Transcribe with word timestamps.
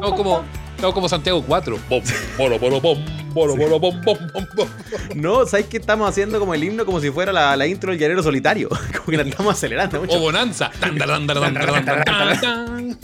No, 0.00 0.14
como, 0.16 0.42
no, 0.80 0.92
como 0.92 1.08
Santiago 1.08 1.42
4. 1.46 1.78
Bom, 1.88 2.02
boro, 2.38 2.58
boro, 2.58 2.80
bom, 2.80 3.04
boro, 3.32 3.56
boro, 3.56 3.78
bom, 3.80 4.00
bom, 4.02 4.18
bom, 4.32 4.46
bom. 4.54 4.68
No, 5.14 5.46
¿sabes 5.46 5.66
que 5.66 5.76
estamos 5.78 6.08
haciendo 6.08 6.38
como 6.38 6.54
el 6.54 6.62
himno 6.64 6.84
como 6.86 7.00
si 7.00 7.10
fuera 7.10 7.32
la, 7.32 7.56
la 7.56 7.66
intro 7.66 7.90
del 7.90 7.98
llanero 8.00 8.22
solitario? 8.22 8.68
Como 8.92 9.06
que 9.06 9.16
la 9.16 9.22
estamos 9.22 9.54
acelerando 9.54 9.98
O 9.98 10.00
mucho. 10.02 10.18
Bonanza. 10.18 10.70
Taran, 10.80 11.26
taran. 11.26 12.98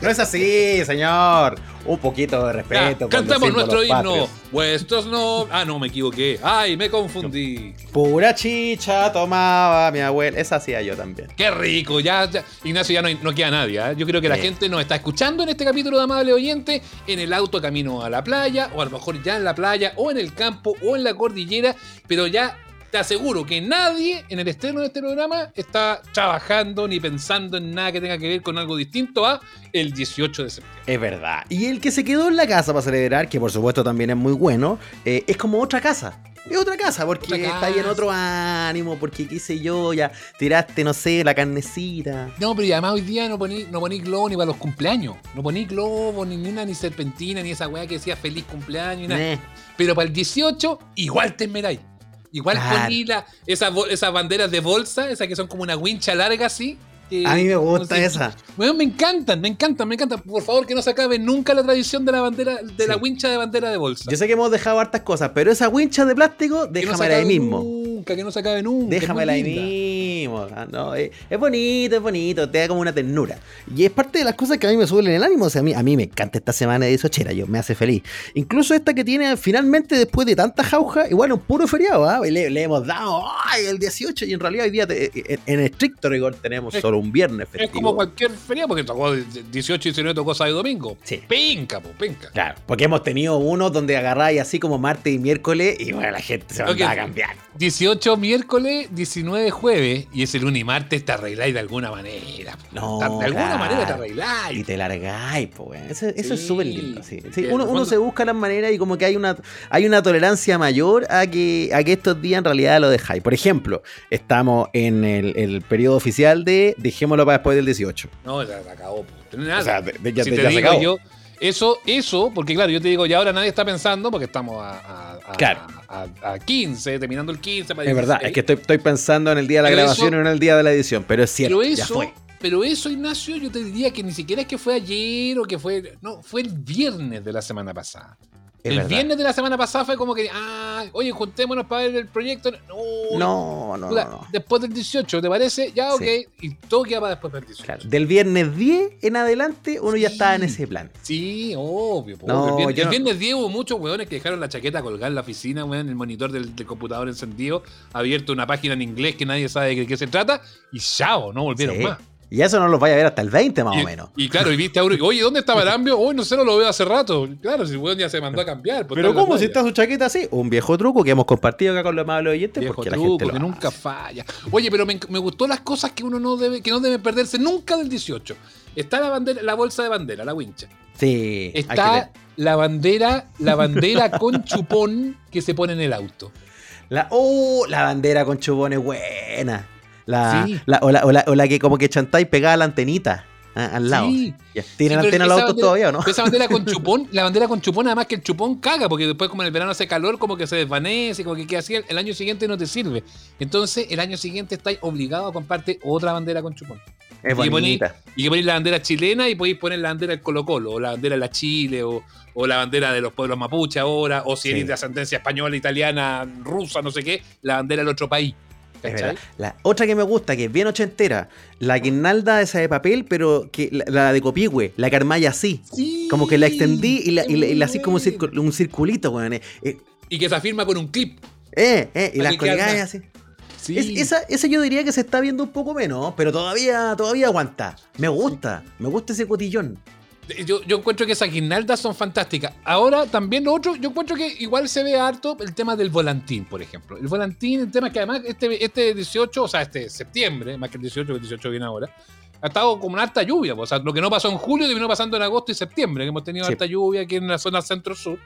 No 0.00 0.08
es 0.08 0.18
así, 0.18 0.84
señor. 0.84 1.56
Un 1.84 1.98
poquito 1.98 2.38
de 2.46 2.52
Ya, 2.52 2.52
respeto. 2.52 2.98
por 3.00 3.10
Cantamos 3.10 3.52
nuestro 3.52 3.82
himno. 3.82 4.28
Vuestros 4.52 5.06
no. 5.06 5.46
Ah, 5.50 5.64
no, 5.64 5.78
me 5.78 5.88
equivoqué. 5.88 6.38
Ay, 6.42 6.76
me 6.76 6.90
confundí. 6.90 7.74
Pura 7.92 8.34
chicha 8.34 9.10
tomaba 9.12 9.90
mi 9.90 10.00
abuela. 10.00 10.38
Esa 10.38 10.56
hacía 10.56 10.82
yo 10.82 10.96
también. 10.96 11.28
Qué 11.36 11.50
rico, 11.50 12.00
ya, 12.00 12.28
ya- 12.30 12.44
Ignacio, 12.64 12.94
ya 12.94 13.02
no, 13.02 13.08
no 13.22 13.34
queda 13.34 13.50
nadie. 13.50 13.80
¿eh? 13.80 13.94
Yo 13.96 14.06
creo 14.06 14.20
que 14.20 14.28
la 14.28 14.36
Sí. 14.36 14.42
gente 14.42 14.68
nos 14.68 14.80
está 14.80 14.96
escuchando 14.96 15.42
en 15.42 15.50
este 15.50 15.64
capítulo 15.64 15.96
de 15.98 16.04
Amable 16.04 16.32
Oyente, 16.32 16.82
en 17.06 17.18
el 17.18 17.32
auto 17.32 17.60
camino 17.60 18.02
a 18.02 18.10
la 18.10 18.22
playa, 18.24 18.70
o 18.74 18.82
a 18.82 18.84
lo 18.84 18.90
mejor 18.90 19.22
ya 19.22 19.36
en 19.36 19.44
la 19.44 19.54
playa, 19.54 19.92
o 19.96 20.10
en 20.10 20.18
el 20.18 20.34
campo, 20.34 20.74
o 20.82 20.96
en 20.96 21.04
la 21.04 21.14
cordillera, 21.14 21.74
pero 22.06 22.26
ya 22.26 22.56
te 22.90 22.98
aseguro 22.98 23.46
que 23.46 23.60
nadie 23.60 24.24
en 24.28 24.40
el 24.40 24.48
estreno 24.48 24.80
de 24.80 24.86
este 24.86 25.00
programa 25.00 25.52
está 25.54 26.02
trabajando 26.12 26.88
ni 26.88 26.98
pensando 26.98 27.56
en 27.56 27.72
nada 27.72 27.92
que 27.92 28.00
tenga 28.00 28.18
que 28.18 28.28
ver 28.28 28.42
con 28.42 28.58
algo 28.58 28.76
distinto 28.76 29.24
a 29.26 29.40
el 29.72 29.92
18 29.92 30.44
de 30.44 30.50
septiembre. 30.50 30.82
Es 30.92 31.00
verdad. 31.00 31.44
Y 31.48 31.66
el 31.66 31.80
que 31.80 31.90
se 31.90 32.04
quedó 32.04 32.28
en 32.28 32.36
la 32.36 32.46
casa 32.46 32.72
para 32.72 32.82
celebrar, 32.82 33.28
que 33.28 33.38
por 33.38 33.52
supuesto 33.52 33.84
también 33.84 34.10
es 34.10 34.16
muy 34.16 34.32
bueno, 34.32 34.78
eh, 35.04 35.24
es 35.26 35.36
como 35.36 35.60
otra 35.60 35.80
casa. 35.80 36.18
Es 36.50 36.56
otra 36.58 36.76
casa, 36.76 37.06
porque 37.06 37.26
Otra 37.34 37.46
está 37.46 37.66
ahí 37.66 37.78
en 37.78 37.86
otro 37.86 38.10
ánimo, 38.10 38.96
porque 38.98 39.26
qué 39.28 39.38
sé 39.38 39.60
yo, 39.60 39.92
ya 39.94 40.10
tiraste, 40.38 40.82
no 40.82 40.92
sé, 40.92 41.22
la 41.22 41.32
carnecita. 41.32 42.28
No, 42.38 42.54
pero 42.56 42.66
y 42.66 42.72
además 42.72 42.94
hoy 42.94 43.02
día 43.02 43.28
no 43.28 43.38
poní, 43.38 43.66
no 43.70 43.78
poní 43.80 44.00
globo 44.00 44.28
ni 44.28 44.34
para 44.36 44.46
los 44.46 44.56
cumpleaños. 44.56 45.14
No 45.34 45.42
poní 45.42 45.64
globo, 45.64 46.26
ni 46.26 46.36
una, 46.48 46.64
ni 46.64 46.74
serpentina, 46.74 47.40
ni 47.42 47.52
esa 47.52 47.68
weá 47.68 47.86
que 47.86 47.94
decía 47.94 48.16
feliz 48.16 48.44
cumpleaños, 48.44 49.08
ni 49.08 49.14
nada. 49.14 49.38
Pero 49.76 49.94
para 49.94 50.08
el 50.08 50.12
18, 50.12 50.78
igual 50.96 51.36
te 51.36 51.44
esmeráis. 51.44 51.80
Igual 52.32 52.56
Claro. 52.58 52.82
poní 52.84 53.04
la- 53.04 53.26
esas, 53.46 53.72
esas 53.88 54.12
banderas 54.12 54.50
de 54.50 54.60
bolsa, 54.60 55.08
esas 55.10 55.26
que 55.28 55.36
son 55.36 55.46
como 55.46 55.62
una 55.62 55.76
wincha 55.76 56.14
larga 56.14 56.46
así. 56.46 56.76
Que- 57.10 57.26
A 57.26 57.34
mí 57.34 57.44
me 57.44 57.56
gusta 57.56 57.98
esa. 57.98 58.34
Bueno, 58.56 58.72
me 58.74 58.84
encantan, 58.84 59.40
me 59.40 59.48
encantan, 59.48 59.86
me 59.88 59.96
encantan. 59.96 60.20
Por 60.20 60.42
favor, 60.42 60.66
que 60.66 60.74
no 60.74 60.80
se 60.82 60.90
acabe 60.90 61.18
nunca 61.18 61.52
la 61.52 61.62
tradición 61.62 62.04
de 62.04 62.12
la 62.12 62.20
bandera, 62.20 62.60
de 62.62 62.86
la 62.86 62.96
wincha 62.96 63.28
de 63.28 63.36
bandera 63.36 63.70
de 63.70 63.76
bolsa. 63.76 64.10
Yo 64.10 64.16
sé 64.16 64.26
que 64.26 64.32
hemos 64.34 64.50
dejado 64.50 64.78
hartas 64.80 65.02
cosas, 65.02 65.32
pero 65.34 65.50
esa 65.52 65.68
wincha 65.68 66.04
de 66.06 66.14
plástico, 66.14 66.66
Que 66.72 66.86
no 66.86 66.92
ahí 67.02 67.24
mismo. 67.26 67.62
Nunca, 68.00 68.16
que 68.16 68.24
no 68.24 68.32
se 68.32 68.40
acabe 68.40 68.62
nunca. 68.62 68.94
es 68.96 69.00
Déjamela 69.02 69.32
ahí 69.32 69.42
mismo. 69.42 70.46
Ah, 70.54 70.66
no, 70.70 70.94
es, 70.94 71.10
es 71.28 71.38
bonito, 71.38 71.96
es 71.96 72.02
bonito, 72.02 72.48
te 72.48 72.58
da 72.58 72.68
como 72.68 72.80
una 72.80 72.92
ternura. 72.94 73.38
Y 73.76 73.84
es 73.84 73.90
parte 73.90 74.18
de 74.20 74.24
las 74.24 74.34
cosas 74.34 74.56
que 74.58 74.66
a 74.66 74.70
mí 74.70 74.76
me 74.76 74.86
suben 74.86 75.06
el 75.08 75.22
ánimo. 75.22 75.44
O 75.46 75.50
sea, 75.50 75.60
a 75.60 75.62
mí, 75.64 75.74
a 75.74 75.82
mí 75.82 75.96
me 75.96 76.04
encanta 76.04 76.38
esta 76.38 76.52
semana 76.52 76.86
de 76.86 76.96
Sochera, 76.96 77.32
yo 77.32 77.46
me 77.46 77.58
hace 77.58 77.74
feliz. 77.74 78.02
Incluso 78.34 78.74
esta 78.74 78.94
que 78.94 79.04
tiene 79.04 79.36
finalmente, 79.36 79.96
después 79.96 80.26
de 80.26 80.34
tanta 80.36 80.64
jauja, 80.64 81.08
igual 81.08 81.32
un 81.32 81.40
puro 81.40 81.66
feriado. 81.66 82.24
Y 82.24 82.30
le, 82.30 82.48
le 82.50 82.62
hemos 82.62 82.86
dado 82.86 83.22
¡ay! 83.44 83.66
el 83.66 83.78
18 83.78 84.24
y 84.24 84.32
en 84.32 84.40
realidad 84.40 84.64
hoy 84.64 84.70
día, 84.70 84.86
te- 84.86 85.10
en, 85.34 85.40
en 85.46 85.60
estricto 85.60 86.08
rigor, 86.08 86.34
tenemos 86.36 86.74
Es- 86.74 86.80
solo 86.80 86.98
un 86.98 87.12
viernes 87.12 87.48
Es 87.52 87.60
festivo. 87.60 87.72
como 87.72 87.94
cualquier 87.96 88.30
feria, 88.30 88.66
porque 88.66 88.84
tocó 88.84 89.12
18 89.14 89.88
y 89.88 89.92
19 89.92 90.14
tocó 90.14 90.34
sábado 90.34 90.54
y 90.54 90.56
domingo. 90.56 90.96
Sí. 91.02 91.20
Penca, 91.28 91.80
po, 91.80 91.90
penca. 91.98 92.30
Claro, 92.30 92.54
porque 92.66 92.84
hemos 92.84 93.02
tenido 93.02 93.36
unos 93.38 93.72
donde 93.72 93.96
agarráis 93.96 94.40
así 94.40 94.58
como 94.58 94.78
martes 94.78 95.12
y 95.12 95.18
miércoles 95.18 95.76
y 95.78 95.92
bueno, 95.92 96.10
la 96.12 96.20
gente 96.20 96.54
se 96.54 96.62
va 96.62 96.70
a 96.70 96.96
cambiar. 96.96 97.36
18 97.58 97.89
miércoles, 98.18 98.88
19 98.92 99.50
jueves, 99.50 100.06
y 100.12 100.22
ese 100.22 100.38
lunes 100.38 100.60
y 100.60 100.64
martes 100.64 101.04
te 101.04 101.12
arregláis 101.12 101.54
de 101.54 101.60
alguna 101.60 101.90
manera. 101.90 102.56
No, 102.72 102.98
de 102.98 103.04
alguna 103.26 103.56
claro. 103.56 103.58
manera 103.58 103.86
te 103.86 103.90
Y 103.90 103.94
arregláis. 103.94 104.66
te 104.66 104.76
largáis, 104.76 105.48
pues. 105.56 105.90
Eso, 105.90 106.08
es 106.34 106.46
súper 106.46 106.66
lindo. 106.66 107.02
sí. 107.02 107.20
Sí, 107.32 107.42
Bien, 107.42 107.54
uno, 107.54 107.64
uno 107.66 107.84
se 107.84 107.96
busca 107.96 108.24
las 108.24 108.34
maneras 108.34 108.72
y 108.72 108.78
como 108.78 108.96
que 108.98 109.04
hay 109.04 109.16
una, 109.16 109.36
hay 109.70 109.86
una 109.86 110.02
tolerancia 110.02 110.58
mayor 110.58 111.06
a 111.10 111.26
que, 111.26 111.70
a 111.74 111.82
que 111.84 111.92
estos 111.92 112.20
días 112.20 112.38
en 112.38 112.44
realidad 112.44 112.80
lo 112.80 112.90
dejáis. 112.90 113.22
Por 113.22 113.34
ejemplo, 113.34 113.82
estamos 114.10 114.68
en 114.72 115.04
el, 115.04 115.36
el 115.36 115.62
periodo 115.62 115.96
oficial 115.96 116.44
de 116.44 116.74
dejémoslo 116.78 117.24
para 117.24 117.38
después 117.38 117.56
del 117.56 117.66
18. 117.66 118.08
No, 118.24 118.42
ya 118.42 118.62
se 118.62 118.70
acabó. 118.70 119.02
po. 119.04 119.36
Nada. 119.36 119.60
O 119.60 119.64
sea, 119.64 119.80
de- 119.80 119.92
de- 119.92 120.12
ya, 120.12 120.24
si 120.24 120.30
te 120.30 120.42
ya 120.42 120.50
se 120.50 120.58
acabó. 120.58 120.80
yo, 120.82 120.96
eso, 121.40 121.78
eso, 121.86 122.30
porque 122.34 122.54
claro, 122.54 122.70
yo 122.70 122.80
te 122.80 122.88
digo, 122.88 123.06
ya 123.06 123.18
ahora 123.18 123.32
nadie 123.32 123.48
está 123.48 123.64
pensando, 123.64 124.10
porque 124.10 124.26
estamos 124.26 124.62
a, 124.62 124.70
a, 124.78 125.12
a- 125.32 125.36
Claro. 125.36 125.60
a, 125.88 126.06
a 126.22 126.38
15, 126.38 126.98
terminando 126.98 127.32
el 127.32 127.40
15. 127.40 127.74
para 127.74 127.88
Es 127.88 127.96
verdad, 127.96 128.20
16. 128.20 128.28
es 128.28 128.32
que 128.34 128.40
estoy, 128.40 128.56
estoy 128.56 128.78
pensando 128.78 129.32
en 129.32 129.38
el 129.38 129.46
día 129.48 129.58
de 129.58 129.62
la 129.64 129.68
Pero 129.70 129.80
grabación 129.82 130.06
eso- 130.08 130.14
y 130.14 130.16
no 130.16 130.20
en 130.28 130.32
el 130.32 130.38
día 130.38 130.56
de 130.56 130.62
la 130.62 130.72
edición, 130.72 131.04
pero 131.08 131.22
es 131.24 131.30
cierto, 131.30 131.58
Pero 131.58 131.68
ya 131.74 131.82
eso, 131.84 131.94
fue. 131.94 132.12
pero 132.40 132.62
eso, 132.64 132.90
Ignacio, 132.90 133.36
yo 133.36 133.50
te 133.50 133.62
diría 133.64 133.90
que 133.92 134.02
ni 134.02 134.12
siquiera 134.12 134.42
es 134.42 134.48
que 134.48 134.58
fue 134.58 134.74
ayer 134.74 135.38
o 135.38 135.44
que 135.44 135.58
fue. 135.58 135.96
No, 136.02 136.22
fue 136.22 136.42
el 136.42 136.50
viernes 136.50 137.24
de 137.24 137.32
la 137.32 137.42
semana 137.42 137.72
pasada. 137.74 138.16
Es 138.62 138.70
el 138.72 138.76
verdad. 138.76 138.88
viernes 138.90 139.16
de 139.18 139.24
la 139.24 139.32
semana 139.32 139.56
pasada 139.56 139.84
fue 139.84 139.96
como 139.96 140.14
que, 140.14 140.28
ah, 140.32 140.84
oye, 140.92 141.10
juntémonos 141.12 141.66
para 141.66 141.82
ver 141.86 141.96
el 141.96 142.06
proyecto. 142.08 142.50
No, 142.68 143.18
No, 143.18 143.76
no, 143.76 143.88
puta, 143.88 144.04
no, 144.04 144.10
no. 144.10 144.26
Después 144.30 144.62
del 144.62 144.72
18, 144.72 145.20
¿te 145.22 145.28
parece? 145.28 145.72
Ya, 145.74 145.94
ok. 145.94 146.00
Sí. 146.02 146.26
Y 146.42 146.54
todo 146.54 146.82
queda 146.84 147.00
para 147.00 147.10
después 147.14 147.32
del 147.32 147.44
18. 147.46 147.64
Claro, 147.64 147.82
Del 147.84 148.06
viernes 148.06 148.56
10 148.56 148.92
en 149.02 149.16
adelante 149.16 149.78
uno 149.80 149.96
ya 149.96 150.08
está 150.08 150.34
en 150.34 150.42
ese 150.44 150.66
plan. 150.66 150.90
Sí, 151.02 151.54
obvio. 151.56 152.18
No, 152.26 152.48
el 152.50 152.56
viernes, 152.56 152.78
el 152.78 152.84
no- 152.84 152.90
viernes 152.90 153.18
10 153.18 153.34
hubo 153.34 153.48
muchos 153.48 153.80
hueones 153.80 154.08
que 154.08 154.16
dejaron 154.16 154.40
la 154.40 154.48
chaqueta 154.48 154.82
colgada 154.82 155.08
en 155.08 155.14
la 155.14 155.22
oficina, 155.22 155.64
weón, 155.64 155.88
el 155.88 155.94
monitor 155.96 156.30
del, 156.30 156.54
del 156.54 156.66
computador 156.66 157.08
encendido, 157.08 157.62
abierto 157.92 158.32
una 158.32 158.46
página 158.46 158.74
en 158.74 158.82
inglés 158.82 159.16
que 159.16 159.26
nadie 159.26 159.48
sabe 159.48 159.74
de 159.74 159.86
qué 159.86 159.96
se 159.96 160.06
trata, 160.06 160.42
y 160.72 160.78
chao, 160.80 161.32
no 161.32 161.44
volvieron 161.44 161.76
Sí. 161.76 161.82
más. 161.82 161.98
Y 162.30 162.42
eso 162.42 162.60
no 162.60 162.68
los 162.68 162.78
vaya 162.78 162.94
a 162.94 162.96
ver 162.96 163.06
hasta 163.06 163.22
el 163.22 163.28
20 163.28 163.64
más 163.64 163.76
y, 163.76 163.80
o 163.80 163.84
menos. 163.84 164.10
y 164.16 164.28
claro, 164.28 164.52
y 164.52 164.56
viste 164.56 164.78
a 164.78 164.84
uno, 164.84 164.94
oye, 165.04 165.20
¿dónde 165.20 165.40
estaba 165.40 165.62
el 165.62 165.68
ambio? 165.76 165.98
Uy, 165.98 166.14
no 166.14 166.24
sé, 166.24 166.36
no 166.36 166.44
lo 166.44 166.56
veo 166.56 166.68
hace 166.68 166.84
rato. 166.84 167.28
Claro, 167.42 167.66
si 167.66 167.72
el 167.72 167.78
weón 167.78 167.98
ya 167.98 168.08
se 168.08 168.20
mandó 168.20 168.40
a 168.40 168.44
cambiar. 168.44 168.86
pues, 168.86 168.96
Pero 168.96 169.12
la 169.12 169.20
¿cómo 169.20 169.36
si 169.36 169.46
está 169.46 169.62
su 169.62 169.72
chaqueta 169.72 170.06
así? 170.06 170.28
Un 170.30 170.48
viejo 170.48 170.78
truco 170.78 171.02
que 171.02 171.10
hemos 171.10 171.24
compartido 171.24 171.72
acá 171.72 171.82
con 171.82 171.96
los 171.96 172.04
amables 172.04 172.32
oyentes 172.32 172.60
Viejo 172.60 172.76
porque 172.76 172.90
la 172.90 172.96
truco 172.96 173.10
gente 173.10 173.26
lo 173.26 173.32
que 173.32 173.38
nunca 173.40 173.70
falla. 173.70 174.24
Oye, 174.52 174.70
pero 174.70 174.86
me, 174.86 174.98
me 175.08 175.18
gustó 175.18 175.48
las 175.48 175.60
cosas 175.60 175.90
que 175.90 176.04
uno 176.04 176.20
no 176.20 176.36
debe, 176.36 176.62
que 176.62 176.70
no 176.70 176.78
debe 176.78 177.00
perderse 177.00 177.38
nunca 177.38 177.76
del 177.76 177.88
18. 177.88 178.36
Está 178.76 179.00
la 179.00 179.08
bandera, 179.08 179.42
la 179.42 179.54
bolsa 179.54 179.82
de 179.82 179.88
bandera, 179.88 180.24
la 180.24 180.32
wincha. 180.32 180.68
Sí. 180.94 181.50
Está 181.54 182.12
la 182.36 182.54
bandera, 182.56 183.26
la 183.40 183.56
bandera 183.56 184.10
con 184.18 184.44
chupón 184.44 185.16
que 185.30 185.42
se 185.42 185.54
pone 185.54 185.72
en 185.72 185.80
el 185.80 185.92
auto. 185.92 186.30
La, 186.88 187.08
oh, 187.10 187.66
la 187.68 187.82
bandera 187.82 188.24
con 188.24 188.38
chupones 188.38 188.78
buena. 188.78 189.66
La, 190.10 190.44
Sí. 190.46 190.60
la- 190.66 190.78
o, 190.82 190.90
la, 190.90 191.04
o 191.04 191.12
la- 191.12 191.24
o 191.26 191.34
la 191.34 191.48
que 191.48 191.58
como 191.58 191.78
que 191.78 191.88
chantáis 191.88 192.26
pegada 192.26 192.54
a 192.54 192.56
la 192.58 192.64
antenita 192.66 193.24
al 193.54 193.90
lado. 193.90 194.06
Sí. 194.06 194.32
Sí, 194.54 194.62
¿Tienen 194.78 194.98
pero 194.98 195.08
antena 195.08 195.26
los 195.26 195.32
autos 195.34 195.48
bandera- 195.56 195.60
todavía 195.66 195.88
o 195.88 195.92
no? 195.92 196.00
Esa 196.06 196.22
bandera 196.22 196.48
con 196.48 196.64
chupón, 196.66 197.08
la 197.12 197.24
bandera 197.24 197.48
con 197.48 197.60
chupón, 197.60 197.86
además 197.86 198.06
que 198.06 198.14
el 198.14 198.22
chupón 198.22 198.56
caga, 198.60 198.88
porque 198.88 199.06
después 199.06 199.28
como 199.28 199.42
en 199.42 199.46
el 199.46 199.52
verano 199.52 199.72
hace 199.72 199.86
calor, 199.88 200.18
como 200.18 200.36
que 200.36 200.46
se 200.46 200.56
desvanece, 200.56 201.24
como 201.24 201.36
que 201.36 201.46
queda 201.46 201.58
así, 201.58 201.74
el 201.74 201.98
año 201.98 202.14
siguiente 202.14 202.46
no 202.48 202.56
te 202.56 202.66
sirve. 202.66 203.02
Entonces, 203.38 203.86
el 203.90 204.00
año 204.00 204.16
siguiente 204.16 204.54
estáis 204.54 204.78
obligado 204.82 205.26
a 205.26 205.32
comprarte 205.32 205.78
otra 205.84 206.12
bandera 206.12 206.42
con 206.42 206.54
chupón. 206.54 206.80
Es 207.22 207.34
y 207.34 207.50
que. 207.50 207.90
Y 208.16 208.22
que 208.22 208.28
ponéis 208.30 208.46
la 208.46 208.54
bandera 208.54 208.80
chilena 208.80 209.28
y 209.28 209.34
podéis 209.34 209.58
poner 209.58 209.78
la 209.80 209.88
bandera 209.90 210.12
del 210.12 210.22
Colo 210.22 210.44
Colo, 210.46 210.72
o 210.72 210.80
la 210.80 210.92
bandera 210.92 211.16
de 211.16 211.20
la 211.20 211.30
Chile, 211.30 211.82
o, 211.82 212.02
o 212.34 212.46
la 212.46 212.56
bandera 212.56 212.92
de 212.92 213.00
los 213.02 213.12
pueblos 213.12 213.36
mapuche 213.36 213.78
ahora, 213.78 214.22
o 214.24 214.36
si 214.36 214.42
Sí. 214.48 214.50
eres 214.52 214.68
de 214.68 214.72
ascendencia 214.72 215.18
española, 215.18 215.54
italiana, 215.56 216.26
rusa, 216.42 216.80
no 216.80 216.90
sé 216.90 217.02
qué, 217.02 217.22
la 217.42 217.56
bandera 217.56 217.82
del 217.82 217.88
otro 217.88 218.08
país. 218.08 218.34
Es 218.82 218.92
¿Cachai? 218.92 219.08
verdad. 219.08 219.22
La 219.38 219.56
otra 219.62 219.86
que 219.86 219.94
me 219.94 220.02
gusta, 220.02 220.36
que 220.36 220.44
es 220.46 220.52
bien 220.52 220.66
ochentera, 220.66 221.28
la 221.58 221.78
guirnalda 221.78 222.40
esa 222.40 222.58
de 222.60 222.68
papel, 222.68 223.04
pero 223.04 223.48
que 223.52 223.68
la, 223.72 223.84
la 223.88 224.12
de 224.12 224.20
copihue, 224.20 224.72
la 224.76 224.88
que 224.90 224.96
armáis 224.96 225.26
así. 225.26 225.62
Sí, 225.72 226.06
Como 226.10 226.26
que 226.26 226.38
la 226.38 226.46
extendí 226.46 227.02
y 227.04 227.10
la, 227.10 227.24
y 227.26 227.36
la, 227.36 227.46
y 227.46 227.54
la 227.54 227.64
así 227.66 227.80
como 227.80 227.96
un, 227.98 228.52
circulito, 228.52 229.10
weón. 229.10 229.34
Eh, 229.34 229.40
eh, 229.62 229.78
Y 230.08 230.18
que 230.18 230.28
se 230.28 230.40
firma 230.40 230.64
con 230.66 230.76
un 230.78 230.88
clip. 230.88 231.18
eh, 231.52 231.88
eh, 231.94 232.12
y 232.14 232.18
las 232.20 232.36
colgáis 232.36 232.80
así. 232.82 233.00
Sí. 233.60 233.78
Es- 233.78 233.88
esa, 233.88 234.20
esa 234.28 234.46
yo 234.46 234.62
diría 234.62 234.82
que 234.84 234.92
se 234.92 235.02
está 235.02 235.20
viendo 235.20 235.42
un 235.44 235.50
poco 235.50 235.74
menos, 235.74 236.14
pero 236.16 236.32
todavía, 236.32 236.94
todavía 236.96 237.26
aguanta. 237.26 237.76
Me 237.98 238.08
gusta, 238.08 238.64
me 238.78 238.88
gusta 238.88 239.12
ese 239.12 239.26
cotillón. 239.26 239.78
Yo, 240.46 240.62
yo 240.64 240.78
encuentro 240.78 241.06
que 241.06 241.12
esas 241.12 241.30
guirnaldas 241.30 241.80
son 241.80 241.94
fantásticas. 241.94 242.52
Ahora, 242.64 243.06
también 243.06 243.44
lo 243.44 243.54
otro, 243.54 243.76
yo 243.76 243.90
encuentro 243.90 244.16
que 244.16 244.26
igual 244.40 244.68
se 244.68 244.82
ve 244.82 244.96
harto 244.98 245.36
el 245.40 245.54
tema 245.54 245.76
del 245.76 245.90
volantín, 245.90 246.44
por 246.44 246.62
ejemplo. 246.62 246.96
El 246.96 247.08
volantín, 247.08 247.60
el 247.60 247.70
tema 247.70 247.88
es 247.88 247.92
que 247.92 247.98
además 248.00 248.22
este, 248.24 248.64
este 248.64 248.94
18, 248.94 249.42
o 249.42 249.48
sea, 249.48 249.62
este 249.62 249.88
septiembre, 249.88 250.56
más 250.56 250.70
que 250.70 250.76
el 250.76 250.82
18, 250.82 251.06
que 251.06 251.12
el 251.14 251.20
18 251.20 251.50
viene 251.50 251.66
ahora, 251.66 251.94
ha 252.42 252.46
estado 252.46 252.78
como 252.80 252.94
una 252.94 253.02
alta 253.02 253.22
lluvia. 253.22 253.54
O 253.54 253.66
sea, 253.66 253.78
lo 253.78 253.92
que 253.92 254.00
no 254.00 254.08
pasó 254.10 254.30
en 254.30 254.38
julio 254.38 254.66
terminó 254.66 254.88
pasando 254.88 255.16
en 255.16 255.22
agosto 255.22 255.52
y 255.52 255.54
septiembre, 255.54 256.04
que 256.04 256.08
hemos 256.08 256.24
tenido 256.24 256.46
Sí. 256.46 256.52
alta 256.52 256.66
lluvia 256.66 257.02
aquí 257.02 257.16
en 257.16 257.28
la 257.28 257.38
zona 257.38 257.60
centro-sur. 257.62 258.18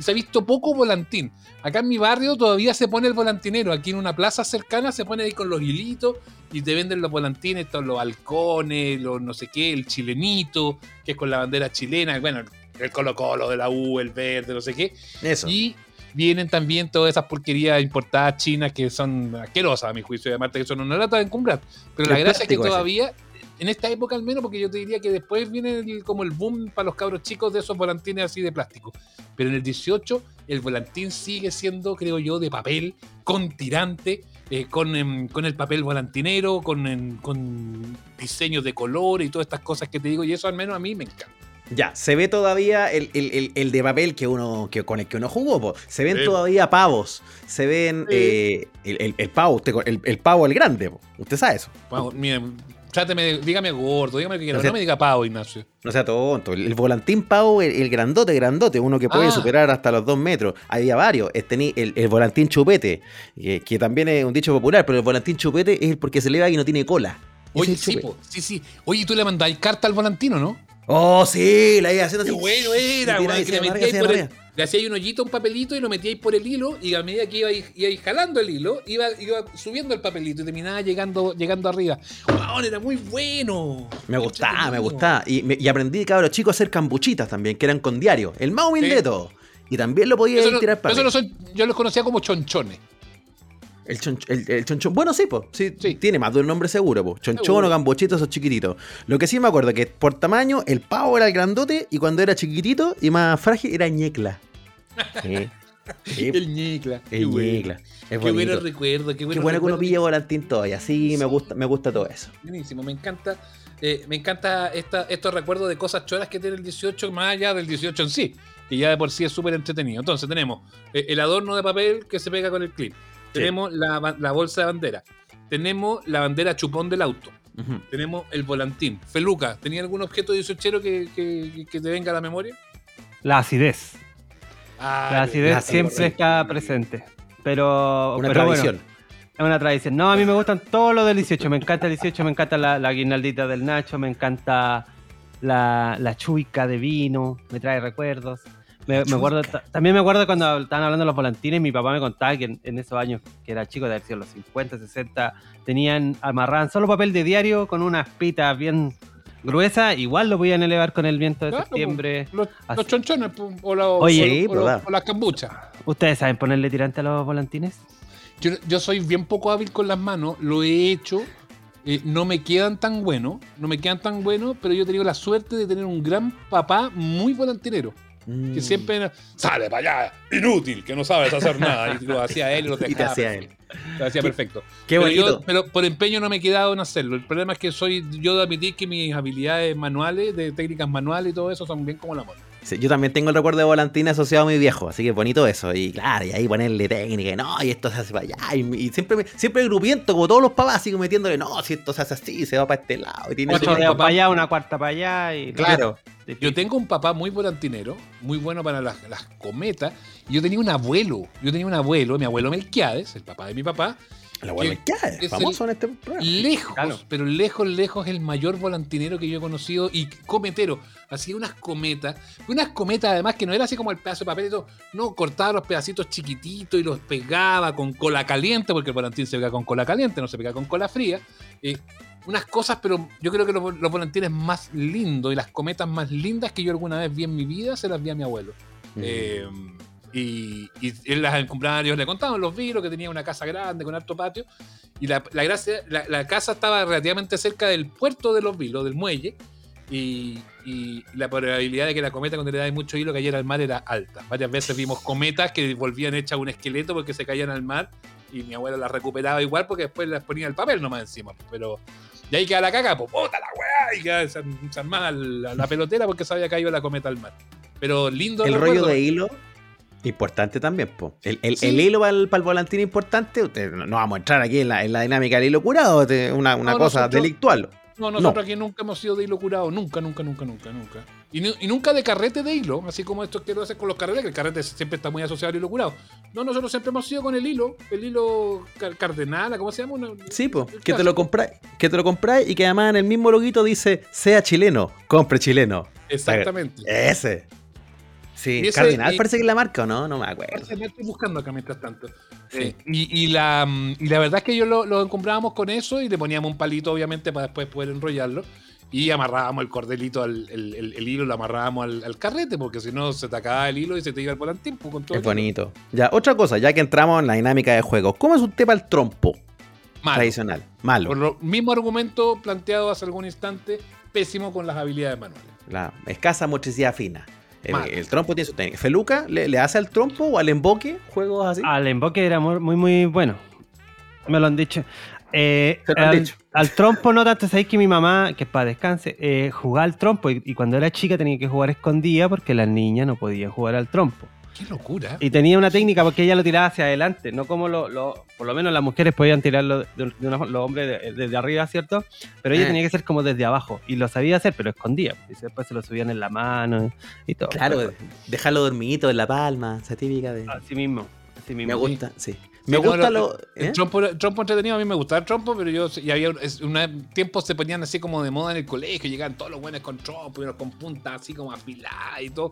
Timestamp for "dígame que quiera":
54.18-54.62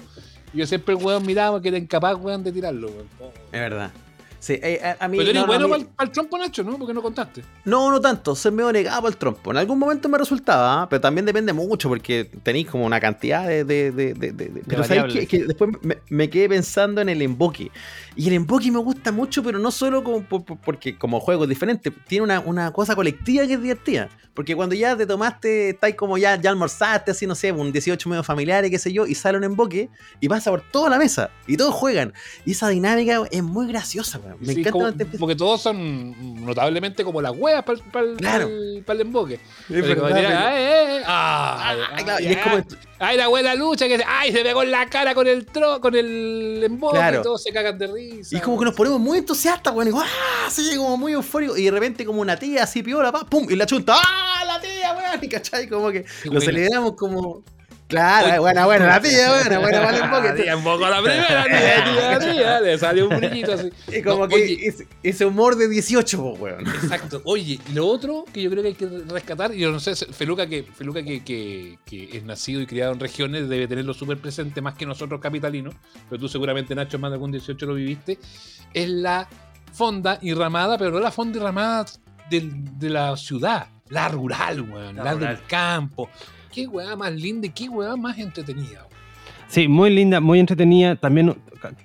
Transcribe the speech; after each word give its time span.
Y 0.52 0.58
yo 0.58 0.66
siempre 0.66 0.94
el 0.94 1.04
weón 1.04 1.24
miraba 1.26 1.60
que 1.60 1.68
era 1.68 1.78
incapaz, 1.78 2.16
weón, 2.18 2.42
de 2.42 2.52
tirarlo, 2.52 2.88
weón. 2.88 3.08
Oh. 3.20 3.32
Es 3.52 3.60
verdad. 3.60 3.92
Sí, 4.40 4.54
eh, 4.62 4.80
a, 5.00 5.04
a 5.04 5.08
mí... 5.08 5.18
Pero 5.18 5.30
eres 5.30 5.42
no, 5.42 5.46
no, 5.46 5.68
bueno 5.68 5.78
mí- 5.84 5.88
para 5.96 6.06
el 6.08 6.12
trompo, 6.12 6.38
Nacho, 6.38 6.62
¿no? 6.62 6.78
Porque 6.78 6.94
no 6.94 7.02
contaste. 7.02 7.42
No, 7.64 7.90
no 7.90 8.00
tanto, 8.00 8.36
soy 8.36 8.52
medio 8.52 8.70
negado 8.72 9.06
al 9.08 9.16
trompo. 9.16 9.50
En 9.50 9.56
algún 9.56 9.78
momento 9.78 10.08
me 10.08 10.16
resultaba, 10.16 10.88
pero 10.88 11.00
también 11.00 11.26
depende 11.26 11.52
mucho 11.52 11.88
porque 11.88 12.30
tenéis 12.42 12.68
como 12.68 12.86
una 12.86 13.00
cantidad 13.00 13.46
de... 13.46 13.64
de, 13.64 13.90
de, 13.90 14.14
de- 14.14 14.32
de- 14.32 14.48
de- 14.48 14.62
pero 14.66 14.84
¿sabéis 14.84 15.28
que 15.28 15.44
después 15.44 15.70
me, 15.82 15.98
me 16.08 16.30
quedé 16.30 16.48
pensando 16.48 17.00
en 17.00 17.08
el 17.08 17.20
emboque. 17.22 17.70
Y 18.14 18.28
el 18.28 18.34
emboque 18.34 18.70
me 18.70 18.78
gusta 18.78 19.10
mucho, 19.12 19.42
pero 19.42 19.58
no 19.58 19.70
solo 19.70 20.04
como, 20.04 20.22
por- 20.22 20.44
por- 20.44 20.58
porque 20.58 20.96
como 20.96 21.18
juego 21.20 21.42
es 21.44 21.48
diferente, 21.48 21.90
tiene 21.90 22.22
una, 22.24 22.40
una 22.40 22.72
cosa 22.72 22.94
colectiva 22.94 23.46
que 23.46 23.54
es 23.54 23.62
divertida. 23.62 24.08
Porque 24.34 24.54
cuando 24.54 24.76
ya 24.76 24.96
te 24.96 25.04
tomaste, 25.04 25.70
estáis 25.70 25.96
como 25.96 26.16
ya, 26.16 26.40
ya 26.40 26.50
almorzaste, 26.50 27.10
así 27.10 27.26
no 27.26 27.34
sé, 27.34 27.50
un 27.50 27.72
18 27.72 28.08
medio 28.08 28.22
familiares, 28.22 28.70
qué 28.70 28.78
sé 28.78 28.92
yo, 28.92 29.04
y 29.04 29.16
sale 29.16 29.36
un 29.36 29.42
emboque 29.42 29.88
y 30.20 30.28
pasa 30.28 30.52
por 30.52 30.60
toda 30.60 30.88
la 30.90 30.96
mesa 30.98 31.30
y 31.48 31.56
todos 31.56 31.74
juegan. 31.74 32.12
Y 32.44 32.52
esa 32.52 32.68
dinámica 32.68 33.20
es 33.32 33.42
muy 33.42 33.66
graciosa, 33.66 34.20
weón. 34.34 34.40
Me 34.40 34.54
Sí, 34.54 34.60
encanta 34.60 34.70
como- 35.04 35.18
porque 35.18 35.34
todos 35.36 35.60
son 35.62 36.44
notablemente 36.44 37.04
como 37.04 37.20
las 37.20 37.32
weas 37.36 37.64
para 37.64 38.06
el, 38.06 38.16
Claro. 38.16 38.48
emboque. 38.48 39.34
Es 39.34 39.40
como 39.68 39.82
verdad, 39.84 40.14
diría, 40.14 40.28
pero- 40.28 41.04
"Ay, 41.06 42.36
como 42.42 42.56
Ay, 43.00 43.16
la 43.42 43.54
lucha 43.54 43.86
que 43.86 44.02
ay, 44.06 44.32
se 44.32 44.42
pegó 44.42 44.62
en 44.64 44.70
la 44.72 44.86
cara 44.86 45.14
con 45.14 45.26
el 45.26 45.46
tro, 45.46 45.80
con 45.80 45.94
el 45.94 46.62
emboque 46.64 46.96
Claro. 46.96 47.20
y 47.20 47.22
todos 47.22 47.42
se 47.44 47.52
cagan 47.52 47.78
de 47.78 47.86
risa. 47.86 48.34
Y 48.34 48.38
es 48.38 48.42
como 48.42 48.58
que 48.58 48.64
nos 48.64 48.74
ponemos 48.74 48.98
muy 48.98 49.18
entusiastas, 49.18 49.72
weón. 49.72 49.88
Y 49.88 49.92
¡ah! 49.96 50.48
Sí, 50.50 50.76
como 50.76 50.96
muy 50.96 51.12
eufórico. 51.12 51.56
Y 51.56 51.64
de 51.64 51.70
repente, 51.70 52.04
como 52.04 52.20
una 52.20 52.36
tía 52.36 52.64
así 52.64 52.82
piola, 52.82 53.12
pa, 53.12 53.24
¡pum! 53.24 53.46
Y 53.48 53.54
la 53.56 53.66
chunta, 53.66 53.94
¡ah! 53.96 54.44
La 54.46 54.60
tía, 54.60 54.92
weón. 54.94 55.22
Y 55.22 55.28
cachai, 55.28 55.68
como 55.68 55.90
que 55.90 56.04
lo 56.24 56.40
celebramos 56.40 56.94
como. 56.94 57.42
Claro, 57.88 58.42
buena, 58.42 58.66
buena, 58.66 58.86
la 58.86 59.00
tía, 59.00 59.30
buena, 59.32 59.58
buena, 59.60 59.80
vale 59.80 60.02
un 60.02 60.10
poco. 60.10 60.34
tía, 60.34 60.56
un 60.56 60.62
poco 60.62 60.88
la 60.88 61.00
primera, 61.02 61.44
tía, 61.44 61.84
tía, 61.84 62.18
tía, 62.32 62.60
le 62.60 62.78
salió 62.78 63.08
un 63.08 63.16
brillito 63.16 63.54
así. 63.54 63.70
Y 63.90 64.02
como 64.02 64.24
No, 64.24 64.28
que 64.28 64.34
oye, 64.34 64.58
ese, 64.68 64.86
ese 65.02 65.24
humor 65.24 65.56
de 65.56 65.68
18, 65.68 66.18
po, 66.18 66.32
weón. 66.32 66.66
Exacto. 66.66 67.22
Oye, 67.24 67.58
y 67.66 67.72
lo 67.72 67.86
otro 67.86 68.26
que 68.30 68.42
yo 68.42 68.50
creo 68.50 68.62
que 68.62 68.68
hay 68.68 68.74
que 68.74 68.86
rescatar, 69.08 69.54
y 69.54 69.60
yo 69.60 69.72
no 69.72 69.80
sé, 69.80 69.96
Feluca 69.96 70.46
que, 70.46 70.64
Feluca 70.64 71.02
que, 71.02 71.24
que, 71.24 71.78
que 71.86 72.16
es 72.16 72.22
nacido 72.24 72.60
y 72.60 72.66
criado 72.66 72.92
en 72.92 73.00
regiones 73.00 73.48
debe 73.48 73.66
tenerlo 73.66 73.94
súper 73.94 74.18
presente 74.18 74.60
más 74.60 74.74
que 74.74 74.84
nosotros 74.84 75.18
capitalinos, 75.18 75.74
pero 76.10 76.20
tú 76.20 76.28
seguramente 76.28 76.74
Nacho 76.74 76.98
más 76.98 77.10
de 77.10 77.14
algún 77.14 77.32
18 77.32 77.64
lo 77.64 77.74
viviste, 77.74 78.18
es 78.74 78.88
la 78.90 79.26
fonda 79.72 80.18
y 80.20 80.34
ramada, 80.34 80.76
pero 80.76 80.90
no 80.90 81.00
la 81.00 81.10
fonda 81.10 81.38
y 81.38 81.40
ramada 81.40 81.86
de 82.28 82.90
la 82.90 83.16
ciudad, 83.16 83.66
la 83.88 84.08
rural, 84.08 84.60
weón, 84.60 84.96
la, 84.96 85.04
La 85.04 85.14
del 85.14 85.42
campo. 85.46 86.10
Qué 86.58 86.66
weá 86.66 86.96
más 86.96 87.12
linda 87.12 87.46
y 87.46 87.50
qué 87.50 87.68
weá 87.68 87.94
más 87.94 88.18
entretenida. 88.18 88.84
Sí, 89.46 89.68
muy 89.68 89.90
linda, 89.90 90.18
muy 90.20 90.40
entretenida. 90.40 90.96
También 90.96 91.36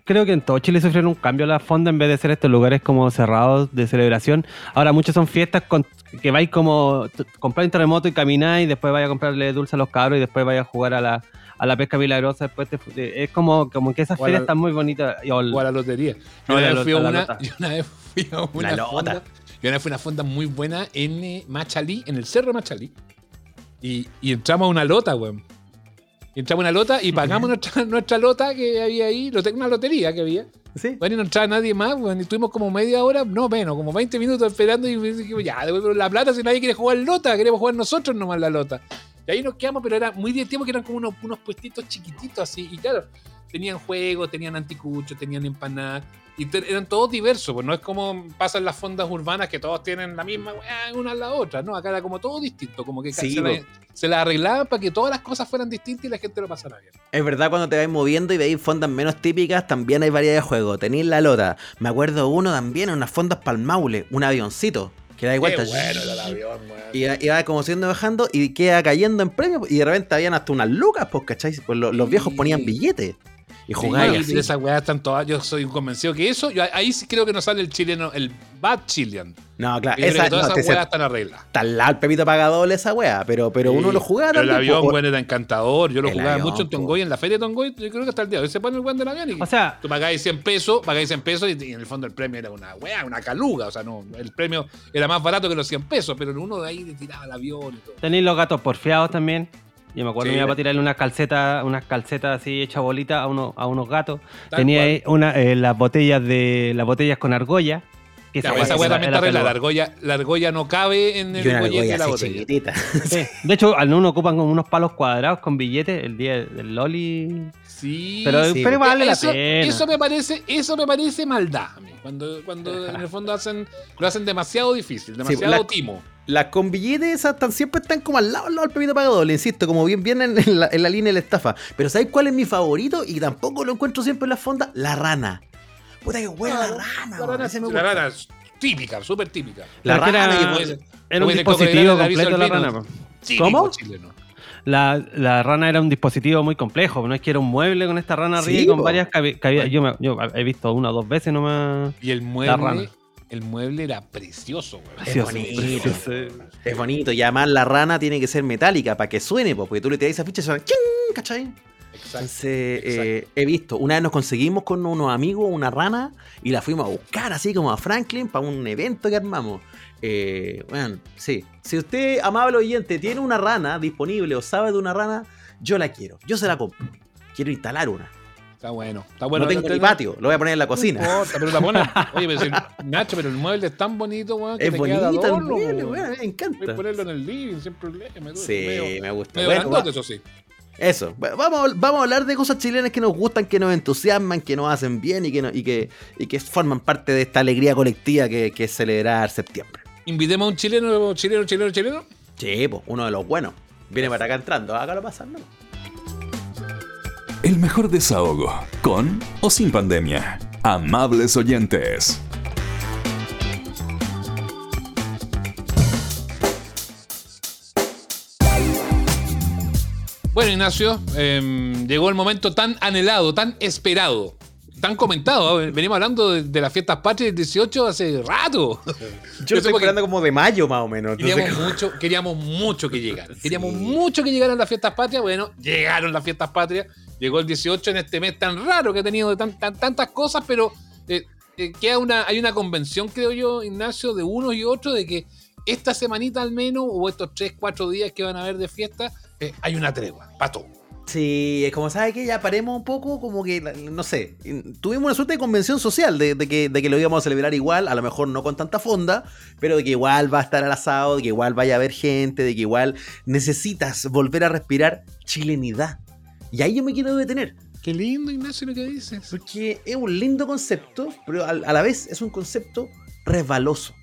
creo 0.03 0.25
que 0.25 0.31
en 0.33 0.41
todo 0.41 0.57
Chile 0.57 0.81
sufrieron 0.81 1.09
un 1.09 1.13
cambio 1.15 1.45
la 1.45 1.59
fonda 1.59 1.91
en 1.91 1.99
vez 1.99 2.09
de 2.09 2.17
ser 2.17 2.31
estos 2.31 2.49
lugares 2.49 2.81
como 2.81 3.09
cerrados 3.11 3.69
de 3.71 3.85
celebración. 3.85 4.47
Ahora 4.73 4.91
muchos 4.91 5.13
son 5.13 5.27
fiestas 5.27 5.61
con, 5.61 5.85
que 6.23 6.31
vais 6.31 6.49
como 6.49 7.05
comprar 7.37 7.65
un 7.65 7.69
terremoto 7.71 8.07
y 8.07 8.13
camináis 8.13 8.65
y 8.65 8.67
después 8.67 8.91
vais 8.91 9.05
a 9.05 9.09
comprarle 9.09 9.53
dulce 9.53 9.75
a 9.75 9.77
los 9.77 9.89
cabros 9.89 10.17
y 10.17 10.21
después 10.21 10.43
vais 10.43 10.59
a 10.59 10.63
jugar 10.63 10.95
a 10.95 11.01
la, 11.01 11.23
a 11.59 11.65
la 11.67 11.77
pesca 11.77 11.99
milagrosa. 11.99 12.47
Después 12.47 12.67
te- 12.67 13.23
es 13.23 13.29
como, 13.29 13.69
como 13.69 13.93
que 13.93 14.01
esas 14.01 14.19
O 14.19 14.23
a 14.23 14.25
ferias 14.25 14.39
la- 14.39 14.43
están 14.45 14.57
muy 14.57 14.71
bonitas. 14.71 15.17
O 15.23 15.37
a 15.59 15.63
la 15.65 15.71
lotería. 15.71 16.15
Yo 16.15 16.19
No, 16.47 16.55
una, 16.55 16.61
la 16.61 16.73
vez 16.73 16.83
fui 16.83 16.93
a 16.93 16.97
a 16.97 16.99
una, 16.99 17.27
yo 17.39 17.51
una 17.59 17.69
vez 17.69 17.85
fui 17.85 18.27
a 18.31 18.41
una 18.41 18.85
fonda. 18.87 19.13
Yo 19.61 19.69
una 19.69 19.71
vez 19.77 19.81
fui 19.83 19.89
a 19.91 19.93
una 19.93 19.99
fonda 19.99 20.23
muy 20.23 20.47
buena 20.47 20.87
en 20.93 21.23
eh, 21.23 21.45
Machalí, 21.47 22.03
en 22.07 22.15
el 22.17 22.25
cerro 22.25 22.47
de 22.47 22.53
Machalí. 22.53 22.91
Y, 23.83 24.07
y 24.21 24.31
entramos 24.31 24.65
a 24.65 24.69
una 24.69 24.85
lota, 24.85 25.13
weón. 25.15 25.43
Entramos 26.35 26.63
a 26.63 26.69
una 26.69 26.71
lota 26.71 27.03
y 27.03 27.11
pagamos 27.11 27.49
nuestra, 27.49 27.83
nuestra 27.85 28.17
lota 28.17 28.55
que 28.55 28.81
había 28.81 29.07
ahí, 29.07 29.29
una 29.53 29.67
lotería 29.67 30.13
que 30.13 30.21
había. 30.21 30.47
Sí. 30.75 30.95
Bueno, 30.99 31.13
y 31.13 31.17
no 31.17 31.23
entraba 31.23 31.47
nadie 31.47 31.73
más, 31.73 31.95
weón. 31.95 32.17
Y 32.19 32.21
estuvimos 32.23 32.49
como 32.51 32.69
media 32.71 33.03
hora, 33.03 33.23
no 33.25 33.47
menos, 33.49 33.75
como 33.75 33.93
20 33.93 34.17
minutos 34.19 34.51
esperando 34.51 34.87
y 34.87 34.95
dijimos, 34.95 35.43
ya, 35.43 35.65
devuelvo 35.65 35.93
la 35.93 36.09
plata 36.09 36.33
si 36.33 36.41
nadie 36.43 36.59
quiere 36.59 36.73
jugar 36.73 36.97
lota, 36.97 37.35
queremos 37.37 37.59
jugar 37.59 37.75
nosotros 37.75 38.15
nomás 38.15 38.39
la 38.39 38.49
lota. 38.49 38.81
Y 39.27 39.31
ahí 39.31 39.43
nos 39.43 39.55
quedamos, 39.55 39.81
pero 39.83 39.95
era 39.95 40.11
muy 40.11 40.31
divertido 40.31 40.59
porque 40.59 40.71
eran 40.71 40.83
como 40.83 40.97
unos, 40.97 41.13
unos 41.21 41.39
puestitos 41.39 41.87
chiquititos 41.87 42.39
así. 42.39 42.67
Y 42.71 42.77
claro, 42.77 43.05
tenían 43.51 43.77
juegos, 43.79 44.29
tenían 44.31 44.55
anticuchos, 44.55 45.17
tenían 45.17 45.45
empanadas. 45.45 46.03
Y 46.35 46.47
te- 46.47 46.67
eran 46.67 46.87
todos 46.87 47.11
diversos, 47.11 47.53
pues 47.53 47.63
no 47.63 47.75
es 47.75 47.79
como 47.79 48.25
pasa 48.39 48.57
en 48.57 48.65
las 48.65 48.75
fondas 48.75 49.07
urbanas 49.07 49.47
que 49.49 49.59
todos 49.59 49.83
tienen 49.83 50.15
la 50.15 50.23
misma 50.23 50.51
weá 50.53 50.91
una 50.99 51.11
a 51.11 51.15
la 51.15 51.31
otra, 51.31 51.61
¿no? 51.61 51.75
Acá 51.75 51.89
era 51.89 52.01
como 52.01 52.17
todo 52.17 52.39
distinto, 52.41 52.83
como 52.83 53.03
que 53.03 53.13
Sí, 53.13 53.35
se, 53.35 53.39
la, 53.41 53.49
po. 53.51 53.65
se 53.93 54.07
la 54.07 54.21
arreglaban 54.21 54.65
para 54.65 54.79
que 54.79 54.89
todas 54.89 55.11
las 55.11 55.19
cosas 55.21 55.47
fueran 55.47 55.69
distintas 55.69 56.05
y 56.05 56.09
la 56.09 56.17
gente 56.17 56.41
lo 56.41 56.47
pasara 56.47 56.79
bien. 56.79 56.91
Es 57.11 57.23
verdad, 57.23 57.51
cuando 57.51 57.69
te 57.69 57.77
vais 57.77 57.87
moviendo 57.87 58.33
y 58.33 58.37
veis 58.37 58.59
fondas 58.59 58.89
menos 58.89 59.15
típicas, 59.21 59.67
también 59.67 60.01
hay 60.01 60.09
variedad 60.09 60.33
de 60.33 60.41
juegos. 60.41 60.62
Tenéis 60.77 61.05
la 61.05 61.21
lota. 61.21 61.57
Me 61.79 61.89
acuerdo 61.89 62.27
uno 62.29 62.51
también, 62.51 62.89
unas 62.89 63.11
fondas 63.11 63.39
para 63.39 63.57
el 63.57 63.63
Maule, 63.63 64.05
un 64.11 64.23
avioncito. 64.23 64.91
Que 65.17 65.27
da. 65.27 65.33
Qué 65.33 65.39
bueno 65.69 66.01
el 66.13 66.19
avión. 66.19 66.59
Y 66.91 67.05
y 67.25 67.27
va 67.29 67.43
como 67.43 67.63
siendo 67.63 67.87
bajando 67.87 68.27
y 68.31 68.49
queda 68.49 68.81
cayendo 68.83 69.23
en 69.23 69.29
premio. 69.29 69.61
Y 69.69 69.77
de 69.77 69.85
repente 69.85 70.15
habían 70.15 70.33
hasta 70.33 70.51
unas 70.51 70.69
lucas, 70.69 71.07
pues, 71.11 71.23
¿cachai? 71.25 71.53
Pues 71.65 71.77
lo- 71.77 71.93
los 71.93 72.09
viejos 72.09 72.33
ponían 72.33 72.65
billetes. 72.65 73.15
Y 73.67 73.73
Sí, 73.73 73.79
jugáis 73.79 74.13
y 74.13 74.17
así. 74.17 74.37
esas 74.37 74.57
weas 74.57 74.81
están 74.81 75.01
todas. 75.01 75.25
Yo 75.25 75.39
soy 75.41 75.65
convencido 75.65 76.13
que 76.13 76.27
eso. 76.29 76.51
yo 76.51 76.63
ahí 76.73 76.91
sí 76.91 77.07
creo 77.07 77.25
que 77.25 77.31
nos 77.33 77.45
sale 77.45 77.61
el 77.61 77.69
chileno, 77.69 78.11
el 78.13 78.31
Bad 78.59 78.81
Chilean. 78.87 79.33
No, 79.57 79.79
claro, 79.79 79.97
Yo 80.01 80.07
creo 80.07 80.13
esa, 80.15 80.23
que 80.25 80.29
todas 80.31 80.49
no, 80.49 80.55
esas 80.55 80.67
weas 80.69 80.85
están 80.85 81.01
arregladas. 81.01 81.45
está 81.45 81.59
al 81.61 81.77
lado 81.77 81.91
el 81.91 81.97
Pepito 81.99 82.25
Pagadole 82.25 82.73
esa 82.75 82.93
wea, 82.93 83.23
pero, 83.25 83.51
pero 83.53 83.71
uno 83.71 83.91
lo 83.91 83.99
jugaba 84.01 84.31
pero 84.31 84.43
El 84.43 84.51
avión, 84.51 84.85
weón, 84.85 85.05
era 85.05 85.19
encantador. 85.19 85.91
Yo 85.93 86.01
lo 86.01 86.07
El 86.09 86.15
jugaba 86.15 86.33
avión, 86.33 86.49
mucho 86.49 86.63
en. 86.63 86.69
Tongoy, 86.69 87.01
en 87.01 87.09
la 87.09 87.15
feria 87.17 87.37
de 87.37 87.39
Tongoy. 87.41 87.73
Yo 87.77 87.89
creo 87.89 88.03
que 88.03 88.09
hasta 88.09 88.23
el 88.23 88.29
día 88.29 88.39
de 88.39 88.43
hoy 88.45 88.49
se 88.51 88.59
pone 88.59 88.75
el 88.75 88.81
weón 88.81 88.97
del 88.97 89.07
avión 89.07 89.29
y 89.29 89.41
O 89.41 89.45
sea, 89.45 89.77
tú 89.81 89.87
pagáis 89.87 90.21
100 90.21 90.43
pesos, 90.43 90.81
pagáis 90.85 91.07
100 91.07 91.21
pesos 91.21 91.49
y, 91.49 91.63
y 91.63 91.73
en 91.73 91.79
el 91.79 91.85
fondo 91.85 92.05
el 92.07 92.13
premio 92.13 92.39
era 92.39 92.51
una 92.51 92.75
wea, 92.75 93.05
una 93.05 93.21
caluga. 93.21 93.67
O 93.67 93.71
sea, 93.71 93.83
no, 93.83 94.03
el 94.17 94.31
premio 94.33 94.65
era 94.91 95.07
más 95.07 95.23
barato 95.23 95.47
que 95.47 95.55
los 95.55 95.67
100 95.67 95.83
pesos, 95.83 96.15
pero 96.17 96.31
uno 96.41 96.59
de 96.59 96.67
ahí 96.69 96.83
le 96.83 96.93
tiraba 96.95 97.23
el 97.25 97.31
avión 97.31 97.75
y 97.75 97.77
todo. 97.77 97.95
tenéis 98.01 98.23
los 98.25 98.35
gatos 98.35 98.59
porfiados 98.59 99.09
también. 99.11 99.47
Yo 99.95 100.03
me 100.05 100.09
acuerdo 100.09 100.31
Sí. 100.31 100.31
me 100.31 100.37
iba 100.37 100.47
para 100.47 100.55
tirarle 100.55 100.79
unas 100.81 100.95
calcetas, 100.95 101.63
unas 101.63 101.85
calcetas 101.85 102.41
así 102.41 102.61
hechas 102.63 102.81
bolitas 102.81 103.21
a, 103.21 103.27
uno, 103.27 103.53
a 103.55 103.67
unos 103.67 103.87
gatos. 103.87 104.19
Tenía 104.49 104.81
cual. 105.01 105.13
una, 105.15 105.31
eh, 105.31 105.55
las 105.55 105.77
botellas 105.77 106.23
de 106.23 106.73
las 106.75 106.85
botellas 106.85 107.17
con 107.17 107.31
argolla. 107.33 107.81
Que 108.33 108.41
Ya, 108.41 108.49
esa 108.55 108.75
la- 108.75 108.89
también 108.89 109.13
está. 109.13 109.31
La 109.31 109.49
argolla, 109.49 109.93
la 110.01 110.15
argolla 110.15 110.51
no 110.51 110.67
cabe 110.67 111.19
en 111.19 111.35
el 111.35 111.59
bollete 111.59 111.87
de 111.87 111.97
la 111.99 112.07
botella. 112.07 112.33
chiquitita. 112.33 112.73
Sí. 113.05 113.23
De 113.43 113.53
hecho, 113.53 113.77
algunos 113.77 114.09
ocupan 114.11 114.35
como 114.35 114.51
unos 114.51 114.67
palos 114.67 114.93
cuadrados 114.93 115.37
con 115.39 115.55
billetes 115.55 116.03
el 116.03 116.17
día 116.17 116.43
del 116.43 116.73
Loli. 116.73 117.51
Sí, 117.67 118.21
Pero, 118.25 118.43
sí, 118.53 118.61
pero 118.63 118.79
vale 118.79 119.09
eso, 119.11 119.27
la 119.27 119.33
pena. 119.33 119.67
eso 119.67 119.85
me 119.85 119.97
parece, 119.99 120.43
eso 120.47 120.75
me 120.75 120.87
parece 120.87 121.25
maldad. 121.27 121.67
Cuando, 122.01 122.41
cuando 122.43 122.87
en 122.89 122.95
el 123.01 123.07
fondo 123.07 123.31
hacen, 123.33 123.67
lo 123.99 124.07
hacen 124.07 124.25
demasiado 124.25 124.73
difícil, 124.73 125.15
demasiado 125.15 125.51
la- 125.51 125.67
timo. 125.67 126.01
Las 126.25 126.45
con 126.45 126.71
billetes 126.71 127.13
esas 127.15 127.37
tan, 127.37 127.51
siempre 127.51 127.81
están 127.81 127.99
como 127.99 128.17
al 128.17 128.31
lado, 128.31 128.47
al 128.47 128.55
lado 128.55 128.65
del 128.67 128.73
pepito 128.73 128.93
pagador, 128.95 129.27
le 129.27 129.33
insisto, 129.33 129.67
como 129.67 129.83
bien 129.83 130.01
vienen 130.03 130.37
en 130.37 130.57
la, 130.59 130.69
en 130.71 130.81
la 130.81 130.89
línea 130.89 131.09
de 131.09 131.13
la 131.13 131.19
estafa. 131.19 131.53
Pero 131.75 131.89
¿sabes 131.89 132.07
cuál 132.09 132.27
es 132.27 132.33
mi 132.33 132.45
favorito? 132.45 133.03
Y 133.05 133.19
tampoco 133.19 133.65
lo 133.65 133.73
encuentro 133.73 134.01
siempre 134.01 134.25
en 134.25 134.29
la 134.29 134.37
fonda, 134.37 134.71
la 134.73 134.95
rana. 134.95 135.41
Puta 136.03 136.19
que 136.19 136.27
buena 136.27 136.59
la 136.59 136.67
rana, 136.67 136.83
La 137.11 137.17
weón, 137.17 137.29
rana, 137.31 137.45
ese 137.45 137.59
me 137.61 137.67
la 137.67 137.73
gusta. 137.73 137.93
rana 137.93 138.07
es 138.07 138.27
típica, 138.59 139.03
súper 139.03 139.29
típica. 139.29 139.63
La 139.83 139.97
rana 139.97 140.25
era- 140.25 140.53
puede- 140.53 140.79
un 141.25 141.27
dispositivo 141.33 141.97
completo 141.97 142.37
la 142.37 142.37
del 142.37 142.49
rana. 142.49 142.81
Típico 143.25 143.43
¿Cómo? 143.45 143.69
chileno. 143.71 144.11
La, 144.65 145.03
la 145.15 145.43
rana 145.43 145.67
era 145.67 145.81
un 145.81 145.89
dispositivo 145.89 146.41
muy 146.41 146.55
complejo, 146.55 147.05
no 147.07 147.13
es 147.13 147.19
que 147.21 147.31
era 147.31 147.39
un 147.39 147.47
mueble 147.47 147.85
con 147.85 147.97
esta 147.97 148.15
rana 148.15 148.39
arriba 148.39 148.57
Sí, 148.59 148.63
y 148.63 148.67
con 148.67 148.77
po. 148.77 148.83
varias 148.83 149.09
cabi- 149.09 149.37
yo, 149.69 149.81
me- 149.81 149.95
yo 149.99 150.17
he 150.33 150.43
visto 150.43 150.71
una 150.71 150.89
o 150.91 150.93
dos 150.93 151.07
veces 151.07 151.33
nomás. 151.33 151.93
Y 152.01 152.11
el 152.11 152.19
La 152.19 152.25
mueble, 152.25 152.57
rana. 152.57 152.81
el 153.29 153.41
mueble 153.41 153.83
era 153.83 154.01
precioso, 154.01 154.79
güey. 154.79 155.09
Es 155.09 155.23
bonito. 155.23 155.89
Es 156.63 156.77
bonito. 156.77 157.11
Y 157.11 157.21
además 157.21 157.49
la 157.49 157.65
rana 157.65 157.99
tiene 157.99 158.19
que 158.21 158.27
ser 158.27 158.43
metálica 158.43 158.95
para 158.95 159.09
que 159.09 159.19
suene, 159.19 159.53
po, 159.55 159.65
porque 159.65 159.81
tú 159.81 159.89
le 159.89 159.97
tiras 159.97 160.11
esa 160.11 160.23
ficha 160.23 160.41
y 160.41 160.45
suena 160.45 160.63
¡ching! 160.63 160.77
¿Cachai? 161.13 161.51
Exacto. 161.93 162.17
Entonces, 162.19 162.81
eh, 162.85 163.27
he 163.35 163.45
visto, 163.45 163.77
una 163.77 163.95
vez 163.95 164.03
nos 164.03 164.11
conseguimos 164.11 164.63
con 164.63 164.85
unos 164.85 165.11
amigos 165.11 165.47
una 165.49 165.69
rana 165.69 166.11
y 166.41 166.49
la 166.51 166.61
fuimos 166.61 166.85
a 166.87 166.89
buscar 166.89 167.31
así 167.33 167.53
como 167.53 167.71
a 167.71 167.77
Franklin 167.77 168.27
para 168.27 168.45
un 168.47 168.65
evento 168.67 169.09
que 169.09 169.15
armamos. 169.15 169.61
Eh, 170.01 170.63
bueno, 170.69 170.97
sí. 171.15 171.45
Si 171.61 171.77
usted, 171.77 172.19
amable 172.21 172.57
oyente, 172.57 172.99
tiene 172.99 173.19
una 173.21 173.37
rana 173.37 173.79
disponible 173.79 174.35
o 174.35 174.41
sabe 174.41 174.71
de 174.71 174.77
una 174.77 174.93
rana, 174.93 175.23
yo 175.61 175.77
la 175.77 175.89
quiero. 175.93 176.19
Yo 176.27 176.35
se 176.37 176.47
la 176.47 176.57
compro. 176.57 176.85
Quiero 177.35 177.51
instalar 177.51 177.87
una. 177.89 178.09
Está 178.55 178.71
bueno. 178.71 179.05
Está 179.11 179.25
bueno. 179.25 179.43
no 179.43 179.49
tengo 179.49 179.61
Está- 179.61 179.73
ni 179.73 179.79
patio, 179.81 180.15
lo 180.21 180.29
voy 180.29 180.35
a 180.35 180.37
poner 180.37 180.53
en 180.53 180.59
la 180.59 180.65
No 180.65 180.69
cocina. 180.69 181.01
importa, 181.01 181.31
pero 181.37 181.51
la 181.51 181.59
ponen. 181.61 181.83
Oye, 182.13 182.27
pero 182.27 182.39
si- 182.39 182.85
Nacho, 182.85 183.17
pero 183.17 183.27
el 183.29 183.35
mueble 183.35 183.67
es 183.67 183.75
tan 183.77 183.97
bonito, 183.97 184.37
weón. 184.37 184.57
que 184.57 184.67
Es 184.67 184.71
te 184.71 184.81
queda 184.81 185.09
bonito 185.09 185.25
el 185.37 185.43
mueble, 185.43 185.83
weón. 185.83 185.91
me 185.91 186.07
Voy 186.09 186.17
a 186.19 186.23
encanta. 186.23 186.75
ponerlo 186.75 187.01
en 187.03 187.09
el 187.09 187.25
living 187.25 187.59
sin 187.59 187.73
problema. 187.73 188.31
Sí, 188.35 188.63
medio- 188.65 189.01
me 189.01 189.11
gusta. 189.11 189.33
medio 189.35 189.49
Bueno, 189.49 189.61
grandote, 189.69 189.89
eso 189.89 190.01
sí. 190.03 190.21
Eso, 190.83 191.15
Va- 191.23 191.35
vamos, 191.35 191.71
a- 191.71 191.73
vamos 191.77 191.99
a 191.99 192.03
hablar 192.03 192.25
de 192.25 192.35
cosas 192.35 192.57
chilenas 192.57 192.91
que 192.91 192.99
nos 192.99 193.13
gustan, 193.15 193.45
que 193.45 193.57
nos 193.57 193.73
entusiasman, 193.73 194.41
que 194.41 194.55
nos 194.57 194.71
hacen 194.73 194.99
bien 194.99 195.25
y 195.25 195.31
que, 195.31 195.41
no- 195.41 195.49
y 195.53 195.63
que, 195.63 195.89
y 196.19 196.27
que 196.27 196.39
forman 196.41 196.79
parte 196.81 197.11
de 197.13 197.21
esta 197.21 197.39
alegría 197.39 197.73
colectiva 197.73 198.27
que, 198.27 198.51
que 198.51 198.65
es 198.65 198.71
celebrar 198.75 199.29
septiembre. 199.29 199.81
Invitemos 200.05 200.45
a 200.45 200.49
un 200.49 200.55
chileno, 200.57 201.13
chileno, 201.13 201.45
chileno, 201.45 201.71
chileno. 201.71 202.03
Sí, 202.37 202.67
pues, 202.67 202.83
uno 202.87 203.05
de 203.05 203.11
los 203.11 203.25
buenos. 203.25 203.53
Viene 203.89 204.09
para 204.09 204.25
acá 204.25 204.35
entrando, 204.35 204.75
acá 204.75 204.93
lo 204.95 205.01
pasan, 205.01 205.31
¿no? 205.33 205.39
El 207.43 207.57
mejor 207.59 207.89
desahogo, 207.89 208.53
con 208.81 209.19
o 209.41 209.49
sin 209.49 209.71
pandemia. 209.71 210.39
Amables 210.63 211.35
oyentes. 211.37 212.19
Bueno, 220.33 220.51
Ignacio, 220.51 220.99
em, 221.15 221.87
llegó 221.87 222.09
el 222.09 222.15
momento 222.15 222.53
tan 222.55 222.75
anhelado, 222.81 223.33
tan 223.35 223.55
esperado, 223.59 224.35
tan 224.81 224.95
comentado. 224.95 225.61
¿eh? 225.61 225.69
Venimos 225.69 225.95
hablando 225.95 226.31
de, 226.31 226.41
de 226.43 226.61
las 226.61 226.73
fiestas 226.73 226.97
patrias 226.97 227.27
del 227.29 227.35
18 227.35 227.85
hace 227.87 228.21
rato. 228.23 228.81
Yo 228.85 229.45
Yo 229.45 229.57
estoy 229.57 229.73
esperando 229.73 230.01
como 230.01 230.19
de 230.21 230.31
mayo 230.31 230.67
más 230.67 230.81
o 230.83 230.87
menos. 230.87 231.13
entonces- 231.19 231.35
Queríamos 231.35 231.59
mucho, 231.69 231.91
queríamos 231.99 232.35
mucho 232.37 232.89
que 232.89 232.99
llegaran. 232.99 233.37
Queríamos 233.39 233.71
Sí. 233.73 233.77
mucho 233.77 234.23
que 234.23 234.31
llegaran 234.31 234.57
las 234.57 234.67
fiestas 234.67 234.93
patrias. 234.95 235.21
Bueno, 235.21 235.51
llegaron 235.61 236.11
las 236.11 236.23
fiestas 236.23 236.49
patrias. 236.49 236.87
Llegó 237.19 237.39
el 237.39 237.45
18 237.45 237.91
en 237.91 237.97
este 237.97 238.19
mes 238.19 238.37
tan 238.39 238.65
raro 238.65 238.91
que 238.91 238.99
ha 238.99 239.03
tenido 239.03 239.29
de 239.29 239.35
tan- 239.37 239.57
tan- 239.59 239.75
tantas 239.77 240.09
cosas, 240.09 240.43
pero 240.47 240.73
eh, 241.07 241.25
eh, 241.57 241.71
queda 241.79 241.99
una, 241.99 242.25
hay 242.25 242.39
una 242.39 242.53
convención, 242.53 243.07
creo 243.07 243.31
yo, 243.31 243.61
Ignacio, 243.61 244.15
de 244.15 244.23
unos 244.23 244.55
y 244.55 244.63
otros, 244.63 244.95
de 244.95 245.05
que 245.05 245.27
esta 245.67 245.93
semanita 245.93 246.41
al 246.41 246.51
menos, 246.51 246.85
o 246.89 247.07
estos 247.07 247.29
3, 247.35 247.53
4 247.59 247.87
días 247.91 248.11
que 248.11 248.23
van 248.23 248.35
a 248.35 248.41
haber 248.41 248.57
de 248.57 248.67
fiesta, 248.67 249.13
eh, 249.47 249.53
hay 249.61 249.75
una 249.75 249.93
tregua, 249.93 250.29
pato. 250.37 250.65
Sí, 251.05 251.63
es 251.65 251.73
como 251.73 251.89
sabe 251.89 252.13
que 252.13 252.25
ya 252.25 252.39
paremos 252.39 252.77
un 252.77 252.85
poco, 252.85 253.19
como 253.19 253.43
que, 253.43 253.59
no 253.59 254.03
sé, 254.03 254.37
tuvimos 254.79 255.03
una 255.07 255.13
suerte 255.13 255.33
de 255.33 255.37
convención 255.37 255.77
social 255.77 256.17
de, 256.17 256.33
de 256.33 256.47
que, 256.47 256.69
de 256.69 256.81
que 256.81 256.89
lo 256.89 256.97
íbamos 256.97 257.17
a 257.17 257.21
celebrar 257.23 257.53
igual, 257.53 257.89
a 257.89 257.95
lo 257.95 258.01
mejor 258.01 258.29
no 258.29 258.41
con 258.41 258.55
tanta 258.55 258.79
fonda, 258.79 259.25
pero 259.59 259.75
de 259.75 259.83
que 259.83 259.89
igual 259.89 260.33
va 260.33 260.39
a 260.39 260.43
estar 260.43 260.63
al 260.63 260.71
asado, 260.71 261.17
de 261.17 261.23
que 261.23 261.27
igual 261.27 261.53
vaya 261.55 261.73
a 261.73 261.75
haber 261.75 261.91
gente, 261.91 262.43
de 262.43 262.55
que 262.55 262.61
igual 262.61 262.95
necesitas 263.25 264.05
volver 264.05 264.45
a 264.45 264.49
respirar 264.49 265.03
chilenidad. 265.25 265.99
Y 266.51 266.61
ahí 266.61 266.75
yo 266.75 266.83
me 266.85 266.93
quiero 266.93 267.15
detener, 267.17 267.55
Qué 267.81 267.93
lindo, 267.93 268.31
Ignacio, 268.31 268.65
lo 268.65 268.73
que 268.73 268.85
dices. 268.85 269.27
porque 269.29 269.81
es 269.83 269.95
un 269.97 270.17
lindo 270.17 270.47
concepto, 270.47 271.09
pero 271.25 271.43
al- 271.45 271.65
a 271.65 271.73
la 271.73 271.81
vez 271.81 272.07
es 272.07 272.21
un 272.21 272.29
concepto 272.29 272.87
resbaloso. 273.25 273.93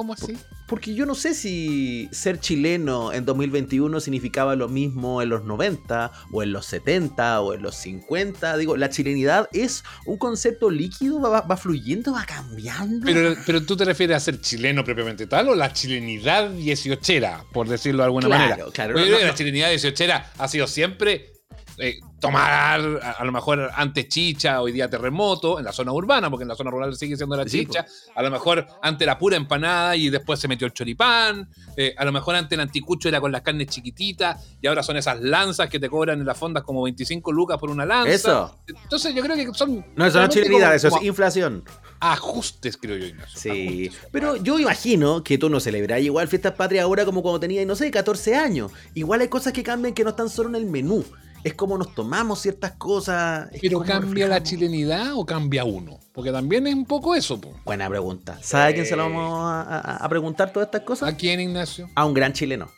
¿Cómo 0.00 0.14
así? 0.14 0.34
Porque 0.66 0.94
yo 0.94 1.04
no 1.04 1.14
sé 1.14 1.34
si 1.34 2.08
ser 2.10 2.40
chileno 2.40 3.12
en 3.12 3.26
2021 3.26 4.00
significaba 4.00 4.56
lo 4.56 4.66
mismo 4.66 5.20
en 5.20 5.28
los 5.28 5.44
90, 5.44 6.10
o 6.32 6.42
en 6.42 6.52
los 6.52 6.64
70, 6.64 7.42
o 7.42 7.52
en 7.52 7.60
los 7.60 7.74
50. 7.74 8.56
Digo, 8.56 8.78
la 8.78 8.88
chilenidad 8.88 9.46
es 9.52 9.84
un 10.06 10.16
concepto 10.16 10.70
líquido, 10.70 11.20
va, 11.20 11.42
va 11.42 11.56
fluyendo, 11.58 12.14
va 12.14 12.24
cambiando. 12.24 13.04
Pero, 13.04 13.34
pero 13.44 13.62
tú 13.62 13.76
te 13.76 13.84
refieres 13.84 14.16
a 14.16 14.20
ser 14.20 14.40
chileno 14.40 14.82
propiamente 14.82 15.26
tal 15.26 15.50
o 15.50 15.54
la 15.54 15.70
chilenidad 15.70 16.48
dieciochera, 16.48 17.44
por 17.52 17.68
decirlo 17.68 17.98
de 18.02 18.04
alguna 18.06 18.26
Claro, 18.28 18.42
manera. 18.48 18.64
claro, 18.72 18.94
no, 18.94 19.04
no, 19.04 19.18
la 19.18 19.34
chilenidad 19.34 19.68
dieciochera 19.68 20.32
ha 20.38 20.48
sido 20.48 20.66
siempre 20.66 21.32
eh, 21.80 21.98
tomar, 22.20 22.80
a, 23.02 23.10
a 23.12 23.24
lo 23.24 23.32
mejor 23.32 23.70
antes 23.74 24.06
chicha, 24.08 24.60
hoy 24.60 24.72
día 24.72 24.88
terremoto, 24.90 25.58
en 25.58 25.64
la 25.64 25.72
zona 25.72 25.92
urbana, 25.92 26.28
porque 26.30 26.42
en 26.42 26.48
la 26.48 26.54
zona 26.54 26.70
rural 26.70 26.94
sigue 26.94 27.16
siendo 27.16 27.36
la 27.36 27.46
chicha. 27.46 27.86
A 28.14 28.22
lo 28.22 28.30
mejor 28.30 28.66
antes 28.82 29.06
la 29.06 29.18
pura 29.18 29.36
empanada 29.36 29.96
y 29.96 30.10
después 30.10 30.38
se 30.38 30.46
metió 30.46 30.66
el 30.66 30.72
choripán. 30.74 31.48
eh, 31.76 31.94
a 31.96 32.04
lo 32.04 32.12
mejor 32.12 32.34
antes 32.36 32.52
el 32.56 32.60
anticucho 32.60 33.08
era 33.08 33.20
con 33.20 33.32
las 33.32 33.40
carnes 33.42 33.68
chiquititas 33.68 34.44
y 34.60 34.66
ahora 34.66 34.82
son 34.82 34.96
esas 34.98 35.20
lanzas 35.20 35.68
que 35.70 35.80
te 35.80 35.88
cobran 35.88 36.20
en 36.20 36.26
las 36.26 36.36
fondas 36.36 36.62
como 36.64 36.82
25 36.82 37.32
lucas 37.32 37.56
por 37.58 37.70
una 37.70 37.86
lanza. 37.86 38.10
Eso. 38.12 38.58
Entonces 38.66 39.14
yo 39.14 39.22
creo 39.22 39.36
que 39.36 39.54
son. 39.54 39.84
No, 39.96 40.04
eso 40.06 40.18
no 40.18 40.24
es 40.24 40.30
chilenidad, 40.30 40.74
eso 40.74 40.88
es 40.88 41.02
inflación. 41.02 41.64
ajustes, 42.00 42.76
creo 42.76 42.96
yo, 42.98 43.06
Ignacio. 43.06 43.38
Sí, 43.40 43.86
Ajustes. 43.86 44.08
pero 44.12 44.36
yo 44.36 44.58
imagino 44.58 45.22
que 45.24 45.38
tú 45.38 45.48
no 45.48 45.60
celebras 45.60 46.00
igual 46.02 46.28
fiestas 46.28 46.52
patrias 46.52 46.84
ahora 46.84 47.04
como 47.04 47.22
cuando 47.22 47.40
tenías, 47.40 47.66
no 47.66 47.76
sé, 47.76 47.90
14 47.90 48.36
años. 48.36 48.72
Igual 48.94 49.20
hay 49.22 49.28
cosas 49.28 49.52
que 49.52 49.62
cambian 49.62 49.94
que 49.94 50.04
no 50.04 50.10
están 50.10 50.28
solo 50.28 50.48
en 50.50 50.56
el 50.56 50.66
menú. 50.66 51.04
Es 51.42 51.54
como 51.54 51.78
nos 51.78 51.94
tomamos 51.94 52.40
ciertas 52.40 52.72
cosas. 52.72 53.48
¿Pero 53.60 53.80
cambia 53.80 54.26
la 54.28 54.42
chilenidad 54.42 55.12
o 55.14 55.24
cambia 55.24 55.64
uno? 55.64 55.98
Porque 56.12 56.30
también 56.32 56.66
es 56.66 56.74
un 56.74 56.84
poco 56.84 57.14
eso. 57.14 57.40
po. 57.40 57.54
Buena 57.64 57.88
pregunta. 57.88 58.38
¿Sabe 58.42 58.64
a 58.70 58.74
quién 58.74 58.86
se 58.86 58.96
lo 58.96 59.04
vamos 59.04 59.40
a, 59.42 59.60
a- 59.62 59.96
a 59.96 60.08
preguntar 60.08 60.52
todas 60.52 60.66
estas 60.66 60.82
cosas? 60.82 61.08
¿A 61.08 61.16
quién, 61.16 61.40
Ignacio? 61.40 61.88
A 61.94 62.04
un 62.04 62.12
gran 62.14 62.32
chileno. 62.32 62.68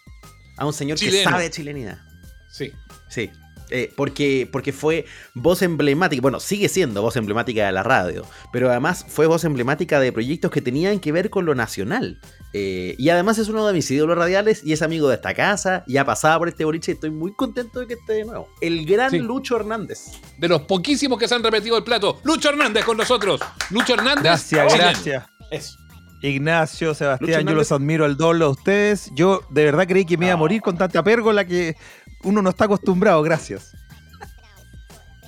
A 0.57 0.67
un 0.67 0.73
señor 0.73 0.99
que 0.99 1.07
sabe 1.25 1.43
de 1.45 1.51
chilenidad. 1.51 1.99
Sí. 2.53 2.73
Sí. 3.09 3.31
Eh, 3.75 3.91
porque, 3.97 4.47
porque 4.53 4.71
fue 4.71 5.07
voz 5.33 5.63
emblemática, 5.63 6.21
bueno, 6.21 6.41
sigue 6.41 6.69
siendo 6.69 7.01
voz 7.01 7.17
emblemática 7.17 7.65
de 7.65 7.73
la 7.73 7.83
radio, 7.83 8.27
pero 8.53 8.71
además 8.71 9.07
fue 9.09 9.27
voz 9.27 9.45
emblemática 9.45 9.99
de 9.99 10.13
proyectos 10.13 10.51
que 10.51 10.61
tenían 10.61 11.01
que 11.01 11.11
ver 11.11 11.31
con 11.31 11.47
lo 11.47 11.55
nacional. 11.55 12.21
Eh, 12.53 12.95
y 12.99 13.09
además 13.09 13.39
es 13.39 13.49
uno 13.49 13.67
de 13.67 13.73
mis 13.73 13.91
ídolos 13.91 14.19
radiales 14.19 14.63
y 14.63 14.75
es 14.75 14.83
amigo 14.83 15.09
de 15.09 15.15
esta 15.15 15.33
casa, 15.33 15.85
y 15.87 15.97
ha 15.97 16.05
pasado 16.05 16.41
por 16.41 16.49
este 16.49 16.67
boliche 16.67 16.93
y 16.93 16.95
estoy 16.95 17.11
muy 17.11 17.33
contento 17.35 17.81
de 17.81 17.87
que 17.87 17.95
esté 17.95 18.13
de 18.13 18.25
nuevo. 18.27 18.47
El 18.61 18.85
gran 18.85 19.11
Sí. 19.11 19.19
Lucho 19.19 19.57
Hernández. 19.57 20.11
De 20.39 20.49
los 20.49 20.63
poquísimos 20.63 21.19
que 21.19 21.27
se 21.27 21.35
han 21.35 21.43
repetido 21.43 21.79
el 21.79 21.85
plato. 21.85 22.21
Lucho 22.25 22.51
Hernández 22.51 22.85
con 22.85 22.99
nosotros. 22.99 23.41
Lucho 23.71 23.95
Hernández. 23.95 24.23
Gracias, 24.23 24.75
gracias. 24.75 25.25
Eso. 25.51 25.79
Ignacio, 26.23 26.95
Sebastián, 26.95 27.47
yo 27.47 27.55
los 27.55 27.73
admiro 27.73 28.05
al 28.05 28.17
doble 28.17 28.45
a 28.45 28.49
ustedes. 28.49 29.11
Yo 29.15 29.41
de 29.51 29.65
verdad 29.65 29.89
creí 29.89 30.05
que 30.05 30.17
me 30.17 30.27
iba 30.27 30.35
a 30.35 30.37
morir 30.37 30.63
con 30.63 30.79
tanta 30.79 31.03
pérgola 31.03 31.45
que 31.45 31.77
uno 32.25 32.43
no 32.43 32.51
está 32.51 32.65
acostumbrado. 32.67 33.23
Gracias. 33.23 33.73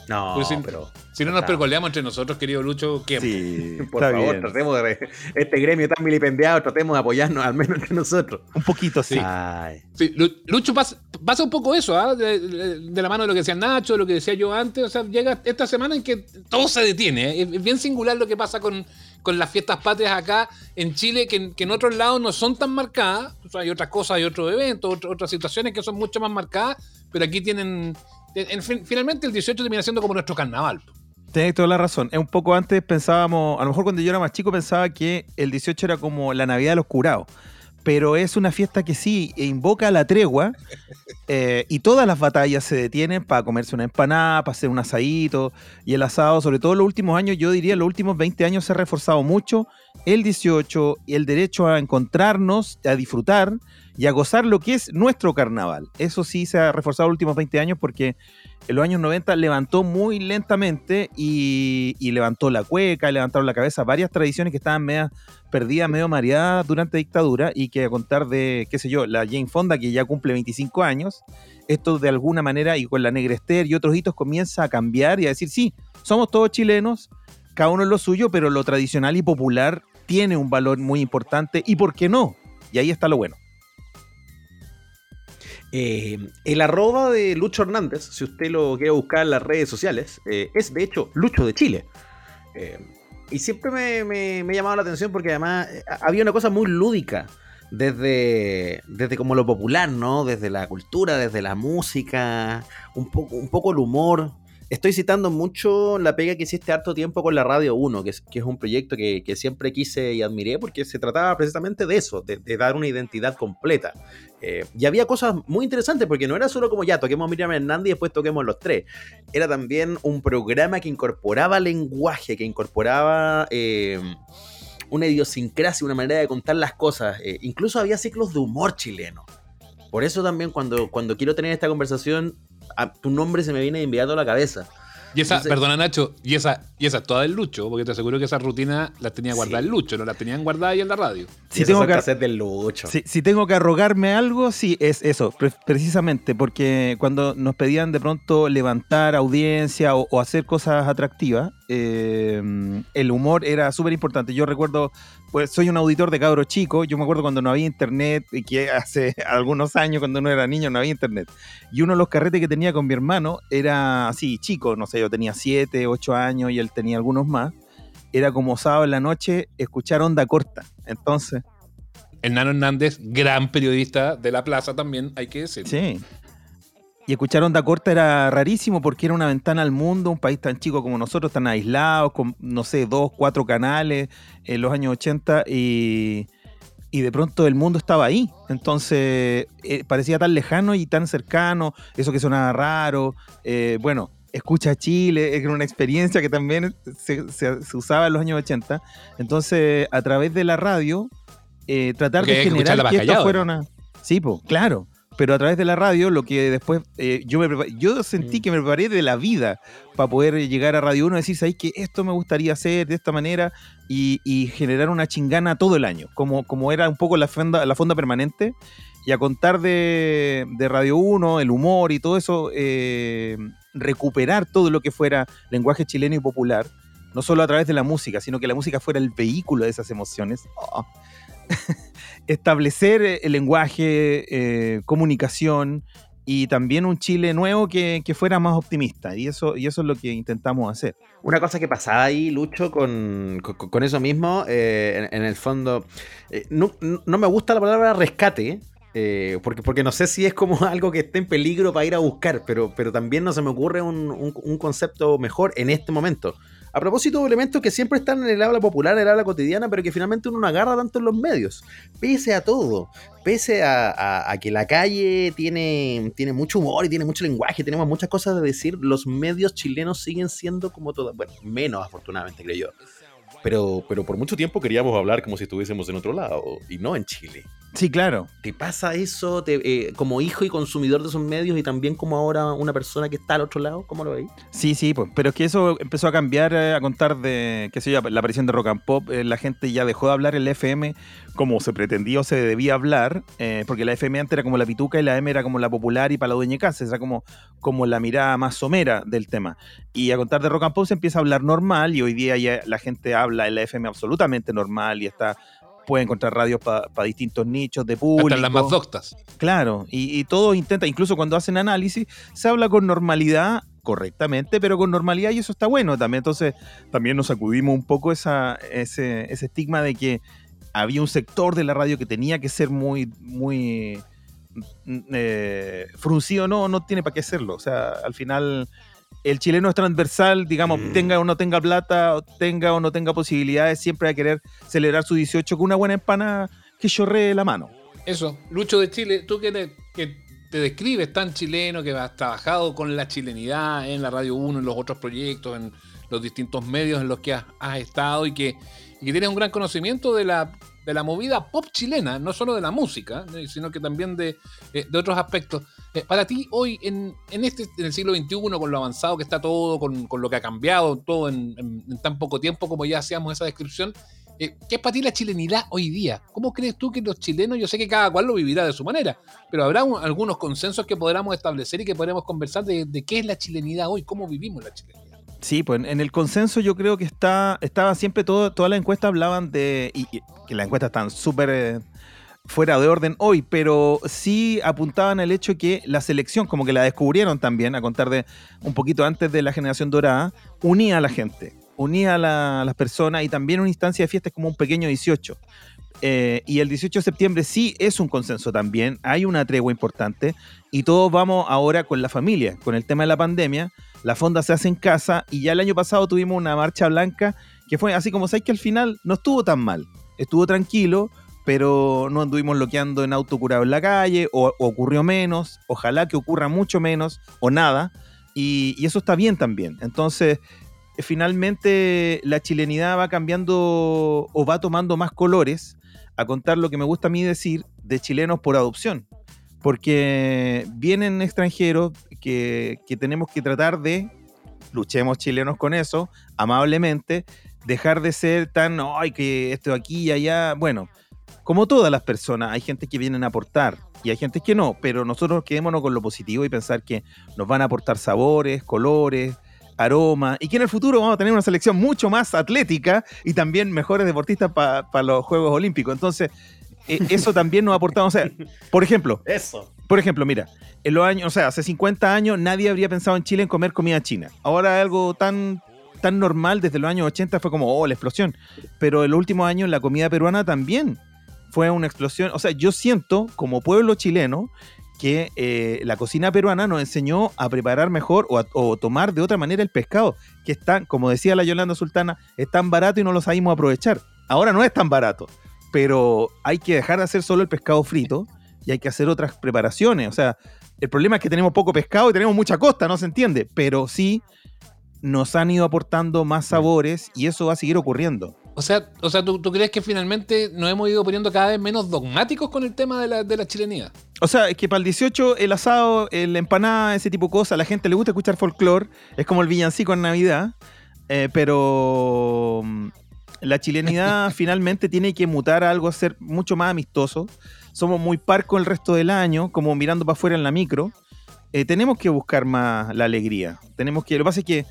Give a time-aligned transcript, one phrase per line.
[0.08, 1.46] No, Pues pero Si no nos Está.
[1.46, 3.20] pergoleamos entre nosotros, querido Lucho, ¿qué?
[3.20, 4.40] Sí, por está favor, bien.
[4.42, 4.98] tratemos de
[5.34, 8.40] este gremio tan vilipendiado, tratemos de apoyarnos al menos entre nosotros.
[8.54, 9.16] Un poquito, sí.
[9.22, 9.82] Ay.
[9.94, 12.14] Sí, Lu- Lucho pasa, pasa un poco eso, ¿ah?
[12.14, 14.52] de, de- de la mano de lo que decía Nacho, de lo que decía yo
[14.52, 14.84] antes.
[14.84, 17.30] O sea, llega esta semana en que todo se detiene.
[17.30, 17.42] ¿eh?
[17.42, 18.84] Es, es bien singular lo que pasa con,
[19.22, 22.70] con las fiestas patrias acá en Chile, que, que en otros lados no son tan
[22.70, 23.34] marcadas.
[23.46, 26.30] O sea, hay otras cosas, hay otros eventos, otro- otras situaciones que son mucho más
[26.30, 26.76] marcadas,
[27.12, 27.96] pero aquí tienen.
[28.34, 30.82] En fin, finalmente el 18 termina siendo como nuestro carnaval.
[31.32, 32.08] Tienes toda la razón.
[32.12, 35.26] Es un poco antes pensábamos, a lo mejor cuando yo era más chico pensaba que
[35.36, 37.26] el 18 era como la Navidad de los curados.
[37.82, 40.52] Pero es una fiesta que sí invoca la tregua
[41.28, 45.52] eh, y todas las batallas se detienen para comerse una empanada, para hacer un asadito
[45.84, 48.64] y el asado, sobre todo en los últimos años, yo diría los últimos 20 años
[48.64, 49.66] se ha reforzado mucho
[50.04, 53.54] el 18 y el derecho a encontrarnos, a disfrutar
[53.96, 55.88] y a gozar lo que es nuestro carnaval.
[55.98, 58.16] Eso sí se ha reforzado los últimos 20 años porque
[58.66, 63.85] en los años 90 levantó muy lentamente y, y levantó la cueca, levantaron la cabeza
[63.85, 65.11] varias tradiciones que estaban medio
[65.50, 69.24] perdidas, medio mareadas durante la dictadura y que a contar de, qué sé yo, la
[69.24, 71.22] Jane Fonda que ya cumple 25 años,
[71.68, 75.26] esto de alguna manera y con la Negrester y otros hitos comienza a cambiar y
[75.26, 77.09] a decir, sí, somos todos chilenos,
[77.54, 81.62] cada uno es lo suyo, pero lo tradicional y popular tiene un valor muy importante
[81.66, 82.36] y por qué no.
[82.72, 83.36] Y ahí está lo bueno.
[85.72, 90.20] Eh, el arroba de Lucho Hernández, si usted lo quiere buscar en las redes sociales,
[90.30, 91.84] eh, es de hecho Lucho de Chile.
[92.54, 92.78] Eh,
[93.30, 95.68] y siempre me, me, me, ha llamado la atención porque además
[96.00, 97.26] había una cosa muy lúdica
[97.70, 100.24] desde, desde como lo popular, ¿no?
[100.24, 102.64] Desde la cultura, desde la música,
[102.94, 104.32] un poco, un poco el humor.
[104.70, 108.22] Estoy citando mucho la pega que hiciste harto tiempo con la Radio 1, que es,
[108.44, 112.74] un proyecto que, siempre quise y admiré porque se trataba precisamente de eso, de, dar
[112.74, 113.92] una identidad completa.
[114.40, 117.88] Eh, y había cosas muy interesantes porque no era solo como ya toquemos Miriam Hernández
[117.88, 118.85] y después toquemos los tres.
[119.33, 124.00] Era también un programa que incorporaba lenguaje, que incorporaba eh,
[124.88, 127.20] una idiosincrasia, una manera de contar las cosas.
[127.22, 129.27] Eh, incluso había ciclos de humor chileno.
[129.90, 132.37] Por eso también cuando, cuando quiero tener esta conversación,
[132.77, 134.68] a, tu nombre se me viene de inmediato a la cabeza.
[135.14, 138.18] Y esa, Entonces, perdona Nacho, y esa, y esa toda del Lucho, porque te aseguro
[138.18, 139.66] que esa rutina la tenía guardada sí.
[139.66, 141.29] el Lucho, no la tenían guardada ahí en la radio.
[141.50, 142.88] Si tengo que hacer del Lucho.
[142.88, 147.92] Si, si, tengo que arrogarme algo, sí, es eso, pre precisamente, porque cuando nos pedían
[147.92, 154.35] de pronto levantar audiencia o, o hacer cosas atractivas, eh, el humor era súper importante.
[154.35, 154.90] Yo recuerdo,
[155.34, 158.44] pues soy un auditor de cabro chico, yo me acuerdo cuando no había internet, y
[158.44, 161.28] que hace algunos años cuando no era niño no había internet.
[161.72, 165.00] Y uno de los carretes que tenía con mi hermano era así, chico, no sé,
[165.00, 167.52] yo tenía 7, 8 años y él tenía algunos más.
[168.12, 170.62] Era como sábado en la noche escuchar onda corta.
[170.86, 171.42] Entonces...
[172.22, 175.66] Nano Hernández, gran periodista de la plaza también, hay que decir.
[175.66, 176.00] Sí.
[177.06, 180.58] Y escuchar onda corta era rarísimo porque era una ventana al mundo, un país tan
[180.58, 184.08] chico como nosotros, tan aislados, con, no sé, dos, cuatro canales
[184.44, 186.26] en los años 80 y,
[186.90, 188.30] y de pronto el mundo estaba ahí.
[188.48, 193.14] Entonces eh, parecía tan lejano y tan cercano, eso que sonaba raro.
[193.44, 198.22] Eh, bueno, escucha Chile, era una experiencia que también se, se, se, usaba en los
[198.22, 198.80] años 80.
[199.18, 201.10] Entonces, a través de la radio,
[201.66, 203.60] eh, tratar Porque de generar que, que esto fuera una...
[204.00, 204.86] Sí, pues, claro
[205.16, 208.50] pero a través de la radio, lo que después eh, yo, me yo sentí que
[208.50, 209.61] me preparé de la vida
[209.96, 212.94] para poder llegar a Radio 1 y decir, ¿sabéis que esto me gustaría hacer de
[212.94, 213.53] esta manera?
[213.88, 217.66] Y, y, generar una chingana todo el año, como, como era un poco la fonda,
[217.66, 218.55] la fonda permanente.
[219.07, 223.37] Y a contar de, de Radio 1, el humor y todo eso, eh,
[223.74, 226.66] recuperar todo lo que fuera lenguaje chileno y popular,
[227.14, 229.70] no solo a través de la música, sino que la música fuera el vehículo de
[229.70, 230.44] esas emociones.
[230.57, 230.87] Oh.
[232.26, 235.84] establecer el lenguaje, eh, comunicación
[236.26, 239.16] y también un Chile nuevo que, que, fuera más optimista.
[239.16, 240.96] Y eso, y eso es lo que intentamos hacer.
[241.22, 245.84] Una cosa que pasaba ahí, Lucho, con, con, eso mismo, eh, en, el fondo,
[246.30, 248.60] eh, no, no, me gusta la palabra rescate.
[248.96, 251.96] Eh, porque, porque no sé si es como algo que esté en peligro para ir
[251.96, 255.90] a buscar, pero, pero también no se me ocurre un, un concepto mejor en este
[255.90, 256.37] momento.
[256.74, 259.68] A propósito de elementos que siempre están en el habla popular, en el habla cotidiana,
[259.68, 261.62] pero que finalmente uno no agarra tanto en los medios.
[262.00, 262.90] Pese a todo,
[263.22, 268.08] pese a, que la calle tiene, tiene mucho humor y tiene mucho lenguaje, tenemos muchas
[268.08, 272.68] cosas de decir, los medios chilenos siguen siendo como todas, bueno, menos afortunadamente creo yo.
[273.44, 276.96] Pero, pero por mucho tiempo queríamos hablar como si estuviésemos en otro lado y no
[276.96, 277.44] en Chile.
[277.74, 278.28] Sí, claro.
[278.40, 282.16] ¿Te pasa eso te, eh, como hijo y consumidor de esos medios y también como
[282.16, 283.84] ahora una persona que está al otro lado?
[283.87, 284.30] ¿Cómo lo veis?
[284.50, 287.80] Sí, sí, pues, pero es que eso empezó a cambiar eh, a contar de, qué
[287.80, 289.10] sé yo, la aparición de rock and pop.
[289.10, 290.94] Eh, la gente ya dejó de hablar el FM
[291.34, 293.24] como se pretendía o se debía hablar,
[293.66, 296.12] porque la FM antes era como la pituca y la M era como la popular
[296.12, 297.24] y para la dueña casa, era como,
[297.58, 299.56] como la mirada más somera del tema.
[299.92, 302.37] Y a contar de rock and pop se empieza a hablar normal y hoy día
[302.37, 305.37] ya la gente habla en la FM absolutamente normal y está
[305.86, 308.28] puede encontrar radios para pa distintos nichos de público.
[308.28, 309.16] Hasta las más doctas.
[309.36, 314.76] Claro, y, y todos intentan, incluso cuando hacen análisis, se habla con normalidad, correctamente, pero
[314.76, 316.18] con normalidad y eso está bueno también.
[316.18, 316.54] Entonces,
[316.90, 320.20] también nos sacudimos un poco esa, ese, ese estigma de que
[320.72, 324.02] había un sector de la radio que tenía que ser muy, muy
[325.12, 327.54] eh, fruncido, no, no tiene para qué serlo.
[327.54, 328.68] O sea, al final
[329.22, 330.92] el chileno es transversal, digamos, Mm.
[330.92, 334.42] tenga o no tenga plata, o tenga o no tenga posibilidades, siempre va a querer
[334.68, 337.70] celebrar su 18 con una buena empana que chorree la mano.
[338.05, 340.16] Eso, Lucho de Chile, tú que te, que
[340.50, 344.64] te describes tan chileno, que has trabajado con la chilenidad en la Radio 1, en
[344.64, 345.72] los otros proyectos, en
[346.11, 348.57] los distintos medios en los que has, has estado y que,
[349.00, 350.53] y que tienes un gran conocimiento de la,
[350.85, 354.37] de la movida pop chilena, no solo de la música, sino que también de,
[354.74, 355.62] eh, de otros aspectos.
[355.94, 359.22] Eh, para ti, hoy, en, en, este, en el siglo XXI, con lo avanzado que
[359.22, 361.54] está todo, con, con lo que ha cambiado todo en,
[362.02, 363.94] tan poco tiempo como ya hacíamos esa descripción,
[364.38, 366.20] eh, ¿Qué es para ti la chilenidad hoy día?
[366.33, 368.83] ¿Cómo crees tú que los chilenos, yo sé que cada cual lo vivirá de su
[368.83, 369.16] manera,
[369.48, 373.26] pero habrá un- algunos consensos que podamos establecer y que podremos conversar de, qué es
[373.26, 375.20] la chilenidad hoy, cómo vivimos la chilenidad?
[375.40, 379.09] Sí, pues en el consenso yo creo que está, estaba siempre todo, todas las encuestas
[379.09, 381.80] hablaban de, y, y que las encuestas están súper eh,
[382.46, 386.83] fuera de orden hoy, pero sí apuntaban al hecho que la selección, como que la
[386.83, 388.26] descubrieron también, a contar de
[388.61, 392.74] un poquito antes de la generación dorada, unía a la gente, unía a, la- las
[392.74, 395.37] personas y también una instancia de fiesta es como un pequeño 18.
[396.02, 400.35] Eh, y el 18 de septiembre sí es un consenso también, hay una tregua importante
[400.70, 404.42] y todos vamos ahora con la familia, con el tema de la pandemia, la fonda
[404.42, 407.37] se hace en casa y ya el año pasado tuvimos una marcha blanca
[407.68, 409.87] que fue así como sabéis que al final no estuvo tan mal,
[410.18, 411.11] estuvo tranquilo,
[411.44, 416.16] pero no anduvimos bloqueando en auto curado en la calle o, ocurrió menos, ojalá que
[416.16, 417.92] ocurra mucho menos o nada
[418.35, 419.78] y, eso está bien también.
[419.80, 420.40] Entonces,
[420.98, 425.76] finalmente la chilenidad va cambiando o va tomando más colores
[426.16, 429.07] a contar lo que me gusta a mí decir de chilenos por adopción.
[429.62, 434.11] Porque vienen extranjeros que, que tenemos que tratar de,
[434.72, 437.24] luchemos chilenos con eso, amablemente,
[437.64, 440.54] dejar de ser tan, ay, que esto aquí y allá.
[440.54, 440.88] Bueno,
[441.42, 444.76] como todas las personas, hay gente que vienen a aportar y hay gente que no,
[444.80, 447.04] pero nosotros quedémonos con lo positivo y pensar que
[447.36, 449.36] nos van a aportar sabores, colores,
[449.76, 453.34] aroma y que en el futuro vamos a tener una selección mucho más atlética y
[453.34, 455.94] también mejores deportistas para los Juegos Olímpicos.
[455.94, 456.30] Entonces,
[456.86, 458.30] eh, eso también nos ha aportado, o sea,
[458.70, 459.72] por ejemplo, Eso.
[459.88, 460.48] por ejemplo, mira,
[460.84, 463.72] en los años, o sea, hace 50 años nadie habría pensado en Chile en comer
[463.72, 464.28] comida china.
[464.42, 465.62] Ahora algo tan
[466.02, 468.36] tan normal desde los años 80 fue como, oh, la explosión.
[468.78, 470.98] Pero en los últimos años la comida peruana también
[471.54, 472.32] fue una explosión.
[472.34, 474.50] O sea, yo siento como pueblo chileno
[474.98, 479.22] que eh, la cocina peruana nos enseñó a preparar mejor o, a- o tomar de
[479.22, 483.00] otra manera el pescado, que es tan, como decía la Yolanda Sultana, es tan barato
[483.00, 484.00] y no lo sabemos aprovechar.
[484.28, 485.26] Ahora no es tan barato,
[485.72, 488.26] pero hay que dejar de hacer solo el pescado frito
[488.66, 490.08] y hay que hacer otras preparaciones.
[490.08, 490.36] O sea,
[490.80, 493.86] el problema es que tenemos poco pescado y tenemos mucha costa, no se entiende, pero
[493.86, 494.22] sí
[495.02, 498.36] nos han ido aportando más sabores y eso va a seguir ocurriendo.
[498.54, 501.60] O sea, o sea ¿tú, tú crees que finalmente nos hemos ido poniendo cada vez
[501.60, 503.92] menos dogmáticos con el tema de la, de la chilenidad?
[504.20, 507.52] O sea, es que para el 18 el asado, la empanada, ese tipo de cosas,
[507.52, 510.54] a la gente le gusta escuchar folclore, es como el villancico en Navidad,
[511.08, 512.88] eh, pero mm,
[513.40, 517.26] la chilenidad finalmente tiene que mutar a algo a ser mucho más amistoso.
[517.72, 520.92] Somos muy parco el resto del año, como mirando para afuera en la micro.
[521.52, 523.58] Eh, tenemos que buscar más la alegría.
[523.76, 524.66] Tenemos que, lo que pasa es que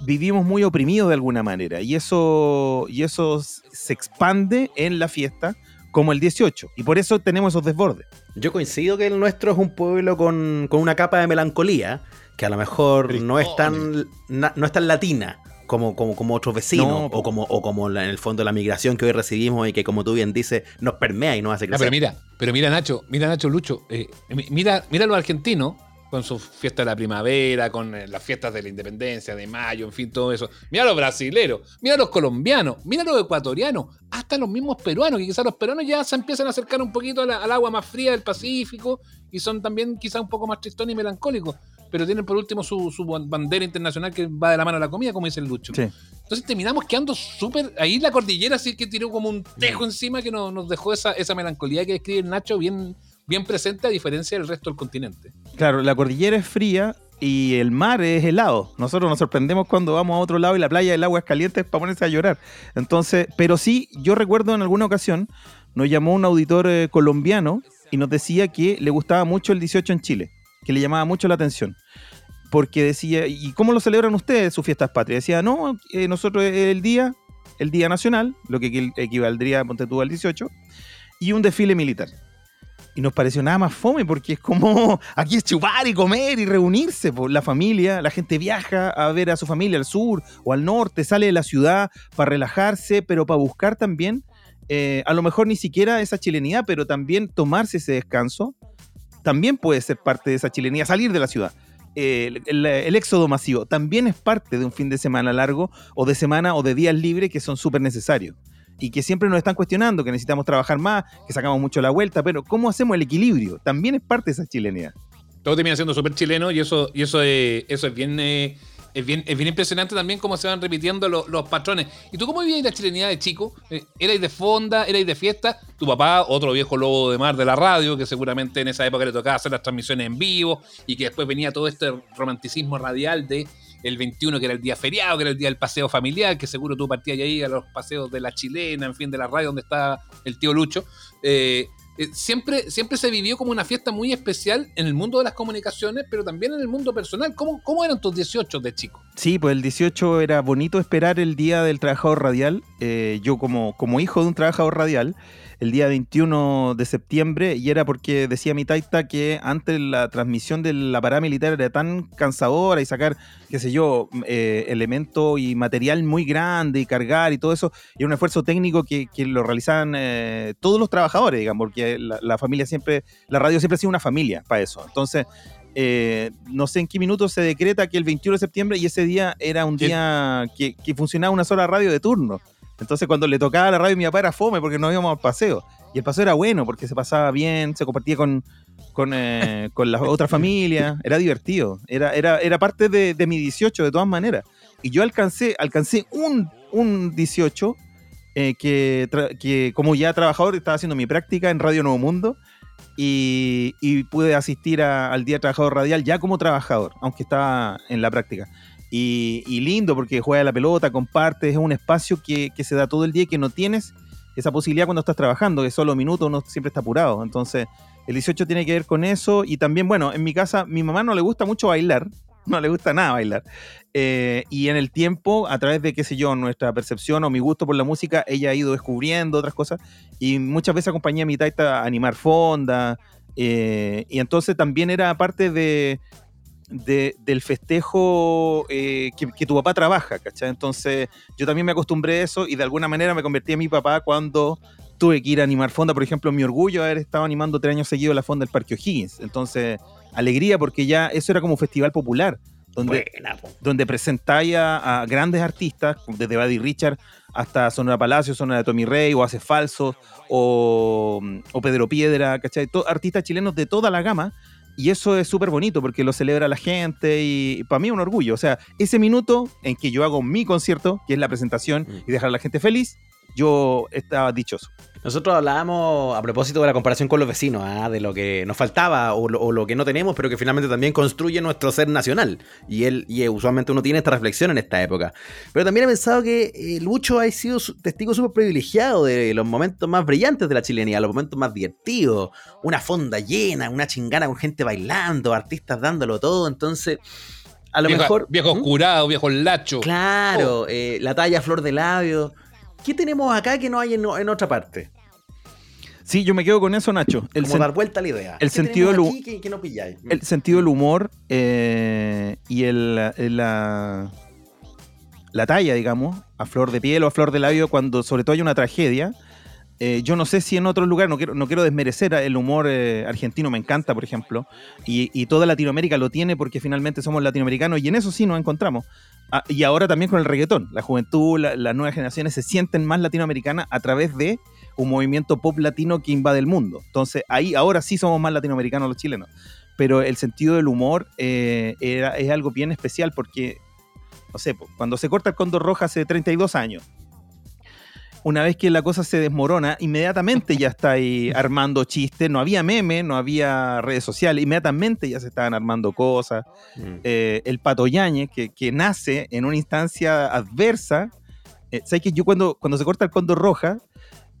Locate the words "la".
4.98-5.08, 17.88-18.04, 18.44-18.52, 26.86-26.96, 28.62-28.68, 37.26-37.42, 44.56-44.64, 44.80-44.88, 47.98-48.10, 55.82-55.94, 60.58-60.68, 71.28-71.34, 87.30-87.42, 88.02-88.10, 91.32-91.44, 101.20-101.28, 111.80-111.90, 122.64-122.72, 127.44-127.54, 138.20-138.32, 139.18-139.26, 159.80-160.08, 160.72-161.00, 171.98-172.18, 172.22-172.38, 173.28-173.38, 183.70-183.78, 208.02-208.10, 210.44-210.52, 227.74-227.84, 248.14-248.22, 263.90-264.02, 266.46-266.54, 271.18-271.26, 272.30-272.38, 276.66-276.72, 290.56-290.62, 301.00-301.14, 308.02-308.08, 313.36-314.10, 315.32-315.46, 330.72-330.82, 331.38-331.54, 348.68-348.82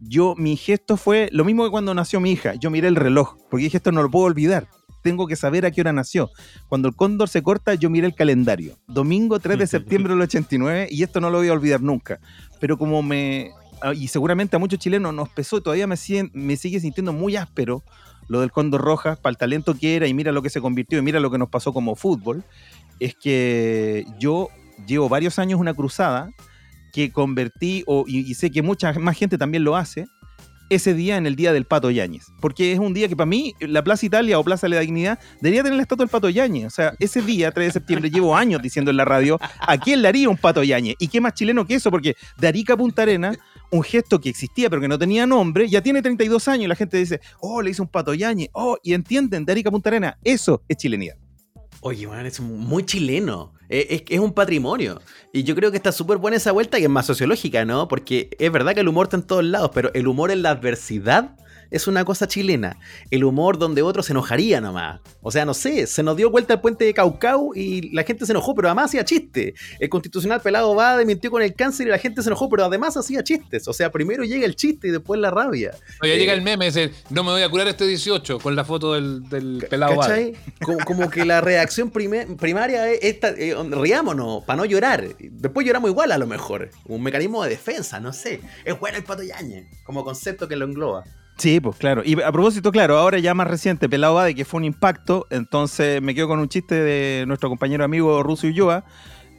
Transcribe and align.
yo, 0.00 0.34
mi 0.36 0.56
gesto 0.56 0.96
fue 0.96 1.28
lo 1.32 1.44
mismo 1.44 1.64
que 1.64 1.70
cuando 1.70 1.94
nació 1.94 2.20
mi 2.20 2.30
hija. 2.30 2.54
Yo 2.54 2.70
miré 2.70 2.88
el 2.88 2.96
reloj, 2.96 3.36
porque 3.50 3.64
dije, 3.64 3.78
esto 3.78 3.90
no 3.90 4.02
lo 4.02 4.10
puedo 4.10 4.26
olvidar. 4.26 4.68
Tengo 5.02 5.26
que 5.26 5.36
saber 5.36 5.64
a 5.64 5.70
qué 5.70 5.80
hora 5.80 5.92
nació. 5.92 6.30
Cuando 6.68 6.88
el 6.88 6.94
cóndor 6.94 7.28
se 7.28 7.42
corta, 7.42 7.74
yo 7.74 7.88
miré 7.88 8.06
el 8.06 8.14
calendario. 8.14 8.76
Domingo 8.86 9.38
3 9.38 9.58
de 9.58 9.66
septiembre 9.78 10.12
del 10.12 10.22
89, 10.22 10.88
y 10.90 11.02
esto 11.02 11.20
no 11.20 11.30
lo 11.30 11.38
voy 11.38 11.48
a 11.48 11.52
olvidar 11.52 11.80
nunca. 11.80 12.20
Pero 12.60 12.76
como 12.76 13.02
me... 13.02 13.50
ah, 13.82 13.94
Y 13.94 14.08
seguramente 14.08 14.56
a 14.56 14.58
muchos 14.58 14.78
chilenos 14.78 15.14
nos 15.14 15.28
pesó, 15.28 15.60
todavía 15.60 15.86
me, 15.86 15.96
me 16.32 16.56
sigue 16.56 16.80
sintiendo 16.80 17.12
muy 17.12 17.36
áspero 17.36 17.82
lo 18.28 18.40
del 18.40 18.52
cóndor 18.52 18.82
roja, 18.82 19.16
para 19.16 19.30
el 19.30 19.36
talento 19.38 19.74
que 19.74 19.96
era, 19.96 20.06
y 20.06 20.14
mira 20.14 20.32
lo 20.32 20.42
que 20.42 20.50
se 20.50 20.60
convirtió, 20.60 20.98
y 20.98 21.02
mira 21.02 21.18
lo 21.18 21.30
que 21.30 21.38
nos 21.38 21.48
pasó 21.48 21.72
como 21.72 21.96
fútbol, 21.96 22.44
es 23.00 23.14
que 23.14 24.04
yo 24.18 24.48
llevo 24.86 25.08
varios 25.08 25.38
años 25.38 25.58
una 25.58 25.72
cruzada 25.72 26.30
que 26.92 27.10
convertí, 27.10 27.84
o, 27.86 28.04
y, 28.06 28.18
y 28.30 28.34
sé 28.34 28.50
que 28.50 28.62
mucha 28.62 28.92
más 28.94 29.16
gente 29.16 29.38
también 29.38 29.64
lo 29.64 29.76
hace, 29.76 30.06
ese 30.68 30.94
día 30.94 31.16
en 31.16 31.26
el 31.26 31.36
día 31.36 31.52
del 31.52 31.64
Pato 31.64 31.90
Yáñez. 31.90 32.26
Porque 32.40 32.72
es 32.72 32.78
un 32.78 32.94
día 32.94 33.08
que 33.08 33.16
para 33.16 33.26
mí, 33.26 33.54
la 33.60 33.82
Plaza 33.82 34.06
Italia 34.06 34.38
o 34.38 34.44
Plaza 34.44 34.66
de 34.66 34.74
la 34.74 34.80
Dignidad, 34.80 35.18
debería 35.40 35.62
tener 35.62 35.76
la 35.76 35.82
estatua 35.82 36.04
del 36.04 36.10
Pato 36.10 36.28
Yáñez. 36.28 36.66
O 36.66 36.70
sea, 36.70 36.94
ese 36.98 37.22
día, 37.22 37.50
3 37.50 37.68
de 37.68 37.72
septiembre, 37.72 38.10
llevo 38.10 38.36
años 38.36 38.62
diciendo 38.62 38.90
en 38.90 38.96
la 38.96 39.04
radio, 39.04 39.38
¿a 39.60 39.78
quién 39.78 40.02
le 40.02 40.08
haría 40.08 40.28
un 40.28 40.36
Pato 40.36 40.62
Yáñez? 40.62 40.96
¿Y 40.98 41.08
qué 41.08 41.20
más 41.20 41.34
chileno 41.34 41.66
que 41.66 41.74
eso? 41.74 41.90
Porque 41.90 42.16
de 42.36 42.48
Arica 42.48 42.74
a 42.74 42.76
Punta 42.76 43.02
Arena, 43.02 43.32
un 43.70 43.82
gesto 43.82 44.20
que 44.20 44.28
existía 44.28 44.70
pero 44.70 44.80
que 44.80 44.88
no 44.88 44.98
tenía 44.98 45.26
nombre, 45.26 45.68
ya 45.68 45.82
tiene 45.82 46.02
32 46.02 46.48
años 46.48 46.64
y 46.64 46.68
la 46.68 46.76
gente 46.76 46.96
dice, 46.96 47.20
oh, 47.40 47.62
le 47.62 47.70
hizo 47.70 47.82
un 47.82 47.88
Pato 47.88 48.14
Yáñez, 48.14 48.48
oh, 48.52 48.76
y 48.82 48.94
entienden, 48.94 49.44
de 49.44 49.52
Arica 49.52 49.68
a 49.68 49.72
Punta 49.72 49.90
Arena, 49.90 50.18
eso 50.24 50.62
es 50.68 50.76
chilenidad. 50.76 51.16
Oye, 51.80 52.06
man, 52.06 52.26
es 52.26 52.40
muy 52.40 52.84
chileno. 52.84 53.52
Eh, 53.68 53.86
Es, 53.90 54.02
es 54.08 54.20
un 54.20 54.32
patrimonio. 54.32 55.00
Y 55.32 55.44
yo 55.44 55.54
creo 55.54 55.70
que 55.70 55.76
está 55.76 55.92
súper 55.92 56.18
buena 56.18 56.36
esa 56.36 56.52
vuelta, 56.52 56.78
que 56.78 56.84
es 56.84 56.90
más 56.90 57.06
sociológica, 57.06 57.64
¿no? 57.64 57.88
Porque 57.88 58.30
es 58.38 58.50
verdad 58.52 58.74
que 58.74 58.80
el 58.80 58.88
humor 58.88 59.06
está 59.06 59.16
en 59.16 59.22
todos 59.24 59.44
lados, 59.44 59.70
pero 59.74 59.92
el 59.94 60.06
humor 60.06 60.30
en 60.30 60.42
la 60.42 60.50
adversidad 60.50 61.36
es 61.70 61.86
una 61.86 62.04
cosa 62.04 62.26
chilena. 62.28 62.78
El 63.10 63.24
humor 63.24 63.58
donde 63.58 63.82
otro 63.82 64.02
se 64.02 64.12
enojaría 64.12 64.60
nomás. 64.60 65.00
O 65.22 65.30
sea, 65.30 65.44
no 65.44 65.54
sé, 65.54 65.86
se 65.86 66.02
nos 66.02 66.16
dio 66.16 66.30
vuelta 66.30 66.54
el 66.54 66.60
puente 66.60 66.84
de 66.84 66.94
Caucau 66.94 67.52
y 67.54 67.90
la 67.92 68.04
gente 68.04 68.26
se 68.26 68.32
enojó, 68.32 68.54
pero 68.54 68.68
además 68.68 68.86
hacía 68.86 69.04
chiste. 69.04 69.54
El 69.78 69.88
constitucional 69.88 70.40
pelado 70.40 70.74
va, 70.74 70.96
mintió 71.04 71.30
con 71.30 71.42
el 71.42 71.54
cáncer 71.54 71.86
y 71.86 71.90
la 71.90 71.98
gente 71.98 72.22
se 72.22 72.28
enojó, 72.28 72.48
pero 72.48 72.64
además 72.64 72.96
hacía 72.96 73.22
chistes. 73.22 73.68
O 73.68 73.72
sea, 73.72 73.90
primero 73.90 74.24
llega 74.24 74.44
el 74.46 74.56
chiste 74.56 74.88
y 74.88 74.90
después 74.90 75.20
la 75.20 75.30
rabia. 75.30 75.72
Oye, 76.02 76.14
Eh, 76.14 76.18
llega 76.18 76.32
el 76.32 76.42
meme, 76.42 76.66
ese, 76.68 76.92
no 77.10 77.24
me 77.24 77.32
voy 77.32 77.42
a 77.42 77.48
curar 77.48 77.68
este 77.68 77.86
18 77.86 78.38
con 78.38 78.56
la 78.56 78.64
foto 78.64 78.94
del, 78.94 79.28
del 79.28 79.66
pelado. 79.68 79.98
¿Cachai? 79.98 80.34
Como, 80.62 80.78
como 80.84 81.10
que 81.10 81.24
la 81.24 81.40
reacción 81.40 81.90
primaria 81.90 82.90
es 82.90 82.98
esta, 83.02 83.30
eh, 83.30 83.54
riámonos, 83.70 84.44
para 84.44 84.58
no 84.58 84.64
llorar. 84.64 85.04
Después 85.18 85.66
lloramos 85.66 85.90
igual 85.90 86.12
a 86.12 86.18
lo 86.18 86.26
mejor. 86.26 86.70
Un 86.86 87.02
mecanismo 87.02 87.42
de 87.42 87.50
defensa, 87.50 88.00
no 88.00 88.12
sé. 88.12 88.40
Es 88.64 88.78
bueno 88.78 88.98
el 88.98 89.04
pato 89.04 89.22
Yañez, 89.22 89.66
como 89.84 90.04
concepto 90.04 90.48
que 90.48 90.56
lo 90.56 90.64
engloba. 90.64 91.04
Sí, 91.38 91.60
pues 91.60 91.76
claro. 91.76 92.02
Y 92.04 92.20
a 92.20 92.32
propósito, 92.32 92.72
claro, 92.72 92.98
ahora 92.98 93.18
ya 93.20 93.32
más 93.32 93.46
reciente, 93.46 93.88
Pelado 93.88 94.14
Bade, 94.14 94.34
que 94.34 94.44
fue 94.44 94.58
un 94.58 94.64
impacto, 94.64 95.26
entonces 95.30 96.02
me 96.02 96.14
quedo 96.14 96.26
con 96.28 96.40
un 96.40 96.48
chiste 96.48 96.74
de 96.74 97.24
nuestro 97.26 97.48
compañero 97.48 97.84
amigo 97.84 98.22
Russo 98.24 98.48
Ulloa, 98.48 98.84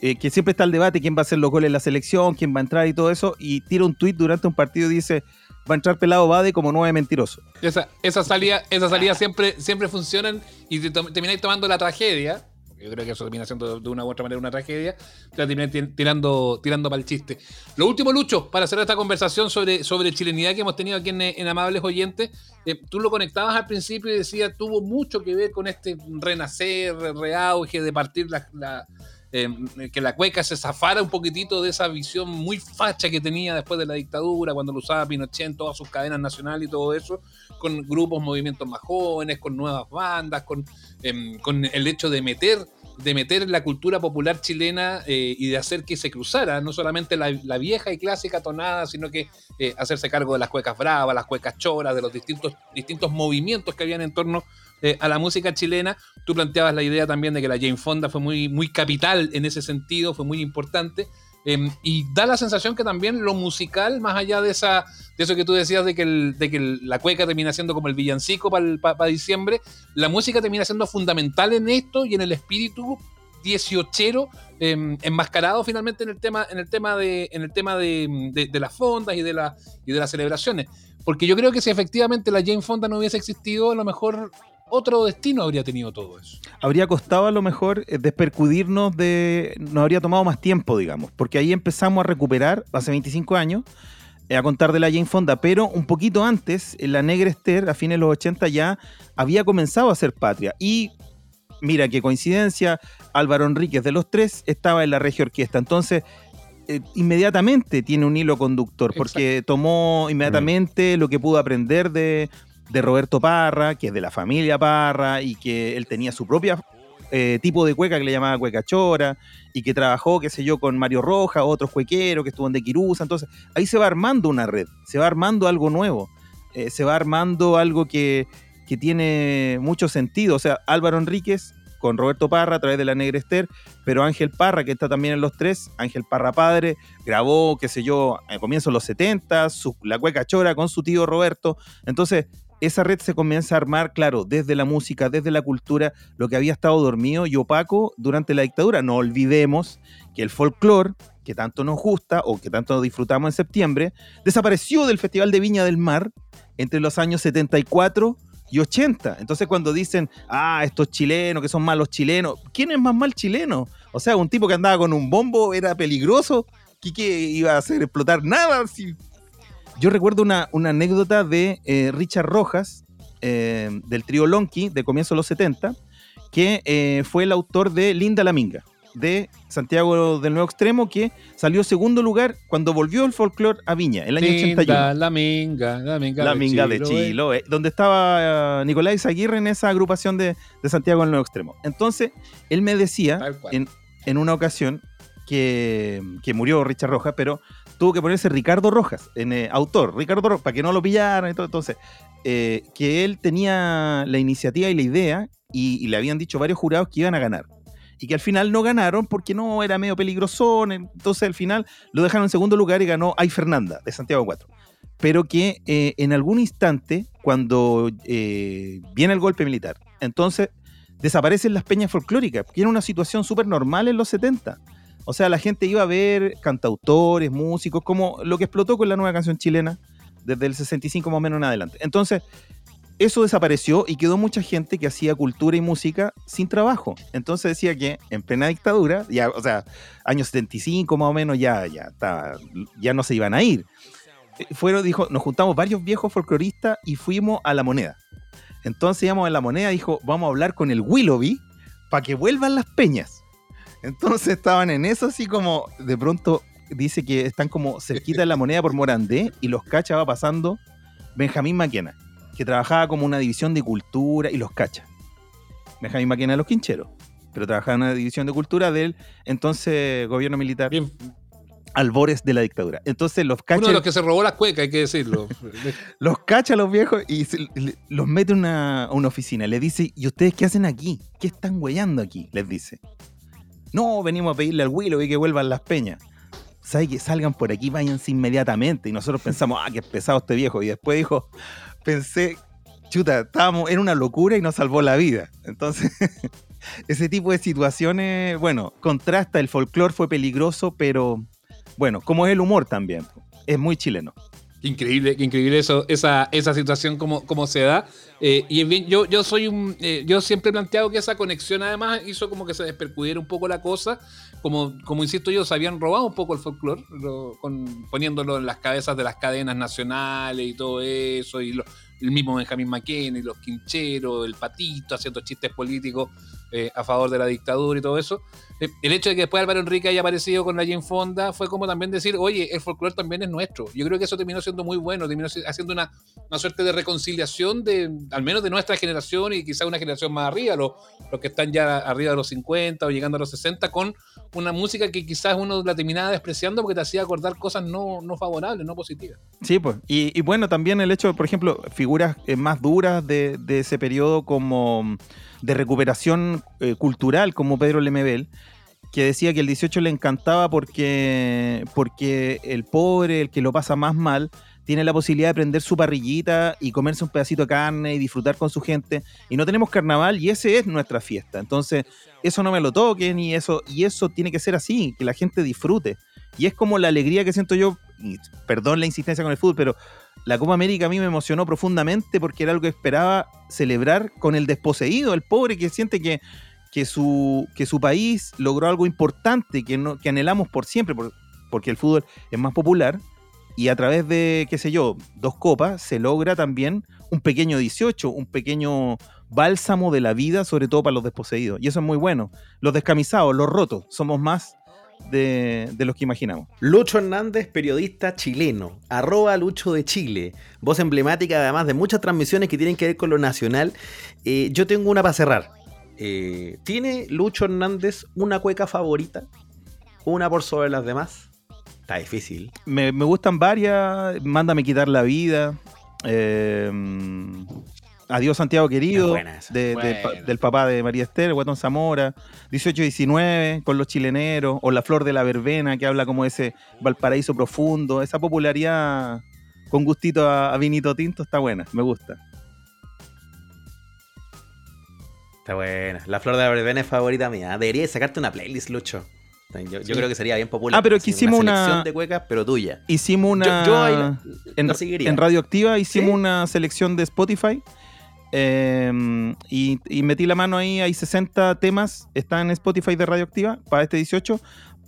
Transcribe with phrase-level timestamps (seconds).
[0.02, 2.36] eh, que siempre está el debate, quién va a hacer los goles en la selección,
[2.36, 4.96] quién va a entrar y todo eso, y tira un tuit durante un partido y
[4.96, 5.24] dice,
[5.70, 7.42] va a entrar Pelado Bade como nueve mentiroso.
[7.62, 12.46] Esa, esa salida, esa salida siempre, siempre funcionan y te to- termináis tomando la tragedia.
[12.80, 14.96] Yo creo que eso termina siendo de una u otra manera una tragedia.
[14.96, 17.38] Te la termináis ti- tirando, tirando para el chiste.
[17.76, 21.48] Lo último, Lucho, para cerrar esta conversación sobre, sobre chilenidad que hemos tenido aquí en,
[21.48, 22.30] Amables Oyentes.
[22.66, 26.96] eh, tú lo conectabas al principio y decías, tuvo mucho que ver con este renacer,
[26.96, 28.88] reauge de partir la,
[29.32, 29.48] eh,
[29.92, 33.80] que la cueca se zafara un poquitito de esa visión muy facha que tenía después
[33.80, 37.22] de la dictadura, cuando lo usaba Pinochet en todas sus cadenas nacionales y todo eso,
[37.60, 40.66] con grupos, movimientos más jóvenes, con nuevas bandas, con,
[41.04, 42.66] em, con el hecho de meter
[43.04, 47.16] de meter la cultura popular chilena eh, y de hacer que se cruzara, no solamente
[47.16, 51.16] la, la vieja y clásica tonada, sino que eh, hacerse cargo de las cuecas bravas,
[51.16, 54.44] las cuecas choras, de los distintos, distintos movimientos que habían en torno
[54.82, 55.98] eh, a la música chilena.
[56.26, 59.46] Tú planteabas la idea también de que la Jane Fonda fue muy, muy capital en
[59.46, 61.08] ese sentido, fue muy importante.
[61.46, 64.84] Eh, y da la sensación que también lo musical, más allá de esa
[65.18, 67.88] de eso que tú decías de que, el- de que la cueca termina siendo como
[67.88, 69.62] el villancico para diciembre,
[69.96, 72.98] la música termina siendo fundamental en esto y en el espíritu
[73.44, 74.28] dieciochero
[74.60, 78.48] eh, enmascarado finalmente en el tema en el tema de en el tema de, de-
[78.48, 80.68] de las fondas y de la, y de las celebraciones.
[81.06, 84.32] Porque yo creo que si efectivamente la Jane Fonda no hubiese existido a lo mejor
[84.70, 89.56] otro destino habría tenido todo eso Habría costado a lo mejor eh, despercudirnos de...
[89.60, 93.64] Nos habría tomado más tiempo, digamos, porque ahí empezamos a recuperar, hace 25 años,
[94.28, 97.70] eh, a contar de la Jane Fonda, pero un poquito antes, en la Negra Esther,
[97.70, 98.78] a fines de los 80, ya
[99.16, 100.54] había comenzado a ser patria.
[100.60, 100.92] Y
[101.62, 102.80] mira qué coincidencia,
[103.14, 105.58] Álvaro Enríquez de los tres estaba en la regia orquesta.
[105.58, 106.04] Entonces,
[106.68, 112.30] eh, inmediatamente tiene un hilo conductor, porque tomó inmediatamente lo que pudo aprender de,
[112.70, 116.64] de Roberto Parra, que es de la familia Parra, y que él tenía su propia
[117.12, 119.18] eh, tipo de cueca que le llamaba cueca chora,
[119.54, 122.62] y que trabajó, qué sé yo, con Mario Roja, otros cuequeros que estuvo en De
[122.62, 123.04] Quirusa.
[123.04, 126.10] Entonces, ahí se va armando una red, se va armando algo nuevo,
[126.54, 128.28] eh, se va armando algo que,
[128.68, 130.36] que tiene mucho sentido.
[130.36, 133.48] O sea, Álvaro Enríquez con Roberto Parra a través de la Negra Esther,
[133.86, 137.84] pero Ángel Parra, que está también en los tres, Ángel Parra padre, grabó, qué sé
[137.84, 141.58] yo, a comienzos de los 70, su, la cueca chora con su tío Roberto.
[141.86, 142.28] Entonces,
[142.62, 146.36] esa red se comienza a armar, claro, desde la música, desde la cultura, lo que
[146.36, 148.82] había estado dormido y opaco durante la dictadura.
[148.82, 149.80] No olvidemos
[150.16, 150.94] que el folclore,
[151.24, 153.94] que tanto nos gusta o que tanto disfrutamos en septiembre,
[154.26, 156.12] desapareció del Festival de Viña del Mar
[156.58, 158.18] entre los años 74
[158.52, 159.18] y 80.
[159.20, 163.68] Entonces cuando dicen, ah, estos chilenos, que son malos chilenos, ¿quién es más mal chileno?
[163.92, 166.46] O sea, un tipo que andaba con un bombo era peligroso,
[166.82, 168.66] que, iba a hacer explotar nada.
[168.68, 168.96] Si-
[169.80, 172.84] Yo recuerdo una, una anécdota de eh, Richard Rojas,
[173.22, 175.74] eh, del trío Lonky, de comienzo de los 70,
[176.32, 181.14] que eh, fue el autor de Linda la Minga, de Santiago del Nuevo Extremo, que
[181.38, 184.58] salió segundo lugar cuando volvió el folclore a Viña, el año 81.
[184.58, 187.08] Linda, la minga la minga La Minga de Chiloé.
[187.08, 191.56] Chiloé, donde estaba Nicolás Aguirre en esa agrupación de, de Santiago del Nuevo Extremo.
[191.64, 192.12] Entonces,
[192.50, 193.22] él me decía
[193.54, 193.70] en,
[194.06, 194.82] en una ocasión
[195.26, 197.40] que, que murió Richard Rojas, pero
[197.80, 201.32] tuvo que ponerse Ricardo Rojas, en eh, autor, Ricardo Rojas, para que no lo pillaran
[201.32, 201.46] y todo.
[201.46, 201.78] Entonces,
[202.24, 206.90] eh, que él tenía la iniciativa y la idea, y, le habían dicho varios jurados
[206.90, 207.46] que iban a ganar.
[208.00, 210.72] Y que al final no ganaron porque no era medio peligrosón.
[210.72, 214.48] Entonces, al final lo dejaron en segundo lugar y ganó Ay Fernanda, de Santiago 4
[215.00, 220.50] pero que eh, en algún instante, cuando eh, viene el golpe militar, entonces
[221.02, 224.60] desaparecen las peñas folclóricas, que era una situación súper normal en los 70.
[225.10, 228.96] O sea, la gente iba a ver cantautores, músicos, como lo que explotó con la
[228.96, 229.80] nueva canción chilena
[230.24, 231.80] desde el 65 más o menos en adelante.
[231.82, 232.22] Entonces,
[233.00, 236.94] eso desapareció y quedó mucha gente que hacía cultura y música sin trabajo.
[237.12, 239.66] Entonces decía que en plena dictadura, ya, o sea,
[240.06, 242.38] años 75 más o menos, ya, ya, estaba-
[242.80, 243.66] ya no se iban a ir.
[244.38, 247.98] Eh, Fueron, dijo, nos juntamos varios viejos folcloristas y fuimos a la moneda.
[248.64, 251.40] Entonces íbamos a la moneda, dijo, vamos a hablar con el Willoughby
[251.90, 253.19] para que vuelvan las peñas.
[253.84, 258.36] Entonces estaban en eso así como, de pronto dice que están como cerquita de la
[258.36, 260.58] moneda por Morandé y los cacha va pasando
[261.16, 261.96] Benjamín Maquena,
[262.38, 264.86] que trabajaba como una división de cultura y los cacha.
[265.82, 266.88] Benjamín Maquena de los quincheros,
[267.34, 270.92] pero trabajaba en una división de cultura del entonces gobierno militar Bien,
[271.74, 272.82] albores de la dictadura.
[272.86, 275.28] Entonces los uno cacha, de los que se robó las cuecas, hay que decirlo.
[276.00, 279.48] los cacha a los viejos y se- le- los mete a una, una oficina.
[279.48, 281.00] Le dice, ¿y ustedes qué hacen aquí?
[281.20, 282.30] ¿Qué están huellando aquí?
[282.34, 282.80] Les dice.
[283.74, 286.02] No, venimos a pedirle al Willow y que vuelvan las peñas.
[286.62, 288.90] ¿Sabe que salgan por aquí, váyanse inmediatamente?
[288.90, 290.62] Y nosotros pensamos, ah, qué pesado este viejo.
[290.62, 291.30] Y después dijo,
[291.84, 292.38] pensé,
[292.90, 295.32] chuta, estábamos, era una locura y nos salvó la vida.
[295.46, 295.92] Entonces,
[296.88, 301.26] ese tipo de situaciones, bueno, contrasta, el folclore fue peligroso, pero
[301.78, 303.06] bueno, como es el humor también,
[303.48, 304.14] es muy chileno.
[304.62, 307.88] Increíble, increíble eso, esa, esa situación como, como se da.
[308.20, 311.64] Eh, y bien, yo, yo soy un, eh, yo siempre he planteado que esa conexión
[311.64, 314.00] además hizo como que se despercudiera un poco la cosa.
[314.42, 316.84] Como, como insisto yo, habían robado un poco el folclore,
[317.90, 321.52] poniéndolo en las cabezas de las cadenas nacionales y todo eso, y
[322.02, 326.10] el mismo Benjamín McKenna los quincheros, el patito haciendo chistes políticos
[326.52, 328.22] eh, a favor de la dictadura y todo eso.
[328.60, 331.48] Eh, el hecho de que después Álvaro Enrique haya aparecido con la Jane Fonda fue
[331.48, 333.68] como también decir, oye, el folclore también es nuestro.
[333.74, 335.92] Yo creo que eso terminó siendo muy bueno, terminó haciendo una,
[336.30, 340.28] una suerte de reconciliación de, al menos de nuestra generación y quizá una generación más
[340.28, 340.72] arriba, los,
[341.12, 343.94] los que están ya arriba de los 50 o llegando a los 60, con
[344.34, 348.18] una música que quizás uno la terminaba despreciando porque te hacía acordar cosas no, no
[348.18, 349.20] favorables, no positivas.
[349.42, 349.78] Sí, pues.
[349.88, 354.24] Y, bueno, también el hecho, por ejemplo, figuras eh, más duras de, de ese periodo
[354.24, 354.98] como
[355.42, 358.30] de recuperación eh, cultural, como Pedro Lemebel,
[358.92, 363.76] que decía que el 18 le encantaba porque, porque el pobre, el que lo pasa
[363.76, 364.32] más mal,
[364.66, 368.38] tiene la posibilidad de prender su parrillita y comerse un pedacito de carne y disfrutar
[368.38, 369.04] con su gente.
[369.28, 371.40] Y no tenemos carnaval y ese es nuestra fiesta.
[371.40, 371.86] Entonces,
[372.22, 375.14] eso no me lo toquen y eso, y eso tiene que ser así, que la
[375.14, 375.98] gente disfrute.
[376.38, 377.80] Y es como la alegría que siento yo,
[378.46, 379.76] perdón la insistencia con el fútbol, pero
[380.26, 384.36] la Copa América a mí me emocionó profundamente porque era algo que esperaba celebrar con
[384.36, 386.20] el desposeído, el pobre que siente que,
[386.72, 391.14] que, su, que su país logró algo importante que, no, que anhelamos por siempre, por-
[391.50, 393.00] porque el fútbol es más popular.
[393.56, 398.10] Y a través de, qué sé yo, dos copas, se logra también un pequeño 18,
[398.10, 398.98] un pequeño
[399.30, 401.60] bálsamo de la vida, sobre todo para los desposeídos.
[401.62, 402.32] Y eso es muy bueno.
[402.62, 404.56] Los descamisados, los rotos, somos más
[405.12, 406.48] de, de los que imaginamos.
[406.60, 412.58] Lucho Hernández, periodista chileno, arroba Lucho de Chile, voz emblemática además de muchas transmisiones que
[412.58, 413.74] tienen que ver con lo nacional.
[414.26, 415.52] Eh, yo tengo una para cerrar.
[415.98, 419.24] Eh, ¿Tiene Lucho Hernández una cueca favorita?
[420.06, 421.30] ¿Una por sobre las demás?
[421.82, 422.52] Está difícil.
[422.66, 424.24] Me, me gustan varias.
[424.24, 425.58] Mándame quitar la vida.
[426.06, 426.72] eh,
[428.10, 429.16] Adiós Santiago querido.
[429.16, 429.76] Es de-
[430.26, 432.16] del papá de María Esther, Guatón Zamora.
[432.52, 434.58] 18-19 con los chileneros.
[434.64, 438.02] O La Flor de la Verbena que habla como ese Valparaíso profundo.
[438.02, 439.22] Esa popularidad
[439.70, 441.66] con gustito a, a vinito tinto está buena.
[441.74, 442.16] Me gusta.
[445.40, 446.04] Está buena.
[446.08, 447.58] La flor de la verbena es favorita mía.
[447.58, 449.06] Debería sacarte una playlist, Lucho.
[449.54, 449.94] Yo, yo Sí.
[449.94, 450.78] creo que sería bien popular.
[450.78, 452.82] Ah, pero Así, que hicimos una- selección de cuecas, pero tuya.
[452.88, 453.66] Hicimos una.
[453.66, 454.20] Yo, yo ahí la,
[454.56, 456.14] en, en Radioactiva hicimos ¿Sí?
[456.14, 457.64] una selección de Spotify
[458.32, 463.60] eh, y, y metí la mano ahí, hay 60 temas, están en Spotify de Radioactiva
[463.70, 464.40] para este 18,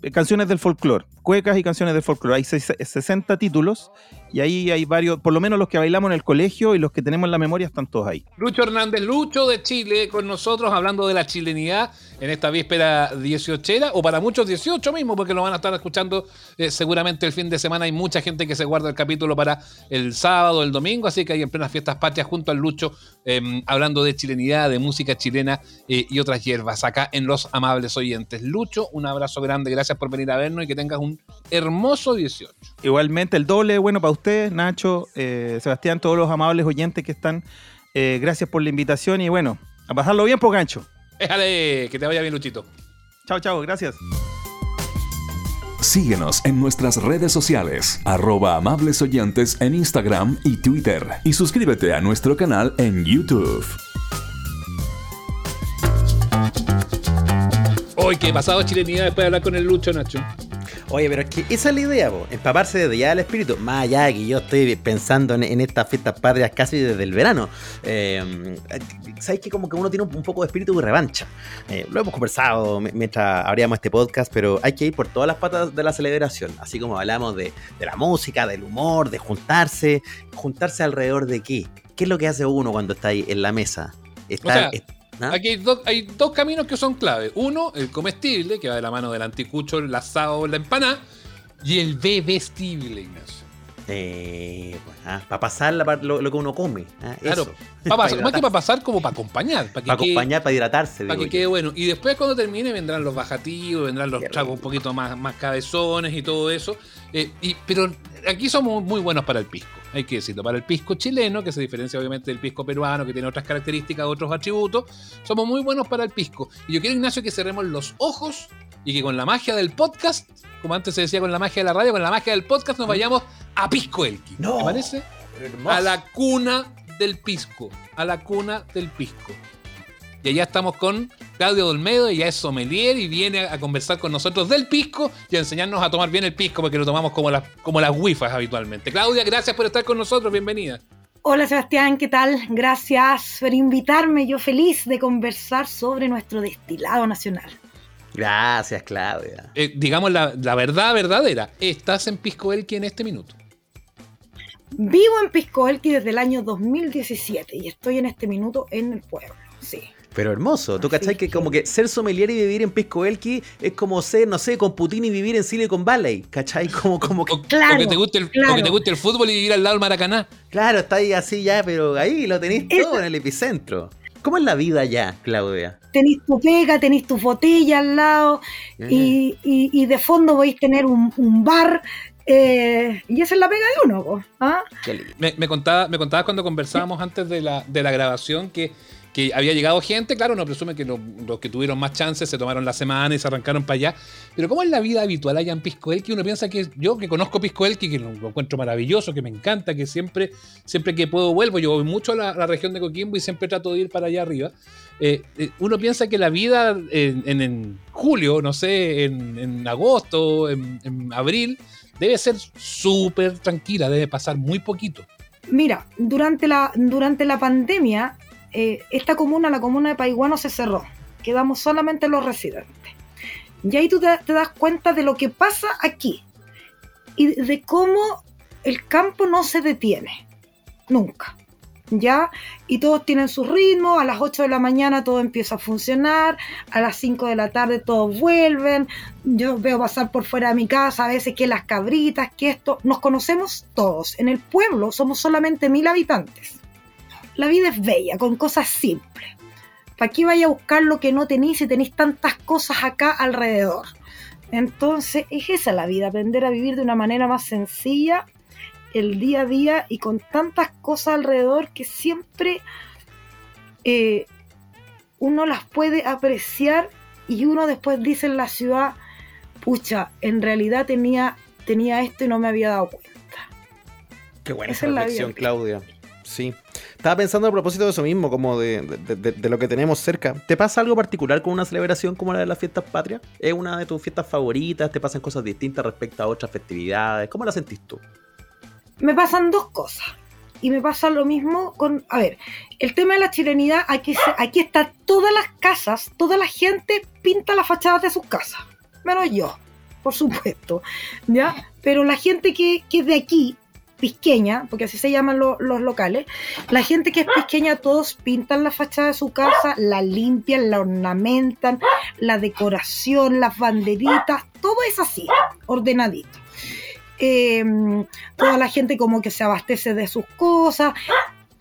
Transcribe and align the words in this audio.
eh, 0.04 0.12
canciones 0.12 0.48
del 0.48 0.60
folclore, 0.60 1.06
cuecas 1.22 1.58
y 1.58 1.64
canciones 1.64 1.94
del 1.94 2.04
folclore, 2.04 2.38
hay 2.38 2.44
seis- 2.44 2.72
60 2.80 3.38
títulos 3.38 3.92
y 4.34 4.40
ahí 4.40 4.72
hay 4.72 4.86
varios, 4.86 5.20
por 5.20 5.34
lo 5.34 5.40
menos 5.42 5.60
los 5.60 5.68
que 5.68 5.78
bailamos 5.78 6.10
en 6.10 6.14
el 6.14 6.24
colegio 6.24 6.74
y 6.76 6.80
los 6.80 6.92
que 6.92 7.02
tenemos 7.02 7.28
en 7.28 7.32
la 7.32 7.38
memoria 7.38 7.68
están 7.68 7.86
todos 7.88 8.08
ahí. 8.08 8.26
Lucho 8.38 8.64
Hernández, 8.64 9.02
Lucho 9.02 9.46
de 9.48 9.62
Chile, 9.62 10.08
con 10.10 10.26
nosotros 10.28 10.72
hablando 10.72 11.08
de 11.08 11.14
la 11.14 11.26
chilenidad 11.26 11.92
en 12.20 12.30
esta 12.30 12.50
víspera 12.50 13.12
18 13.16 13.92
o 13.94 14.02
para 14.02 14.20
muchos 14.20 14.48
18 14.48 14.94
mismo, 14.94 15.16
porque 15.16 15.34
lo 15.34 15.42
van 15.42 15.54
a 15.54 15.58
estar 15.58 15.74
escuchando 15.74 16.26
eh, 16.58 16.72
seguramente 16.72 17.26
el 17.26 17.34
fin 17.34 17.50
de 17.50 17.60
semana. 17.60 17.86
Hay 17.86 17.92
mucha 17.92 18.22
gente 18.22 18.48
que 18.48 18.56
se 18.56 18.64
guarda 18.64 18.90
el 18.90 18.96
capítulo 18.96 19.36
para 19.36 19.60
el 19.90 20.14
sábado, 20.14 20.64
el 20.64 20.72
domingo, 20.72 21.08
así 21.08 21.26
que 21.26 21.34
hay 21.34 21.42
en 21.42 21.50
plenas 21.50 21.72
fiestas 21.72 21.98
patrias 21.98 22.28
junto 22.28 22.52
al 22.52 22.58
Lucho 22.58 22.94
eh, 23.26 23.42
hablando 23.66 24.04
de 24.04 24.16
chilenidad, 24.16 24.70
de 24.70 24.80
música 24.80 25.18
chilena 25.18 25.62
eh, 25.88 26.06
y 26.10 26.20
otras 26.20 26.44
hierbas 26.44 26.84
acá 26.84 27.10
en 27.12 27.26
Los 27.26 27.50
Amables 27.52 27.98
Oyentes. 27.98 28.42
Lucho, 28.42 28.88
un 28.94 29.06
abrazo 29.06 29.42
grande, 29.42 29.72
gracias 29.72 29.98
por 29.98 30.10
venir 30.10 30.32
a 30.32 30.38
vernos 30.38 30.64
y 30.64 30.68
que 30.68 30.76
tengas 30.76 31.00
un 31.00 31.11
hermoso 31.50 32.16
18. 32.16 32.54
Igualmente 32.84 33.38
el 33.38 33.46
doble 33.46 33.78
bueno 33.78 34.02
para 34.02 34.12
ustedes, 34.12 34.52
Nacho, 34.52 35.08
eh, 35.16 35.60
Sebastián, 35.62 36.00
todos 36.00 36.18
los 36.18 36.30
amables 36.30 36.66
oyentes 36.66 37.04
que 37.04 37.12
están, 37.12 37.44
eh, 37.94 38.20
gracias 38.22 38.50
por 38.50 38.62
la 38.62 38.70
invitación 38.70 39.22
y 39.22 39.30
bueno, 39.30 39.58
a 39.88 39.94
pasarlo 39.94 40.24
bien 40.24 40.40
por 40.40 40.54
gancho. 40.54 40.86
Déjale, 41.20 41.90
que 41.92 42.00
te 42.00 42.08
vaya 42.08 42.22
bien, 42.22 42.34
Luchito. 42.34 42.66
Chao, 43.28 43.40
chao, 43.40 43.62
gracias. 43.62 43.96
Síguenos 45.82 46.46
en 46.46 46.60
nuestras 46.60 46.98
redes 46.98 47.32
sociales, 47.32 48.02
arroba 48.06 48.56
amables 48.56 49.02
oyentes 49.02 49.60
en 49.62 49.74
Instagram 49.74 50.38
y 50.44 50.58
Twitter. 50.58 51.08
Y 51.24 51.34
suscríbete 51.34 51.94
a 51.94 52.02
nuestro 52.02 52.38
canal 52.38 52.76
en 52.78 53.04
YouTube. 53.04 53.66
Hoy 57.96 58.18
que 58.18 58.30
he 58.30 58.34
pasado 58.34 58.62
chilenidad 58.64 59.06
después 59.06 59.24
de 59.24 59.26
hablar 59.28 59.42
con 59.42 59.56
el 59.56 59.64
Lucho, 59.64 59.92
Nacho. 59.92 60.20
Oye, 60.94 61.10
pero 61.10 61.22
es 61.22 61.30
que 61.30 61.46
esa 61.54 61.70
es 61.70 61.76
la 61.76 61.82
idea, 61.82 62.10
po, 62.10 62.28
empaparse 62.32 62.80
desde 62.80 62.98
ya 62.98 63.10
del 63.10 63.20
espíritu. 63.20 63.56
Más 63.58 63.84
allá 63.84 64.04
de 64.04 64.14
que 64.14 64.28
yo 64.28 64.40
estoy 64.40 64.76
pensando 64.76 65.36
en, 65.36 65.44
en 65.44 65.62
estas 65.62 65.88
fiestas 65.88 66.20
patrias 66.20 66.52
casi 66.54 66.80
desde 66.80 67.02
el 67.04 67.14
verano. 67.14 67.48
Eh, 67.84 68.58
Sabes 69.20 69.40
que 69.40 69.50
como 69.50 69.70
que 69.70 69.78
uno 69.78 69.90
tiene 69.90 70.04
un, 70.04 70.14
un 70.14 70.24
poco 70.24 70.42
de 70.42 70.48
espíritu 70.48 70.76
de 70.76 70.82
revancha. 70.82 71.28
Eh, 71.70 71.88
lo 71.90 72.02
hemos 72.02 72.12
conversado 72.14 72.82
mientras 72.82 73.46
abríamos 73.46 73.78
este 73.78 73.90
podcast, 73.90 74.32
pero 74.34 74.60
hay 74.64 74.74
que 74.74 74.86
ir 74.86 74.96
por 74.96 75.08
todas 75.08 75.28
las 75.28 75.38
patas 75.38 75.74
de 75.74 75.84
la 75.84 75.94
celebración. 75.94 76.52
Así 76.60 76.78
como 76.78 77.00
hablamos 77.00 77.38
de, 77.38 77.54
de 77.80 77.86
la 77.86 77.96
música, 77.96 78.46
del 78.46 78.64
humor, 78.64 79.10
de 79.10 79.18
juntarse. 79.18 80.02
¿Juntarse 80.36 80.84
alrededor 80.84 81.26
de 81.26 81.42
qué? 81.42 81.68
¿Qué 81.96 82.04
es 82.04 82.10
lo 82.10 82.18
que 82.18 82.28
hace 82.28 82.46
uno 82.46 82.72
cuando 82.72 82.94
está 82.94 83.10
ahí 83.10 83.24
en 83.30 83.42
la 83.42 83.54
mesa? 83.54 83.94
Está, 84.28 84.50
O 84.50 84.72
sea, 84.72 84.72
¿ah? 85.20 85.32
Aquí 85.34 85.50
hay, 85.50 85.58
dos- 85.58 85.80
hay 85.86 86.02
dos 86.04 86.32
caminos 86.32 86.66
que 86.68 86.78
son 86.78 86.94
clave. 86.96 87.32
Uno, 87.36 87.72
el 87.76 87.90
comestible, 87.92 88.60
que 88.60 88.70
va 88.70 88.76
de 88.76 88.82
la 88.82 88.92
mano 88.92 89.12
del 89.12 89.22
anticucho, 89.22 89.78
el 89.80 89.94
asado, 89.94 90.48
la 90.48 90.56
empanada. 90.58 91.00
Y 91.64 91.80
el 91.80 91.96
bebestible, 91.98 93.02
Ignacio. 93.02 93.42
Eh, 93.88 94.78
para 95.28 95.40
pasar 95.40 95.74
la 95.74 95.84
par- 95.84 96.04
lo, 96.04 96.22
lo 96.22 96.32
que 96.32 96.38
uno 96.38 96.54
come. 96.56 96.86
ah, 97.02 97.16
Claro, 97.20 97.42
eso. 97.44 97.52
pa' 97.90 97.98
pasar- 97.98 98.18
Pa' 98.20 98.24
más 98.24 98.32
que 98.34 98.42
para 98.42 98.52
pasar, 98.52 98.84
como 98.84 99.02
para 99.02 99.12
acompañar. 99.14 99.68
Para 99.74 99.84
que, 99.84 99.88
Para 99.88 99.98
quede- 100.00 100.12
acompañar, 100.12 100.44
para 100.44 100.54
hidratarse. 100.54 101.06
para 101.06 101.20
que 101.20 101.26
yo. 101.26 101.32
quede 101.32 101.46
bueno. 101.48 101.72
Y 101.76 101.86
después, 101.88 102.16
cuando 102.16 102.36
termine, 102.36 102.72
vendrán 102.72 103.04
los 103.04 103.14
bajativos, 103.14 103.86
vendrán 103.88 104.10
los 104.10 104.24
tragos 104.26 104.54
un 104.54 104.60
poquito 104.60 104.94
más, 104.94 105.18
más 105.18 105.36
cabezones 105.36 106.14
y 106.14 106.22
todo 106.22 106.50
eso. 106.52 106.78
Eh, 107.12 107.32
y, 107.42 107.56
pero 107.68 107.92
aquí 108.28 108.50
somos 108.50 108.84
muy 108.84 109.02
buenos 109.02 109.26
para 109.26 109.40
el 109.40 109.46
pisco, 109.46 109.70
hay 109.94 110.04
que 110.04 110.16
decirlo. 110.16 110.44
Para 110.44 110.58
el 110.58 110.64
pisco 110.64 110.96
chileno, 110.96 111.44
que 111.44 111.52
se 111.52 111.62
diferencia 111.62 112.00
obviamente 112.00 112.32
del 112.32 112.40
pisco 112.40 112.66
peruano, 112.66 113.06
que 113.06 113.14
tiene 113.14 113.28
otras 113.28 113.46
características, 113.46 114.06
otros 114.06 114.32
atributos, 114.32 114.86
somos 115.24 115.46
muy 115.46 115.62
buenos 115.62 115.88
para 115.88 116.04
el 116.04 116.10
pisco. 116.10 116.50
Y 116.68 116.74
yo 116.74 116.82
quiero, 116.82 116.96
Ignacio, 116.96 117.22
que 117.24 117.32
cerremos 117.32 117.66
los 117.66 117.96
ojos 117.98 118.48
y 118.84 118.94
que 118.94 119.02
con 119.02 119.18
la 119.18 119.26
magia 119.26 119.56
del 119.56 119.72
podcast, 119.72 120.30
como 120.62 120.74
antes 120.74 120.96
se 120.96 121.02
decía 121.02 121.20
con 121.20 121.32
la 121.32 121.40
magia 121.40 121.64
de 121.64 121.66
la 121.66 121.74
radio, 121.74 121.92
con 121.92 122.02
la 122.02 122.10
magia 122.10 122.34
del 122.34 122.46
podcast 122.46 122.80
nos 122.80 122.88
vayamos 122.88 123.24
a 123.56 123.70
Pisco 123.70 124.06
Elqui. 124.06 124.36
No. 124.40 124.58
¿Te 124.58 124.64
parece? 124.64 125.04
A 125.66 125.82
la 125.82 126.06
cuna 126.12 126.74
del 127.00 127.20
pisco. 127.20 127.70
A 127.96 128.06
la 128.06 128.24
cuna 128.24 128.64
del 128.74 128.90
pisco. 128.90 129.34
Y 130.24 130.30
allá 130.30 130.44
estamos 130.44 130.78
con 130.78 131.12
Claudio 131.38 131.66
Dolmedo, 131.66 132.08
ella 132.08 132.28
es 132.28 132.36
sommelier 132.36 132.98
y 132.98 133.08
viene 133.08 133.48
a 133.48 133.60
conversar 133.60 133.98
con 133.98 134.12
nosotros 134.12 134.50
del 134.50 134.68
pisco 134.68 135.12
y 135.30 135.36
a 135.36 135.40
enseñarnos 135.40 135.82
a 135.82 135.90
tomar 135.90 136.10
bien 136.12 136.24
el 136.24 136.36
pisco 136.36 136.62
porque 136.62 136.78
lo 136.78 136.86
tomamos 136.86 137.12
como 137.12 137.32
las, 137.32 137.44
como 137.64 137.82
las 137.82 137.92
wifas 137.96 138.32
habitualmente. 138.32 138.92
Claudia, 138.92 139.24
gracias 139.24 139.56
por 139.56 139.66
estar 139.66 139.84
con 139.84 139.98
nosotros, 139.98 140.32
bienvenida. 140.32 140.80
Hola 141.24 141.48
Sebastián, 141.48 141.98
¿qué 141.98 142.08
tal? 142.08 142.40
Gracias 142.50 143.38
por 143.40 143.54
invitarme. 143.54 144.28
Yo 144.28 144.38
feliz 144.38 144.86
de 144.86 145.00
conversar 145.00 145.68
sobre 145.68 146.08
nuestro 146.08 146.42
destilado 146.42 147.08
nacional. 147.08 147.50
Gracias, 148.14 148.84
Claudia. 148.84 149.52
Eh, 149.56 149.74
digamos 149.76 150.12
la, 150.12 150.34
la 150.40 150.54
verdad 150.54 150.94
verdadera, 150.94 151.50
estás 151.60 152.08
en 152.08 152.18
Pisco 152.18 152.54
Elqui 152.54 152.76
en 152.76 152.84
este 152.84 153.04
minuto. 153.04 153.36
Vivo 154.78 155.16
en 155.24 155.32
Pisco 155.32 155.68
Elqui 155.68 155.92
desde 155.92 156.12
el 156.12 156.18
año 156.18 156.44
2017 156.44 157.58
y 157.58 157.68
estoy 157.68 157.98
en 157.98 158.06
este 158.06 158.28
minuto 158.28 158.68
en 158.70 158.94
el 158.94 159.02
pueblo. 159.02 159.34
Sí. 159.60 159.82
Pero 160.14 160.32
hermoso. 160.32 160.78
¿Tú 160.80 160.88
Así 160.88 160.98
cachai 161.00 161.16
que 161.16 161.28
que- 161.28 161.32
como 161.34 161.50
que 161.52 161.66
ser 161.66 161.88
sommelier 161.88 162.30
y 162.32 162.36
vivir 162.36 162.62
en 162.62 162.72
Pisco 162.72 163.06
Elqui 163.06 163.42
es 163.62 163.72
como 163.74 164.02
ser, 164.02 164.28
no 164.28 164.38
sé, 164.38 164.58
con 164.58 164.76
Putin 164.76 165.06
y 165.06 165.10
vivir 165.10 165.36
en 165.38 165.44
Silicon 165.44 165.86
Valley? 165.86 166.24
¿Cachai? 166.30 166.68
Como, 166.82 167.00
como 167.00 167.24
que, 167.26 167.34
O, 167.34 167.42
Claro, 167.44 167.76
o 167.76 167.78
que 167.78 167.88
te 167.88 167.96
guste 167.96 168.18
el, 168.18 168.26
o 168.26 168.30
claro. 168.30 168.56
que 168.56 168.64
te 168.64 168.70
guste 168.70 168.90
el 168.90 168.98
fútbol 168.98 169.30
y 169.30 169.36
vivir 169.36 169.54
al 169.54 169.64
lado 169.64 169.76
del 169.76 169.80
Maracaná. 169.80 170.28
claro, 170.50 170.80
está 170.80 170.98
ahí 170.98 171.14
así 171.14 171.44
ya, 171.44 171.64
pero 171.64 171.96
ahí 171.96 172.28
lo 172.28 172.40
tenéis 172.40 172.68
todo 172.68 173.00
en 173.00 173.06
el 173.06 173.16
epicentro. 173.16 173.90
¿Cómo 174.22 174.38
es 174.38 174.44
la 174.44 174.54
vida 174.56 174.82
allá, 174.82 175.16
Claudia? 175.24 175.80
Tenéis 175.94 176.20
tu 176.28 176.40
pega, 176.40 176.80
tenéis 176.80 177.08
tu 177.08 177.18
botella 177.18 177.80
al 177.80 177.96
lado 177.96 178.42
y, 178.78 179.36
y- 179.44 179.70
y 179.74 179.86
de 179.88 179.98
fondo 179.98 180.36
podéis 180.36 180.58
tener 180.58 180.86
un, 180.86 181.12
un 181.18 181.44
bar. 181.44 181.82
eh, 182.26 183.02
y 183.08 183.22
esa 183.22 183.34
es 183.36 183.40
la 183.40 183.50
pega 183.50 183.62
de 183.66 183.90
uno, 183.94 184.24
¿ah? 184.40 184.62
Qué 184.86 184.94
lindo. 184.94 185.14
Me, 185.18 185.34
me 185.38 185.48
contaba, 185.48 185.88
me 185.88 185.98
contabas 185.98 186.24
cuando 186.26 186.44
conversábamos 186.44 187.02
antes 187.02 187.28
de 187.30 187.42
la, 187.42 187.64
de 187.68 187.82
la 187.82 187.92
grabación 187.92 188.50
que, 188.52 188.72
que 189.14 189.32
había 189.34 189.54
llegado 189.54 189.82
gente, 189.82 190.16
claro, 190.16 190.34
uno 190.34 190.46
presume 190.46 190.76
que 190.76 190.86
lo- 190.86 191.00
los 191.28 191.40
que 191.40 191.50
tuvieron 191.50 191.78
más 191.78 191.94
chances 191.94 192.30
se 192.30 192.38
tomaron 192.38 192.64
la 192.64 192.74
semana 192.74 193.14
y 193.14 193.20
se 193.20 193.28
arrancaron 193.28 193.64
para 193.64 193.76
allá. 193.76 193.96
Pero 194.36 194.48
¿cómo 194.48 194.64
es 194.64 194.70
la 194.70 194.80
vida 194.80 195.02
habitual 195.02 195.38
allá 195.38 195.52
en 195.52 195.62
Pisco 195.62 195.92
Elqui? 195.92 196.14
Uno 196.14 196.24
piensa 196.24 196.50
que 196.50 196.68
yo 196.78 196.98
que 196.98 197.08
conozco 197.08 197.42
Pisco 197.42 197.66
Elqui, 197.66 197.90
que 197.90 198.00
lo, 198.00 198.10
encuentro 198.12 198.58
maravilloso, 198.58 199.14
que 199.14 199.22
me 199.22 199.30
encanta, 199.30 199.76
que 199.76 199.86
siempre, 199.86 200.32
siempre 200.66 200.96
que 200.96 201.08
puedo 201.08 201.34
vuelvo. 201.34 201.60
Yo 201.60 201.72
voy 201.72 201.84
mucho 201.84 202.14
a 202.14 202.16
la, 202.16 202.48
región 202.48 202.74
de 202.74 202.80
Coquimbo 202.80 203.18
y 203.18 203.20
siempre 203.20 203.48
trato 203.48 203.74
de 203.74 203.80
ir 203.80 203.90
para 203.90 204.08
allá 204.08 204.22
arriba. 204.22 204.52
Eh, 205.00 205.22
eh, 205.38 205.50
uno 205.60 205.78
piensa 205.78 206.08
que 206.08 206.18
la 206.18 206.30
vida 206.30 206.78
en, 206.92 207.80
julio, 207.92 208.42
no 208.42 208.54
sé, 208.54 209.04
en, 209.06 209.68
agosto, 209.68 210.50
en, 210.50 210.80
en 210.84 211.12
abril, 211.14 211.58
debe 212.00 212.18
ser 212.18 212.36
súper 212.38 213.40
tranquila, 213.40 213.90
debe 213.90 214.08
pasar 214.08 214.38
muy 214.38 214.60
poquito. 214.60 215.04
Mira, 215.50 215.86
durante 215.98 216.48
la, 216.48 216.72
durante 216.76 217.26
la 217.26 217.40
pandemia, 217.40 218.18
eh, 218.54 218.84
esta 218.92 219.16
comuna, 219.16 219.50
la 219.50 219.62
comuna 219.62 219.90
de 219.90 219.96
Paiguano, 219.96 220.38
se 220.38 220.50
cerró. 220.50 220.84
Quedamos 221.24 221.60
solamente 221.60 222.08
los 222.08 222.26
residentes. 222.26 222.94
Y 223.64 223.78
ahí 223.78 223.88
tú 223.88 224.00
te, 224.00 224.34
das 224.34 224.50
cuenta 224.50 224.94
de 224.94 225.04
lo 225.04 225.16
que 225.16 225.30
pasa 225.30 225.68
aquí 225.82 226.24
y 227.16 227.28
de 227.28 227.62
cómo 227.62 228.00
el 228.64 228.88
campo 228.88 229.28
no 229.28 229.44
se 229.44 229.62
detiene. 229.62 230.28
Nunca. 230.90 231.38
¿Ya? 231.94 232.32
Y 232.68 232.80
todos 232.80 233.06
tienen 233.06 233.28
su 233.28 233.44
ritmo, 233.44 234.00
a 234.00 234.06
las 234.06 234.22
8 234.22 234.44
de 234.44 234.48
la 234.48 234.60
mañana 234.60 235.04
todo 235.04 235.20
empieza 235.20 235.56
a 235.56 235.58
funcionar, 235.58 236.38
a 236.72 236.80
las 236.80 236.96
5 236.96 237.28
de 237.28 237.36
la 237.36 237.52
tarde 237.52 237.80
todos 237.80 238.18
vuelven, 238.18 238.88
yo 239.26 239.58
veo 239.58 239.78
pasar 239.78 240.10
por 240.10 240.24
fuera 240.24 240.50
de 240.50 240.56
mi 240.56 240.68
casa 240.68 241.04
a 241.04 241.10
veces 241.10 241.36
que 241.36 241.48
las 241.48 241.66
cabritas, 241.66 242.32
que 242.38 242.52
esto, 242.52 242.78
nos 242.84 243.00
conocemos 243.00 243.66
todos, 243.76 244.18
en 244.20 244.30
el 244.30 244.40
pueblo 244.40 244.94
somos 244.94 245.20
solamente 245.20 245.68
mil 245.68 245.86
habitantes. 245.86 246.61
La 247.42 247.48
vida 247.48 247.70
es 247.70 247.82
bella, 247.82 248.20
con 248.20 248.36
cosas 248.36 248.70
simples. 248.70 249.36
¿Para 249.98 250.12
qué 250.12 250.26
vaya 250.26 250.46
a 250.46 250.50
buscar 250.50 250.84
lo 250.84 251.00
que 251.00 251.12
no 251.12 251.26
tenéis 251.26 251.58
si 251.58 251.66
tenéis 251.66 251.92
tantas 251.92 252.36
cosas 252.36 252.84
acá 252.84 253.10
alrededor? 253.10 253.88
Entonces, 254.52 255.26
es 255.32 255.50
esa 255.50 255.72
la 255.72 255.88
vida, 255.88 256.10
aprender 256.10 256.46
a 256.46 256.52
vivir 256.52 256.76
de 256.76 256.84
una 256.84 256.94
manera 256.94 257.28
más 257.28 257.44
sencilla 257.44 258.28
el 258.94 259.20
día 259.20 259.42
a 259.42 259.46
día 259.46 259.88
y 259.90 259.98
con 259.98 260.20
tantas 260.20 260.70
cosas 260.84 261.16
alrededor 261.16 261.70
que 261.70 261.84
siempre 261.84 262.62
eh, 263.86 264.28
uno 265.18 265.48
las 265.48 265.66
puede 265.66 266.06
apreciar 266.06 266.92
y 267.28 267.46
uno 267.46 267.66
después 267.66 268.04
dice 268.04 268.28
en 268.28 268.38
la 268.38 268.50
ciudad, 268.50 268.94
pucha, 269.62 270.12
en 270.22 270.44
realidad 270.44 270.86
tenía, 270.86 271.38
tenía 271.66 272.04
esto 272.04 272.24
y 272.24 272.28
no 272.28 272.38
me 272.38 272.50
había 272.50 272.70
dado 272.70 272.92
cuenta. 272.92 273.50
Qué 274.44 274.54
buena 274.54 274.74
Esa 274.74 274.86
esa 274.86 274.88
es 274.90 274.94
la 274.94 275.02
reflexión. 275.02 275.34
Claudia. 275.34 275.82
Sí. 276.24 276.54
Estaba 277.02 277.16
pensando 277.16 277.48
a 277.48 277.52
propósito 277.52 277.86
de 277.86 277.90
eso 277.90 278.04
mismo, 278.04 278.30
como 278.30 278.60
de, 278.60 278.84
lo 279.42 279.58
que 279.58 279.68
tenemos 279.68 279.98
cerca. 279.98 280.36
¿Te 280.48 280.56
pasa 280.56 280.82
algo 280.82 280.96
particular 280.96 281.42
con 281.42 281.52
una 281.54 281.66
celebración 281.66 282.14
como 282.14 282.32
la 282.32 282.38
de 282.38 282.46
las 282.46 282.60
fiestas 282.60 282.84
patrias? 282.84 283.22
¿Es 283.40 283.54
una 283.54 283.76
de 283.80 283.88
tus 283.88 284.00
fiestas 284.00 284.28
favoritas? 284.28 284.92
¿Te 284.92 285.00
pasan 285.00 285.20
cosas 285.20 285.44
distintas 285.44 285.84
respecto 285.84 286.22
a 286.22 286.28
otras 286.28 286.52
festividades? 286.52 287.28
¿Cómo 287.28 287.44
la 287.44 287.52
sentís 287.52 287.80
tú? 287.88 288.00
me 289.00 289.14
pasan 289.14 289.50
dos 289.52 289.70
cosas. 289.72 290.06
Y 290.62 290.70
me 290.70 290.80
pasa 290.80 291.10
lo 291.10 291.26
mismo 291.26 291.74
con, 291.74 292.06
a 292.08 292.20
ver, 292.20 292.38
el 292.78 292.94
tema 292.94 293.16
de 293.16 293.20
la 293.22 293.32
chilenidad, 293.32 293.84
aquí, 293.88 294.16
aquí 294.38 294.60
está 294.60 294.94
todas 295.06 295.34
las 295.34 295.48
casas, 295.60 296.12
toda 296.18 296.38
la 296.38 296.46
gente 296.46 297.02
pinta 297.24 297.56
las 297.56 297.66
fachadas 297.66 298.04
de 298.04 298.12
sus 298.12 298.28
casas, 298.28 298.62
menos 299.04 299.32
yo, 299.32 299.58
por 300.04 300.14
supuesto, 300.14 300.84
¿ya? 301.26 301.68
Pero 301.82 302.04
la 302.04 302.16
gente 302.16 302.54
que 302.54 302.84
es 302.92 303.06
de 303.08 303.16
aquí, 303.16 303.58
pisqueña, 304.02 304.66
porque 304.70 304.84
así 304.86 304.98
se 304.98 305.10
llaman 305.12 305.40
lo- 305.40 305.56
los 305.62 305.80
locales, 305.80 306.26
la 306.70 306.84
gente 306.84 307.14
que 307.14 307.22
es 307.22 307.28
pisqueña, 307.34 307.78
todos 307.78 308.16
pintan 308.16 308.66
la 308.66 308.72
fachada 308.72 309.08
de 309.10 309.14
su 309.14 309.32
casa, 309.32 309.76
la 309.78 310.02
limpian, 310.02 310.70
la 310.70 310.82
ornamentan, 310.82 311.80
la 312.18 312.38
decoración, 312.38 313.40
las 313.40 313.58
banderitas, 313.58 314.44
todo 314.60 314.76
es 314.90 315.00
así, 315.00 315.26
ordenadito. 315.68 316.38
Eh, 317.20 317.64
toda 318.36 318.58
la 318.58 318.68
gente 318.68 318.98
como 318.98 319.22
que 319.22 319.30
se 319.32 319.44
abastece 319.44 319.94
de 319.94 320.08
sus 320.08 320.26
cosas. 320.38 320.94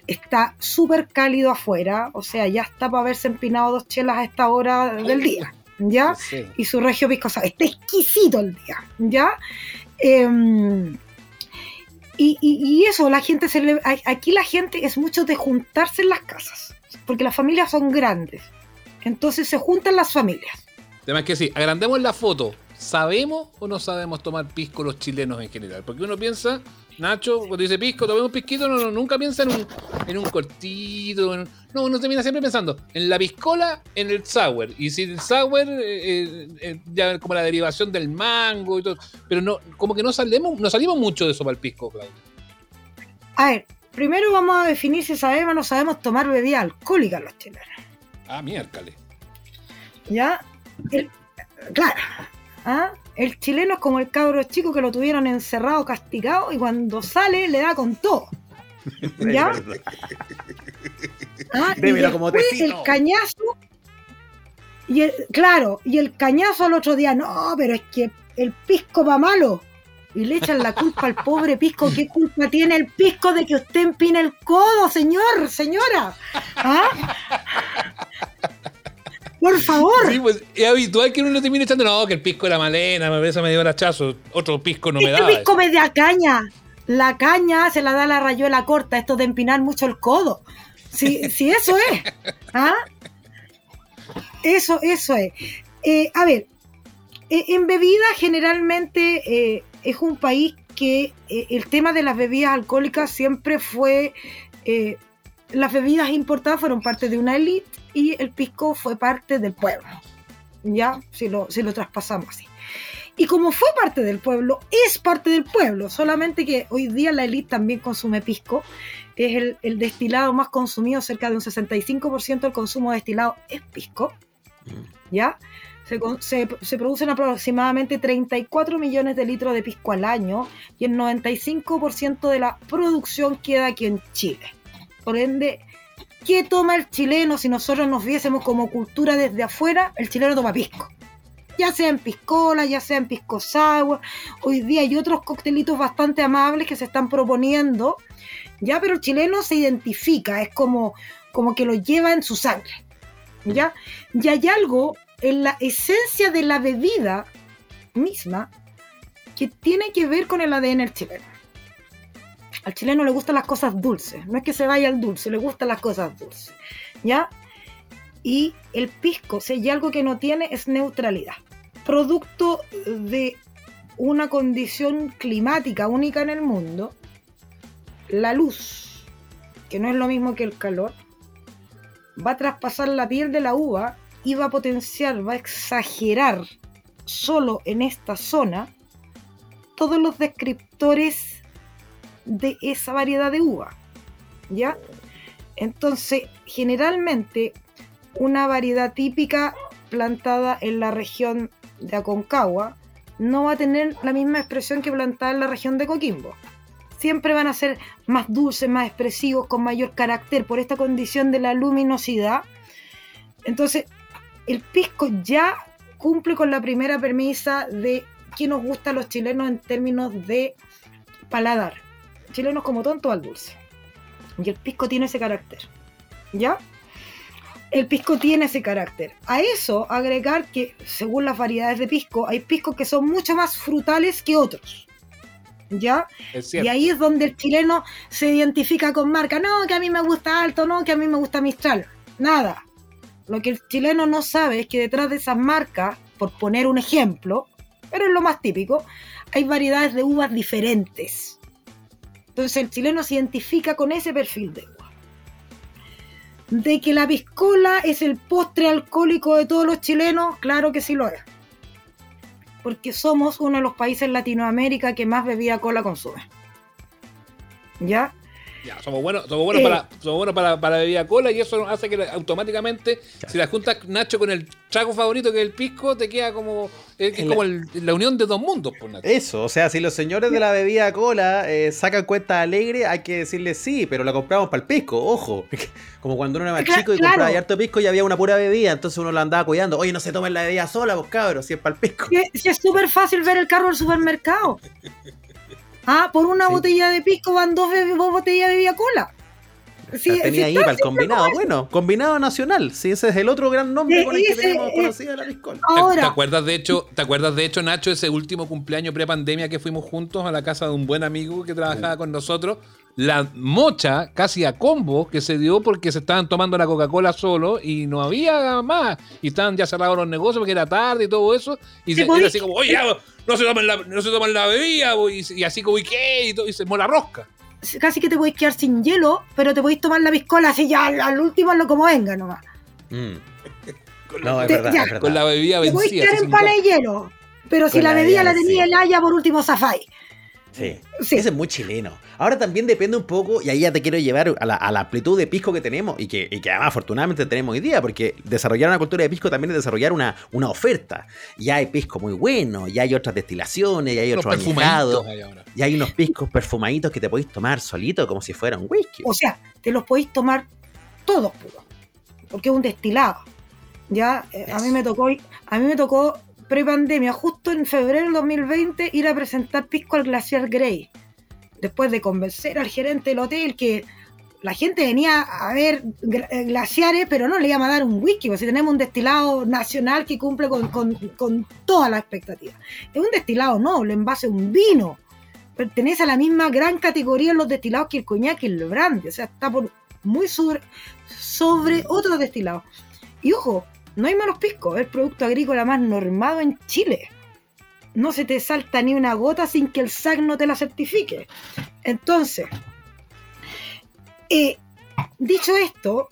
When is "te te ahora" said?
305.66-306.06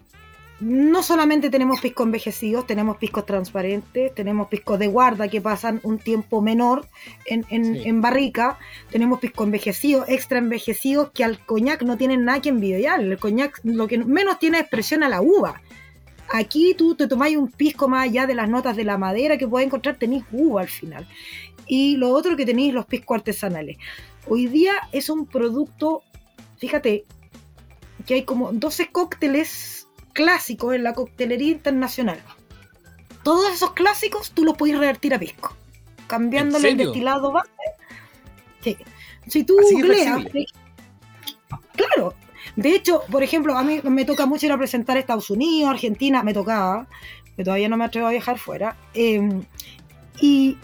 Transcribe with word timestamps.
no 0.61 1.05
solamente 1.05 1.51
tenemos 1.51 1.80
piscos 1.80 2.05
envejecidos, 2.07 2.66
tenemos 2.66 2.97
piscos 2.97 3.24
transparentes, 3.24 4.12
tenemos 4.14 4.49
piscos 4.49 4.78
de 4.80 4.89
guarda 4.89 5.28
que 5.28 5.41
pasan 5.41 5.78
un 5.84 5.99
tiempo 5.99 6.41
menor 6.43 6.89
en, 7.26 7.47
en- 7.49 7.76
Sí. 7.76 7.82
en 7.89 8.01
barrica, 8.01 8.59
tenemos 8.91 9.20
piscos 9.20 9.47
envejecidos, 9.47 10.09
extra 10.09 10.39
envejecidos, 10.39 11.11
que 11.12 11.22
al 11.22 11.39
coñac 11.47 11.82
no 11.82 11.97
tienen 11.97 12.24
nada 12.24 12.41
que 12.43 12.49
envidiar. 12.49 13.01
El 13.01 13.18
coñac 13.18 13.61
lo 13.62 13.86
que 13.86 13.99
menos 13.99 14.39
tiene 14.41 14.59
es 14.61 14.68
presión 14.68 15.05
a 15.05 15.09
la 15.09 15.20
uva. 15.20 15.61
Aquí 16.30 16.74
tú 16.76 16.95
te 16.97 17.07
tomáis 17.07 17.36
un 17.39 17.51
pisco 17.51 17.89
más 17.89 18.05
allá 18.09 18.26
de 18.26 18.34
las 18.34 18.49
notas 18.51 18.76
de 18.76 18.84
la 18.84 18.99
madera 18.99 19.39
que 19.39 19.47
puedes 19.49 19.64
encontrar, 19.66 19.95
tenéis 19.97 20.24
uva 20.32 20.61
al 20.62 20.68
final. 20.68 21.07
Y 21.69 21.97
lo 21.97 22.11
otro 22.11 22.37
que 22.37 22.47
tenéis 22.47 22.73
los 22.73 22.87
piscos 22.87 23.19
artesanales. 23.19 23.77
Hoy 24.27 24.47
día 24.47 24.73
es 24.93 25.09
un 25.11 25.27
producto, 25.27 26.03
fíjate, 26.57 27.05
que 28.07 28.14
hay 28.14 28.23
como 28.25 28.53
12 28.53 28.91
cócteles 28.91 29.87
clásicos 30.12 30.75
en 30.75 30.83
la 30.83 30.95
coctelería 30.95 31.53
internacional. 31.53 32.21
Todos 33.23 33.53
esos 33.53 33.73
clásicos 33.73 34.33
tú 34.33 34.45
los 34.45 34.57
puedes 34.57 34.79
revertir 34.79 35.14
a 35.14 35.19
pisco, 35.19 35.55
cambiándole 36.07 36.71
¿En 36.71 36.81
el 36.81 36.87
destilado 36.87 37.33
base. 37.33 37.51
Sí. 38.62 38.77
Si 39.27 39.45
tú 39.45 39.57
flexible. 39.59 40.47
claro. 41.77 42.14
De 42.57 42.75
hecho, 42.75 43.03
por 43.11 43.23
ejemplo, 43.23 43.57
a 43.57 43.62
mí 43.62 43.81
me 43.85 44.05
toca 44.05 44.27
mucho 44.27 44.47
ir 44.47 44.53
a 44.53 44.59
presentar 44.59 44.97
a 44.97 45.01
Estados 45.01 45.31
Unidos, 45.31 45.71
Argentina, 45.71 46.23
me 46.23 46.33
tocaba, 46.33 46.89
que 47.37 47.45
todavía 47.45 47.69
no 47.69 47.77
me 47.77 47.85
atrevo 47.85 48.09
a 48.09 48.11
viajar 48.11 48.39
fuera. 48.39 48.77
eh, 48.95 49.43
y 50.21 50.57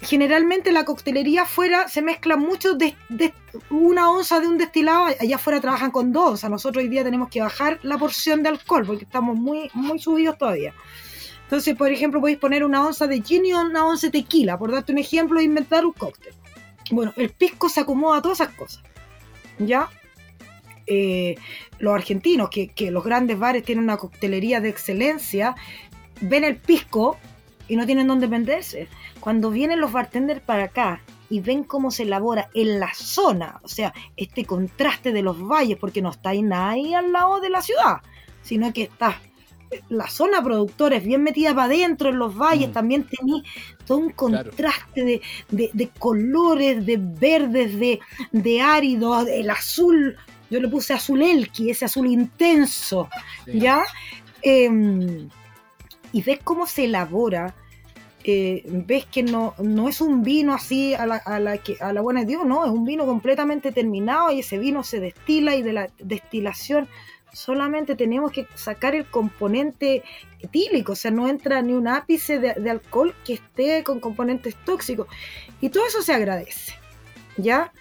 generalmente 0.00 0.72
la 0.72 0.84
coctelería 0.84 1.42
afuera 1.42 1.88
se 1.88 2.02
mezcla 2.02 2.36
mucho 2.36 2.74
de, 2.74 2.94
una 3.70 4.10
onza 4.10 4.40
de 4.40 4.46
un 4.46 4.58
destilado, 4.58 5.06
allá 5.06 5.36
afuera 5.36 5.60
trabajan 5.60 5.90
con 5.90 6.12
dos 6.12 6.30
onzas. 6.30 6.50
Nosotros 6.50 6.84
hoy 6.84 6.90
día 6.90 7.04
tenemos 7.04 7.28
que 7.28 7.40
bajar 7.40 7.78
la 7.82 7.98
porción 7.98 8.42
de 8.42 8.50
alcohol 8.50 8.84
porque 8.86 9.04
estamos 9.04 9.36
muy, 9.36 9.70
muy 9.74 9.98
subidos 9.98 10.38
todavía. 10.38 10.74
Entonces, 11.44 11.74
por 11.76 11.90
ejemplo, 11.90 12.20
podéis 12.20 12.38
poner 12.38 12.62
una 12.62 12.86
onza 12.86 13.06
de 13.06 13.22
gin 13.22 13.46
y 13.46 13.54
una 13.54 13.86
onza 13.86 14.08
de 14.08 14.20
tequila, 14.20 14.58
por 14.58 14.70
darte 14.70 14.92
un 14.92 14.98
ejemplo, 14.98 15.40
e 15.40 15.44
inventar 15.44 15.84
un 15.84 15.92
cóctel. 15.92 16.34
Bueno, 16.90 17.12
el 17.16 17.30
pisco 17.30 17.68
se 17.68 17.80
acomoda 17.80 18.18
a 18.18 18.22
todas 18.22 18.40
esas 18.40 18.54
cosas. 18.54 18.82
¿Ya? 19.58 19.88
Eh, 20.86 21.36
los 21.78 21.94
argentinos, 21.94 22.50
que, 22.50 22.68
que 22.68 22.90
los 22.90 23.02
grandes 23.02 23.38
bares 23.38 23.62
tienen 23.62 23.84
una 23.84 23.96
coctelería 23.96 24.60
de 24.60 24.68
excelencia, 24.68 25.54
ven 26.20 26.44
el 26.44 26.56
pisco 26.56 27.18
y 27.66 27.76
no 27.76 27.86
tienen 27.86 28.06
dónde 28.06 28.26
venderse. 28.26 28.88
Cuando 29.20 29.50
vienen 29.50 29.80
los 29.80 29.92
bartenders 29.92 30.40
para 30.40 30.64
acá 30.64 31.00
y 31.30 31.40
ven 31.40 31.64
cómo 31.64 31.90
se 31.90 32.04
elabora 32.04 32.48
en 32.54 32.80
la 32.80 32.92
zona, 32.94 33.60
o 33.62 33.68
sea, 33.68 33.92
este 34.16 34.44
contraste 34.44 35.12
de 35.12 35.22
los 35.22 35.36
valles, 35.46 35.76
porque 35.78 36.00
no 36.02 36.10
está 36.10 36.30
ahí 36.30 36.42
nada 36.42 36.70
ahí 36.70 36.94
al 36.94 37.12
lado 37.12 37.40
de 37.40 37.50
la 37.50 37.60
ciudad, 37.62 37.98
sino 38.42 38.72
que 38.72 38.82
está 38.84 39.20
la 39.90 40.08
zona 40.08 40.42
productora 40.42 40.96
es 40.96 41.04
bien 41.04 41.22
metida 41.22 41.50
para 41.54 41.64
adentro 41.64 42.08
en 42.08 42.18
los 42.18 42.34
valles, 42.34 42.70
Mm. 42.70 42.72
también 42.72 43.04
tenéis 43.06 43.42
todo 43.84 43.98
un 43.98 44.10
Claro. 44.12 44.48
contraste 44.50 45.04
de, 45.04 45.20
de- 45.50 45.70
de 45.74 45.88
colores, 45.98 46.86
de 46.86 46.96
verdes, 46.98 47.78
de, 47.78 48.00
de 48.32 48.60
áridos, 48.62 49.28
el 49.28 49.50
azul, 49.50 50.16
yo 50.50 50.58
le 50.58 50.68
puse 50.68 50.94
azul 50.94 51.20
elqui, 51.20 51.68
ese 51.68 51.84
azul 51.84 52.06
intenso, 52.06 53.10
Sí. 53.44 53.60
¿ya? 53.60 53.84
Em, 54.40 55.28
y 56.12 56.22
ves 56.22 56.38
cómo 56.42 56.66
se 56.66 56.84
elabora, 56.86 57.54
eh, 58.30 58.62
ves 58.66 59.06
que 59.06 59.22
no, 59.22 59.54
no 59.56 59.88
es 59.88 60.02
un 60.02 60.22
vino 60.22 60.52
así 60.52 60.92
a 60.92 61.06
la, 61.06 61.16
a, 61.16 61.40
la 61.40 61.56
que, 61.56 61.78
a 61.80 61.94
la 61.94 62.02
buena 62.02 62.20
de 62.20 62.26
Dios, 62.26 62.44
no, 62.44 62.62
es 62.62 62.70
un 62.70 62.84
vino 62.84 63.06
completamente 63.06 63.72
terminado 63.72 64.30
y 64.30 64.40
ese 64.40 64.58
vino 64.58 64.84
se 64.84 65.00
destila 65.00 65.56
y 65.56 65.62
de 65.62 65.72
la 65.72 65.88
destilación 65.98 66.88
solamente 67.32 67.96
tenemos 67.96 68.30
que 68.30 68.46
sacar 68.54 68.94
el 68.94 69.06
componente 69.06 70.02
etílico, 70.40 70.92
o 70.92 70.94
sea, 70.94 71.10
no 71.10 71.26
entra 71.26 71.62
ni 71.62 71.72
un 71.72 71.88
ápice 71.88 72.38
de, 72.38 72.70
alcohol 72.70 73.14
que 73.24 73.32
esté 73.32 73.82
con 73.82 73.98
componentes 73.98 74.54
tóxicos 74.66 75.06
y 75.62 75.70
todo 75.70 75.86
eso 75.86 76.02
se 76.02 76.12
agradece, 76.12 76.74
¿ya? 77.38 77.72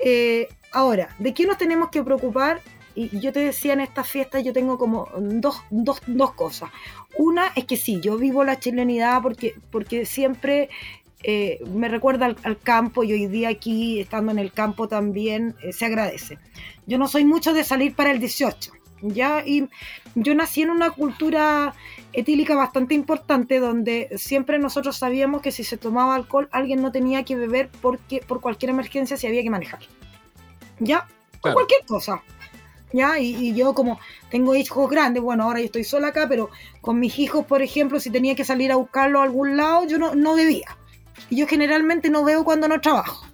Eh, 0.00 0.48
ahora, 0.72 1.14
¿de 1.20 1.34
qué 1.34 1.46
nos 1.46 1.56
tenemos 1.56 1.90
que 1.90 2.02
preocupar? 2.02 2.60
Y 2.94 3.18
yo 3.18 3.32
te 3.32 3.40
decía 3.40 3.72
en 3.72 3.80
estas 3.80 4.08
fiestas, 4.08 4.44
yo 4.44 4.52
tengo 4.52 4.78
como 4.78 5.08
dos, 5.18 5.62
dos, 5.70 6.00
dos 6.06 6.32
cosas. 6.34 6.70
Una 7.18 7.48
es 7.56 7.64
que 7.64 7.76
sí, 7.76 8.00
yo 8.00 8.16
vivo 8.16 8.44
la 8.44 8.58
chilenidad 8.58 9.20
porque, 9.20 9.54
porque 9.70 10.06
siempre 10.06 10.68
eh, 11.26 11.58
me 11.74 11.88
recuerda 11.88 12.26
al, 12.26 12.36
al 12.42 12.58
campo 12.58 13.02
y 13.02 13.12
hoy 13.12 13.26
día 13.26 13.48
aquí, 13.48 13.98
estando 13.98 14.30
en 14.30 14.38
el 14.38 14.52
campo 14.52 14.88
también, 14.88 15.56
eh, 15.62 15.72
se 15.72 15.86
agradece. 15.86 16.38
Yo 16.86 16.98
no 16.98 17.08
soy 17.08 17.24
mucho 17.24 17.54
de 17.54 17.64
salir 17.64 17.94
para 17.94 18.10
el 18.10 18.20
18, 18.20 18.72
¿ya? 19.00 19.42
Y 19.44 19.68
yo 20.14 20.34
nací 20.34 20.62
en 20.62 20.70
una 20.70 20.90
cultura 20.90 21.74
etílica 22.12 22.54
bastante 22.54 22.94
importante 22.94 23.58
donde 23.58 24.10
siempre 24.16 24.58
nosotros 24.58 24.98
sabíamos 24.98 25.40
que 25.40 25.50
si 25.50 25.64
se 25.64 25.78
tomaba 25.78 26.14
alcohol 26.14 26.48
alguien 26.52 26.82
no 26.82 26.92
tenía 26.92 27.24
que 27.24 27.36
beber 27.36 27.70
porque 27.80 28.20
por 28.20 28.40
cualquier 28.40 28.70
emergencia 28.70 29.16
se 29.16 29.26
había 29.26 29.42
que 29.42 29.50
manejar. 29.50 29.80
¿Ya? 30.78 31.08
Claro. 31.40 31.54
cualquier 31.54 31.84
cosa. 31.86 32.22
¿Ya? 32.96 33.18
Y, 33.18 33.34
y 33.48 33.54
yo 33.56 33.74
como 33.74 33.98
tengo 34.30 34.54
hijos 34.54 34.88
grandes, 34.88 35.20
bueno, 35.20 35.42
ahora 35.42 35.58
yo 35.58 35.66
estoy 35.66 35.82
sola 35.82 36.08
acá, 36.08 36.28
pero 36.28 36.50
con 36.80 37.00
mis 37.00 37.18
hijos, 37.18 37.44
por 37.44 37.60
ejemplo, 37.60 37.98
si 37.98 38.08
tenía 38.08 38.36
que 38.36 38.44
salir 38.44 38.70
a 38.70 38.76
buscarlo 38.76 39.18
a 39.20 39.24
algún 39.24 39.56
lado, 39.56 39.84
yo 39.88 39.98
no, 39.98 40.14
no 40.14 40.36
bebía. 40.36 40.78
Y 41.28 41.36
yo 41.38 41.48
generalmente 41.48 42.08
no 42.08 42.22
bebo 42.22 42.44
cuando 42.44 42.68
no 42.68 42.80
trabajo. 42.80 43.26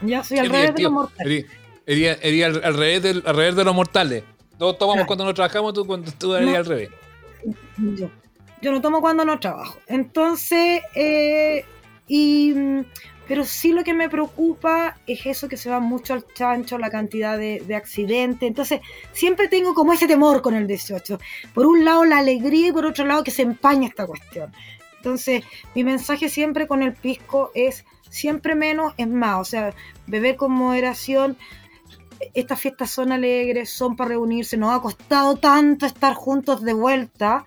Ya 0.00 0.24
soy 0.24 0.38
al 0.38 0.48
revés 0.48 0.74
de 0.74 0.82
los 0.84 0.92
mortales. 0.92 1.44
Ería, 1.86 2.12
ería- 2.12 2.18
ería 2.22 2.46
al, 2.46 2.64
al 2.64 2.74
revés 2.74 3.02
del- 3.02 3.22
al 3.26 3.36
revés 3.36 3.56
de 3.56 3.64
los 3.64 3.74
mortales. 3.74 4.24
Todos 4.58 4.78
tomamos 4.78 4.94
Claro. 5.00 5.06
cuando 5.06 5.24
nos 5.26 5.34
trabajamos, 5.34 5.74
tú, 5.74 5.84
cuando, 5.86 6.10
tú 6.12 6.34
eres 6.34 6.48
No. 6.48 6.56
al 6.56 6.64
revés. 6.64 6.88
Yo, 7.76 8.10
yo 8.62 8.72
no 8.72 8.80
tomo 8.80 9.02
cuando 9.02 9.24
no 9.26 9.38
trabajo. 9.38 9.76
Entonces, 9.86 10.80
eh, 10.94 11.64
y 12.08 12.54
Pero 13.26 13.44
sí 13.44 13.72
lo 13.72 13.84
que 13.84 13.94
me 13.94 14.10
preocupa 14.10 14.98
es 15.06 15.24
eso 15.24 15.48
que 15.48 15.56
se 15.56 15.70
va 15.70 15.80
mucho 15.80 16.12
al 16.14 16.26
chancho, 16.34 16.76
la 16.78 16.90
cantidad 16.90 17.38
de, 17.38 17.60
de 17.66 17.74
accidentes. 17.74 18.46
Entonces, 18.46 18.80
siempre 19.12 19.48
tengo 19.48 19.72
como 19.74 19.92
ese 19.94 20.06
temor 20.06 20.42
con 20.42 20.54
el 20.54 20.66
18. 20.66 21.18
Por 21.54 21.66
un 21.66 21.84
lado 21.84 22.04
la 22.04 22.18
alegría 22.18 22.68
y 22.68 22.72
por 22.72 22.84
otro 22.84 23.04
lado 23.06 23.24
que 23.24 23.30
se 23.30 23.42
empaña 23.42 23.88
esta 23.88 24.06
cuestión. 24.06 24.52
Entonces, 24.98 25.42
mi 25.74 25.84
mensaje 25.84 26.28
siempre 26.28 26.66
con 26.66 26.82
el 26.82 26.92
pisco 26.92 27.50
es 27.54 27.84
siempre 28.10 28.54
menos 28.54 28.92
es 28.98 29.08
más. 29.08 29.40
O 29.40 29.44
sea, 29.44 29.74
beber 30.06 30.36
con 30.36 30.52
moderación. 30.52 31.36
Estas 32.34 32.60
fiestas 32.60 32.90
son 32.90 33.10
alegres, 33.12 33.70
son 33.70 33.96
para 33.96 34.10
reunirse. 34.10 34.56
Nos 34.56 34.74
ha 34.74 34.80
costado 34.80 35.36
tanto 35.36 35.86
estar 35.86 36.14
juntos 36.14 36.62
de 36.62 36.72
vuelta. 36.72 37.44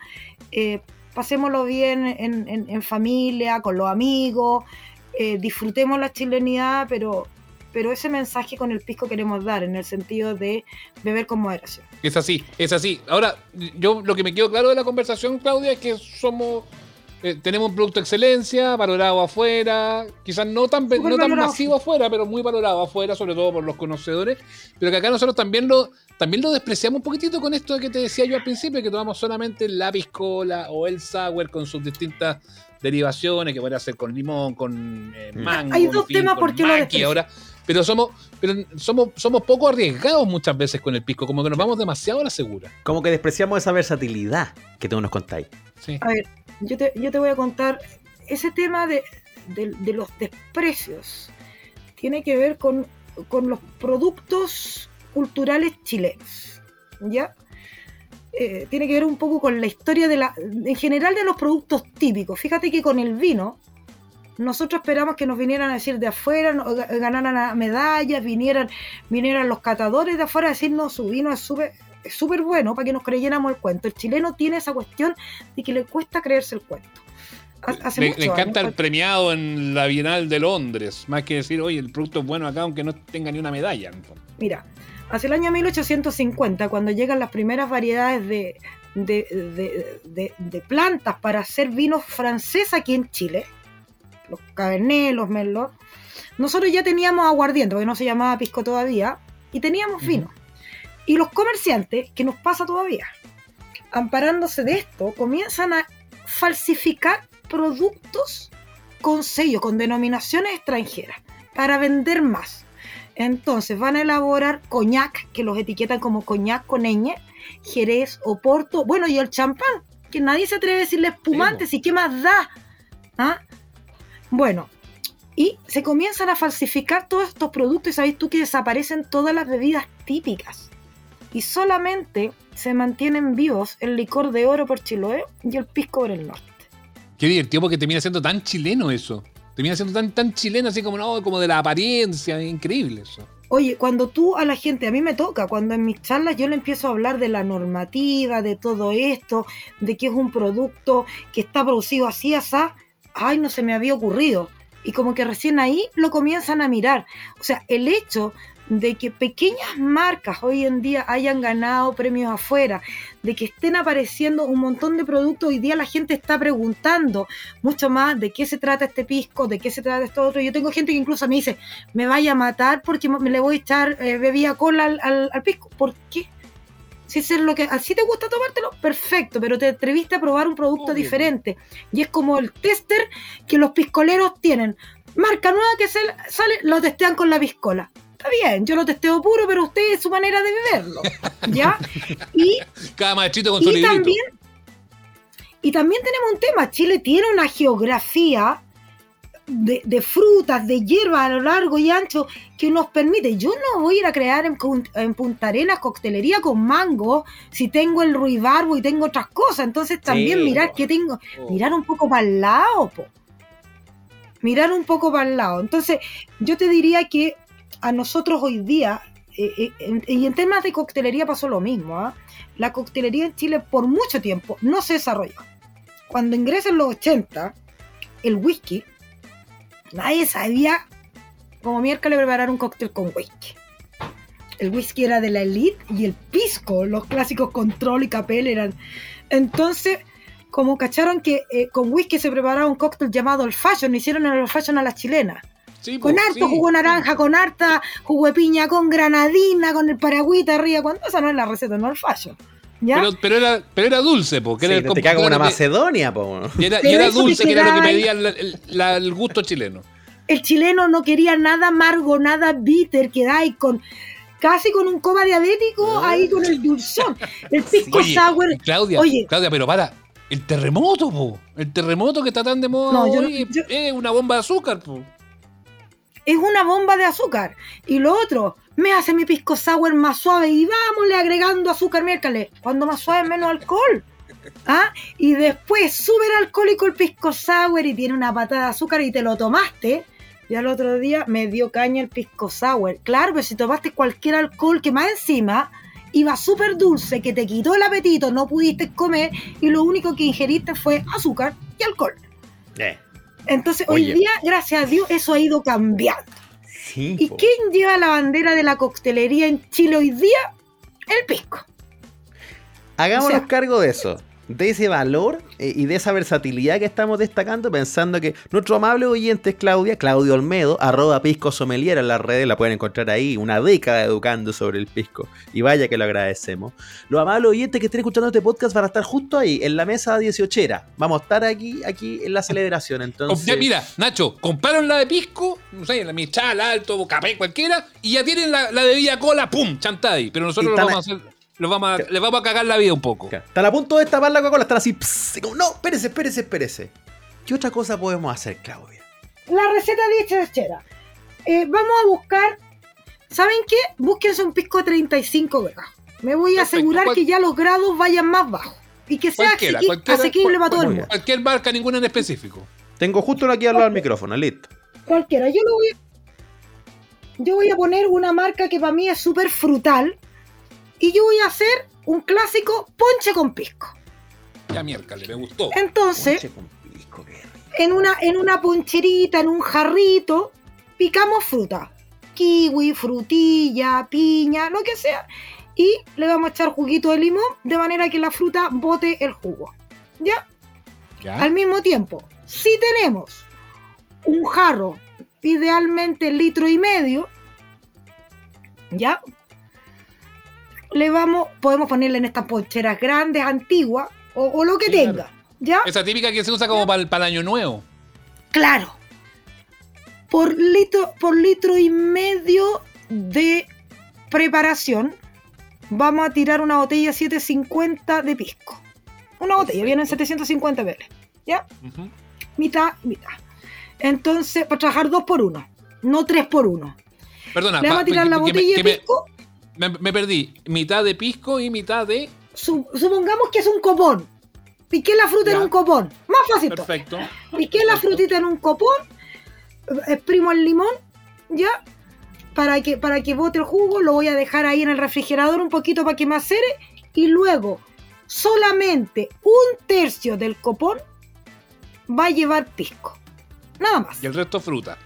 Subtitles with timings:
[0.52, 0.82] Eh,
[1.16, 4.66] pasémoslo bien en, en- en familia, con los amigos.
[5.20, 7.28] Eh, disfrutemos la chilenidad, pero,
[7.74, 10.64] pero ese mensaje con el pisco queremos dar en el sentido de
[11.04, 11.86] beber con moderación.
[12.04, 13.02] Es así, es así.
[13.08, 13.36] Ahora,
[13.80, 16.64] yo lo que me quedó claro de la conversación, Claudia, es que somos.
[17.24, 21.48] eh, tenemos un producto de excelencia, valorado afuera, quizás no tan, no tan valorado.
[21.48, 24.38] masivo afuera, pero muy valorado afuera, sobre todo por los conocedores,
[24.80, 25.90] pero que acá nosotros también lo,
[26.20, 29.18] también lo despreciamos un poquitito con esto que te decía yo al principio, que tomamos
[29.18, 32.38] solamente la piscola o el sour con sus distintas
[32.82, 35.40] derivaciones, que puede ser con limón, con eh, Mm.
[35.44, 37.08] mango, Hay en dos fin, temas con por qué lo maqui desprecio.
[37.08, 37.28] ahora,
[37.66, 38.10] pero somos,
[38.40, 42.22] pero somos, somos poco arriesgados muchas veces con el pisco, como que nos vamos demasiado
[42.22, 42.72] a la segura.
[42.84, 45.48] Como que despreciamos esa versatilidad que tú nos contáis.
[45.80, 45.98] Sí.
[46.02, 46.26] A ver,
[46.62, 47.80] yo te, yo te voy a contar,
[48.28, 49.04] ese tema de,
[49.48, 51.30] de- de los desprecios
[51.96, 52.86] tiene que ver con,
[53.28, 56.62] con los productos culturales chilenos,
[57.02, 57.34] ¿ya?
[58.40, 61.36] Eh, tiene que ver un poco con la historia de la, en general de los
[61.36, 62.40] productos típicos.
[62.40, 63.58] Fíjate que con el vino,
[64.38, 68.70] nosotros esperamos que nos vinieran a decir de afuera, ganaran medallas, vinieran,
[69.10, 71.74] vinieran los catadores de afuera a decirnos su vino es súper
[72.04, 73.88] es súper bueno para que nos creyéramos el cuento.
[73.88, 75.16] El chileno tiene esa cuestión
[75.56, 76.88] de que le cuesta creerse el cuento.
[77.84, 81.92] Hace Le, encanta el premiado en la Bienal de Londres, más que decir, oye, el
[81.92, 83.92] producto es bueno acá, aunque no tenga ni una medalla.
[84.38, 84.64] Mira,
[85.10, 88.60] hacia el año 1850, cuando llegan las primeras variedades de,
[88.96, 93.46] de, de- de- de plantas para hacer vinos franceses aquí en Chile,
[94.30, 95.72] los cabernet, los merlot,
[96.38, 99.18] nosotros ya teníamos aguardiente, porque no se llamaba pisco todavía,
[99.52, 100.30] y teníamos vino.
[101.06, 103.08] Y los comerciantes, que nos pasa todavía,
[103.92, 105.88] amparándose de esto, comienzan a
[106.26, 108.52] falsificar productos
[109.02, 111.18] con sello, con denominaciones extranjeras,
[111.56, 112.66] para vender más.
[113.18, 117.16] Entonces van a elaborar coñac, que los etiquetan como coñac con ñ,
[117.64, 121.92] jerez, oporto, bueno, y el champán, que nadie se atreve a decirle espumante, si qué
[121.92, 122.50] más da.
[123.18, 123.40] ¿Ah?
[124.30, 124.70] Bueno,
[125.36, 129.48] y se comienzan a falsificar todos estos productos y sabes tú que desaparecen todas las
[129.48, 130.70] bebidas típicas.
[131.34, 136.12] Y solamente se mantienen vivos el licor de oro por Chiloé y el pisco por
[136.12, 136.44] el norte.
[137.18, 139.24] Qué divertido porque termina siendo tan chileno eso.
[139.58, 142.40] Termina siendo tan, tan chileno, así como, no, como de la apariencia.
[142.40, 143.28] Increíble eso.
[143.50, 146.48] Oye, cuando tú a la gente, a mí me toca, cuando en mis charlas yo
[146.48, 149.48] le empiezo a hablar de la normativa, de todo esto,
[149.80, 152.56] de que es un producto que está producido así, así,
[153.16, 154.48] ay, no se me había ocurrido.
[154.84, 157.08] Y como que recién ahí lo comienzan a mirar.
[157.40, 158.34] O sea, el hecho
[158.70, 162.82] de que pequeñas marcas hoy en día hayan ganado premios afuera,
[163.24, 167.28] de que estén apareciendo un montón de productos, hoy día la gente está preguntando
[167.62, 170.42] mucho más de qué se trata este pisco, de qué se trata esto otro.
[170.42, 171.58] Yo tengo gente que incluso me dice,
[171.94, 175.30] me vaya a matar porque me le voy a echar eh, bebida cola al, al-
[175.32, 175.70] al pisco.
[175.78, 176.28] ¿Por qué?
[177.06, 180.56] Si es lo que así te gusta tomártelo, perfecto, pero te atreviste a probar un
[180.56, 180.96] producto Obvio.
[180.96, 181.56] diferente.
[181.94, 183.08] Y es como el tester
[183.48, 184.76] que los piscoleros tienen.
[185.16, 187.90] Marca nueva que sale, lo testean con la piscola.
[188.30, 191.02] Está bien, yo lo testeo puro, pero usted es su manera de beberlo.
[191.50, 191.78] ¿Ya?
[192.34, 192.60] Y
[192.96, 193.94] Cada maestrito con su y librito.
[193.94, 194.26] también,
[195.62, 196.70] y también tenemos un tema.
[196.72, 198.62] Chile tiene una geografía
[199.46, 203.38] de, de frutas, de hierbas a lo largo y ancho que nos permite.
[203.38, 208.04] Yo no voy a ir a crear en, Punta Arenas coctelería con mango si tengo
[208.04, 209.66] el ruibarbo y tengo otras cosas.
[209.66, 210.76] Entonces también Sí, mirar po.
[210.76, 211.20] que tengo.
[211.40, 211.50] Oh.
[211.50, 213.06] Mirar un poco para el lado, po.
[214.42, 215.62] Mirar un poco para el lado.
[215.62, 216.00] Entonces,
[216.40, 217.36] yo te diría que
[217.82, 219.02] a nosotros hoy día,
[219.38, 222.16] eh, eh, y en temas de coctelería pasó lo mismo, ¿ah?
[222.58, 225.36] la coctelería en Chile por mucho tiempo no se desarrolló.
[226.08, 227.54] Cuando ingresan los 80,
[228.24, 228.84] el whisky,
[229.92, 230.88] nadie sabía
[231.62, 233.56] como miércoles preparar un cóctel con whisky.
[234.60, 238.74] El whisky era de la elite y el pisco, los clásicos control y capel eran.
[239.30, 240.00] Entonces,
[240.50, 244.48] como cacharon que eh, con whisky se preparaba un cóctel llamado el fashion, hicieron el
[244.48, 245.44] fashion a las chilenas.
[245.82, 246.42] Sí, Con harto sí.
[246.42, 250.82] jugo naranja, con harta jugo de piña, con granadina, con el paragüita arriba.
[250.82, 252.36] Cuando esa no es la receta, no el fashion.
[252.82, 252.96] ¿Ya?
[252.98, 254.58] Pero, pero, era, pero era dulce, po.
[254.58, 256.42] Que Sí, era el te queda como era una que- Macedonia, po.
[256.60, 259.42] Y era, y dulce, que que era lo que pedía el, el- la- el gusto
[259.42, 259.82] chileno.
[260.28, 263.82] el chileno no quería nada amargo, nada bitter, quedáis con
[264.42, 267.18] casi con un coma diabético ahí con el dulzón.
[267.50, 268.46] El pisco Oye, sour.
[268.62, 269.26] Claudia, Oye.
[269.28, 269.94] Claudia, pero para.
[270.30, 271.40] El terremoto, po.
[271.56, 274.36] El terremoto que está tan de moda No, yo no- hoy yo- es una bomba
[274.36, 275.02] de azúcar, po.
[276.28, 277.56] Es una bomba de azúcar.
[277.86, 282.50] Y lo otro, me hace mi pisco sour más suave y vámonos agregando azúcar miércoles.
[282.62, 284.04] Cuando más suave, menos alcohol.
[284.66, 284.92] ¿Ah?
[285.18, 289.22] Y después el alcohólico el pisco sour y tiene una patada de azúcar y te
[289.22, 290.04] lo tomaste.
[290.50, 292.98] Y al otro día me dio caña el pisco sour.
[293.04, 295.72] Claro, pero si tomaste cualquier alcohol que más encima
[296.12, 300.24] iba súper dulce, que te quitó el apetito, no pudiste comer y lo único que
[300.24, 302.16] ingeriste fue azúcar y alcohol.
[302.80, 302.98] Eh,
[303.46, 304.12] Entonces, Oye.
[304.14, 306.32] hoy día, gracias a Dios, eso ha ido cambiando.
[306.68, 307.38] sí, ¿Y po.
[307.38, 310.54] quién lleva la bandera de la coctelería en Chile hoy día?
[311.08, 311.60] El pisco.
[312.98, 316.86] Hagámonos O sea- cargo de eso, de ese valor eh, y de esa versatilidad que
[316.86, 322.08] estamos destacando, pensando que nuestro amable oyente es Claudia, Claudio Olmedo, arroba pisco sommelier en
[322.08, 325.28] las redes, la pueden encontrar ahí, una década educando sobre el pisco.
[325.54, 326.74] Y vaya que lo agradecemos.
[327.10, 329.86] Los amables oyentes que estén escuchando este podcast van a estar justo ahí, en la
[329.86, 330.58] mesa 18
[330.98, 333.02] Vamos a estar aquí, aquí en la celebración.
[333.02, 337.86] Entonces, Ya, mira, Nacho, compraron la de pisco, no sé, la Michal, Alto, Café, cualquiera,
[338.02, 339.78] y ya tienen la, la de Villa Cola, ¡pum!
[339.80, 340.32] Chantada ahí.
[340.32, 341.20] Pero nosotros lo vamos a hacer,
[341.60, 343.30] los vamos a, les vamos a cagar la vida un poco.
[343.32, 346.42] Están a punto de destapar la Coca-Cola, están así, pss, y como, no, espérese, espérese,
[346.42, 346.92] espérese.
[347.46, 349.02] ¿Qué otra cosa podemos hacer, Claudia?
[349.48, 350.84] La receta diechera.
[351.46, 352.58] Eh, vamos a buscar.
[353.30, 353.78] ¿Saben qué?
[353.98, 355.92] Búsquense un pisco 35 grados.
[356.22, 356.78] Me voy a Perfecto.
[356.78, 358.76] asegurar ¿Cuál- que ya los grados vayan más bajos.
[359.08, 361.08] Y que sea Cualquiera, asequi- cualquiera, asequible para todo el mundo.
[361.08, 362.68] Cualquier marca, ninguna en específico.
[362.98, 364.68] Tengo justo uno aquí al lado del micrófono, listo.
[365.06, 365.48] Cualquiera.
[365.50, 365.98] Yo lo voy a-
[367.40, 370.18] Yo voy a poner una marca que para mí es súper frutal.
[371.00, 373.88] Y yo voy a hacer un clásico ponche con pisco.
[374.74, 375.70] Ya miércoles, me gustó.
[375.76, 377.48] Entonces, Ponche con pisco, qué rico.
[377.78, 380.52] en una, en una poncherita, en un jarrito,
[380.98, 381.92] picamos fruta.
[382.34, 385.28] Kiwi, frutilla, piña, lo que sea.
[385.76, 389.34] Y le vamos a echar juguito de limón de manera que la fruta bote el
[389.34, 389.74] jugo.
[390.20, 390.48] ¿Ya?
[391.22, 391.40] Ya.
[391.42, 393.44] Al mismo tiempo, si tenemos
[394.26, 394.98] un jarro,
[395.42, 397.28] idealmente litro y medio,
[398.92, 399.22] ¿ya?
[400.98, 405.14] Le vamos, podemos ponerle en estas poncheras grandes, antiguas, o, o lo que Sí, tenga,
[405.14, 405.30] claro.
[405.60, 405.80] ¿ya?
[405.86, 407.84] Esa típica que se usa como para el, para el año nuevo.
[408.52, 408.94] Claro.
[410.30, 413.68] Por litro, por litro y medio de
[414.30, 415.16] preparación,
[415.90, 418.82] vamos a tirar una botella 750 de pisco.
[419.40, 420.98] Una botella, vienen 750 ml.
[421.46, 421.66] ¿Ya?
[421.86, 422.10] Ujú.
[422.58, 423.30] Mitad, mitad.
[424.00, 425.68] Entonces, para trabajar dos por uno,
[426.02, 426.96] no tres por uno.
[427.54, 429.26] Perdona, Le vamos a tirar la me- botella de pisco.
[429.30, 429.37] me,
[429.78, 430.54] me perdí.
[430.66, 432.30] Mitad de pisco y mitad de.
[432.54, 434.28] Su- supongamos que es un copón.
[434.90, 435.58] Piqué la fruta Ya.
[435.58, 436.10] en un copón.
[436.28, 436.70] Más fácil.
[436.70, 437.18] Perfecto.
[437.58, 438.96] Piqué la frutita en un copón,
[440.08, 440.94] exprimo el limón,
[441.50, 441.84] ya,
[442.56, 445.60] para que, para que bote el jugo, lo voy a dejar ahí en el refrigerador
[445.62, 446.66] un poquito para que macere,
[447.14, 447.80] y luego
[448.28, 451.00] solamente un tercio del copón
[452.10, 453.18] va a llevar pisco.
[453.80, 454.24] Nada más.
[454.24, 454.98] Y el resto fruta.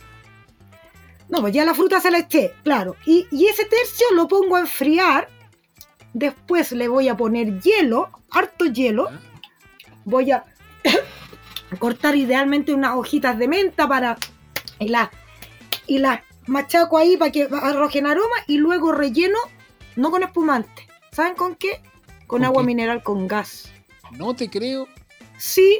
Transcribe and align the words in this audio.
No, 1.32 1.40
pues 1.40 1.54
ya 1.54 1.64
la 1.64 1.74
fruta 1.74 2.02
se 2.02 2.12
la 2.12 2.20
eché, 2.20 2.54
claro. 2.62 2.98
Y, 3.06 3.26
y 3.32 3.48
ese 3.48 3.64
tercio 3.64 4.06
lo 4.14 4.28
pongo 4.28 4.58
a 4.58 4.60
enfriar. 4.60 5.30
Después 6.14 6.74
le 6.74 6.90
voy 6.90 7.08
a 7.08 7.16
poner 7.16 7.62
hielo, 7.62 8.12
harto 8.30 8.66
hielo. 8.66 9.10
Voy 10.04 10.32
a 10.32 10.44
cortar 11.80 12.18
idealmente 12.18 12.74
unas 12.74 12.98
hojitas 12.98 13.40
de 13.40 13.48
menta 13.48 13.88
para. 13.88 14.18
Y 14.78 14.90
las 14.90 15.10
y 15.88 16.00
las 16.00 16.20
machaco 16.48 16.98
ahí 16.98 17.16
para 17.16 17.32
que 17.32 17.48
arrojen 17.50 18.08
aroma. 18.08 18.36
Y 18.46 18.58
luego 18.58 18.92
relleno, 18.92 19.40
no 19.96 20.12
con 20.12 20.24
espumante. 20.24 20.86
¿Saben 21.14 21.36
con 21.36 21.56
qué? 21.56 21.82
Con 22.28 22.40
¿Con 22.40 22.44
agua 22.44 22.64
mineral 22.64 23.04
con 23.04 23.28
gas. 23.28 23.72
No 24.12 24.36
te 24.36 24.50
creo. 24.50 24.86
Sí, 25.38 25.80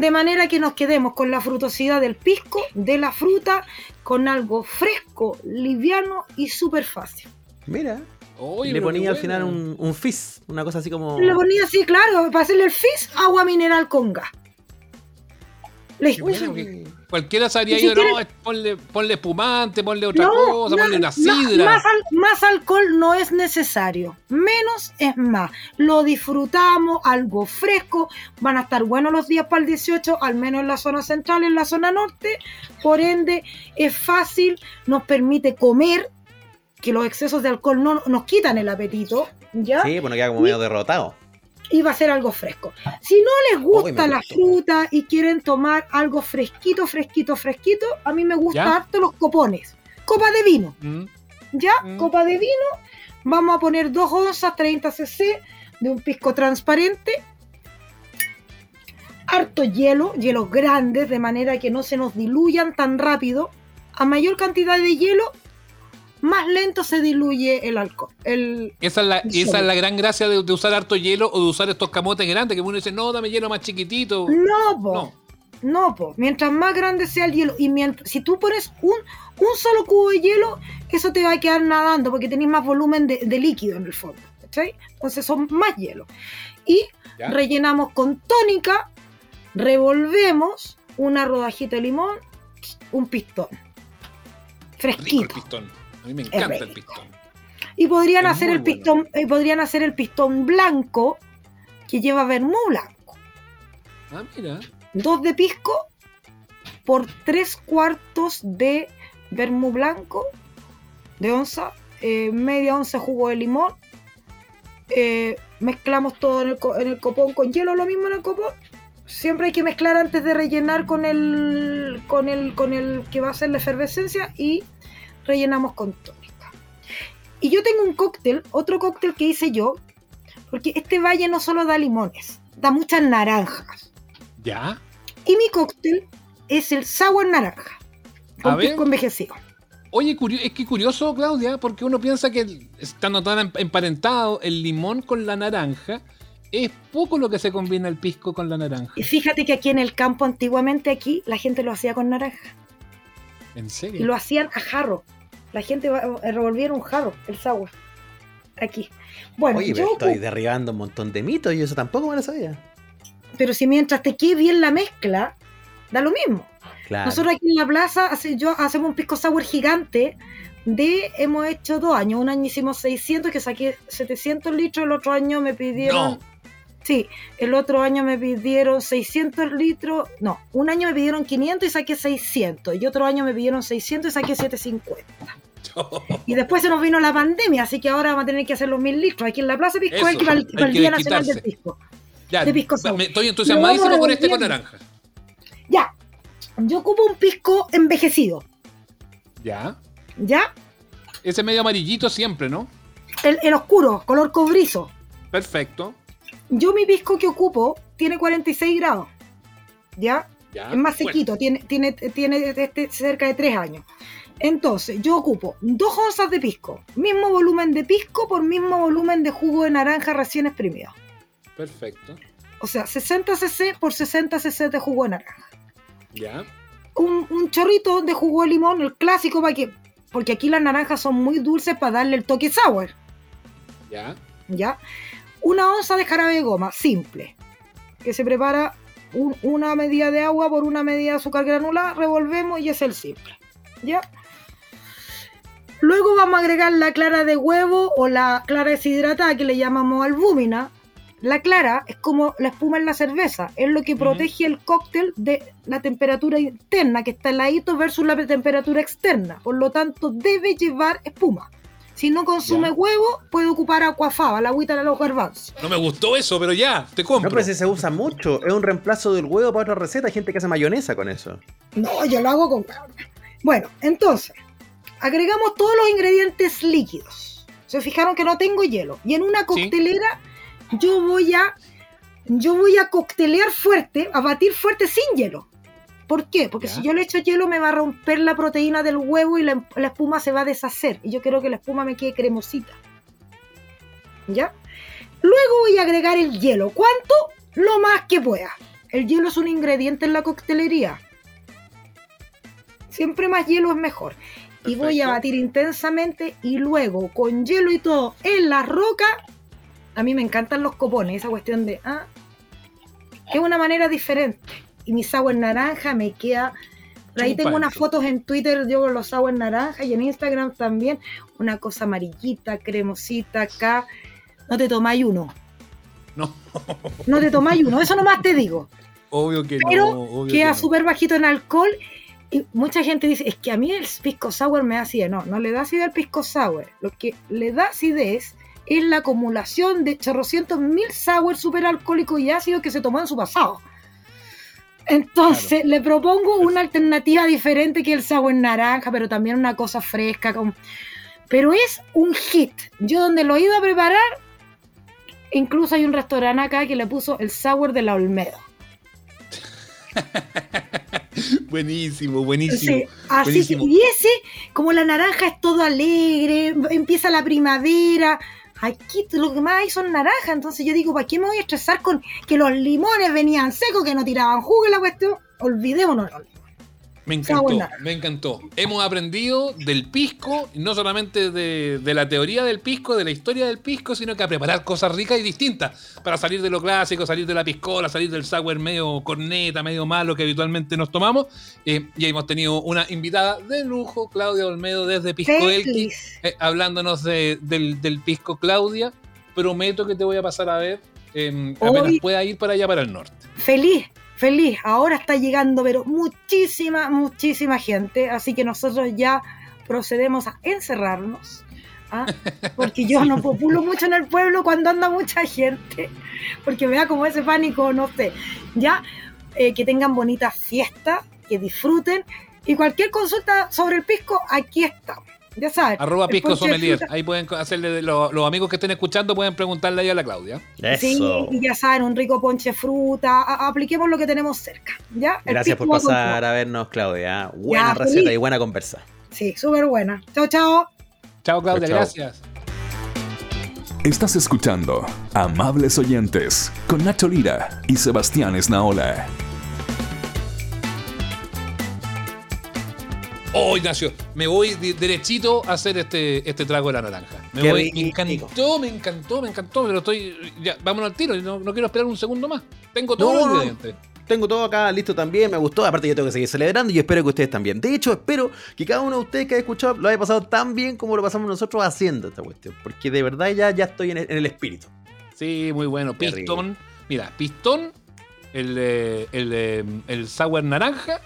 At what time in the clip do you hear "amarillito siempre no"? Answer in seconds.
201.60-202.66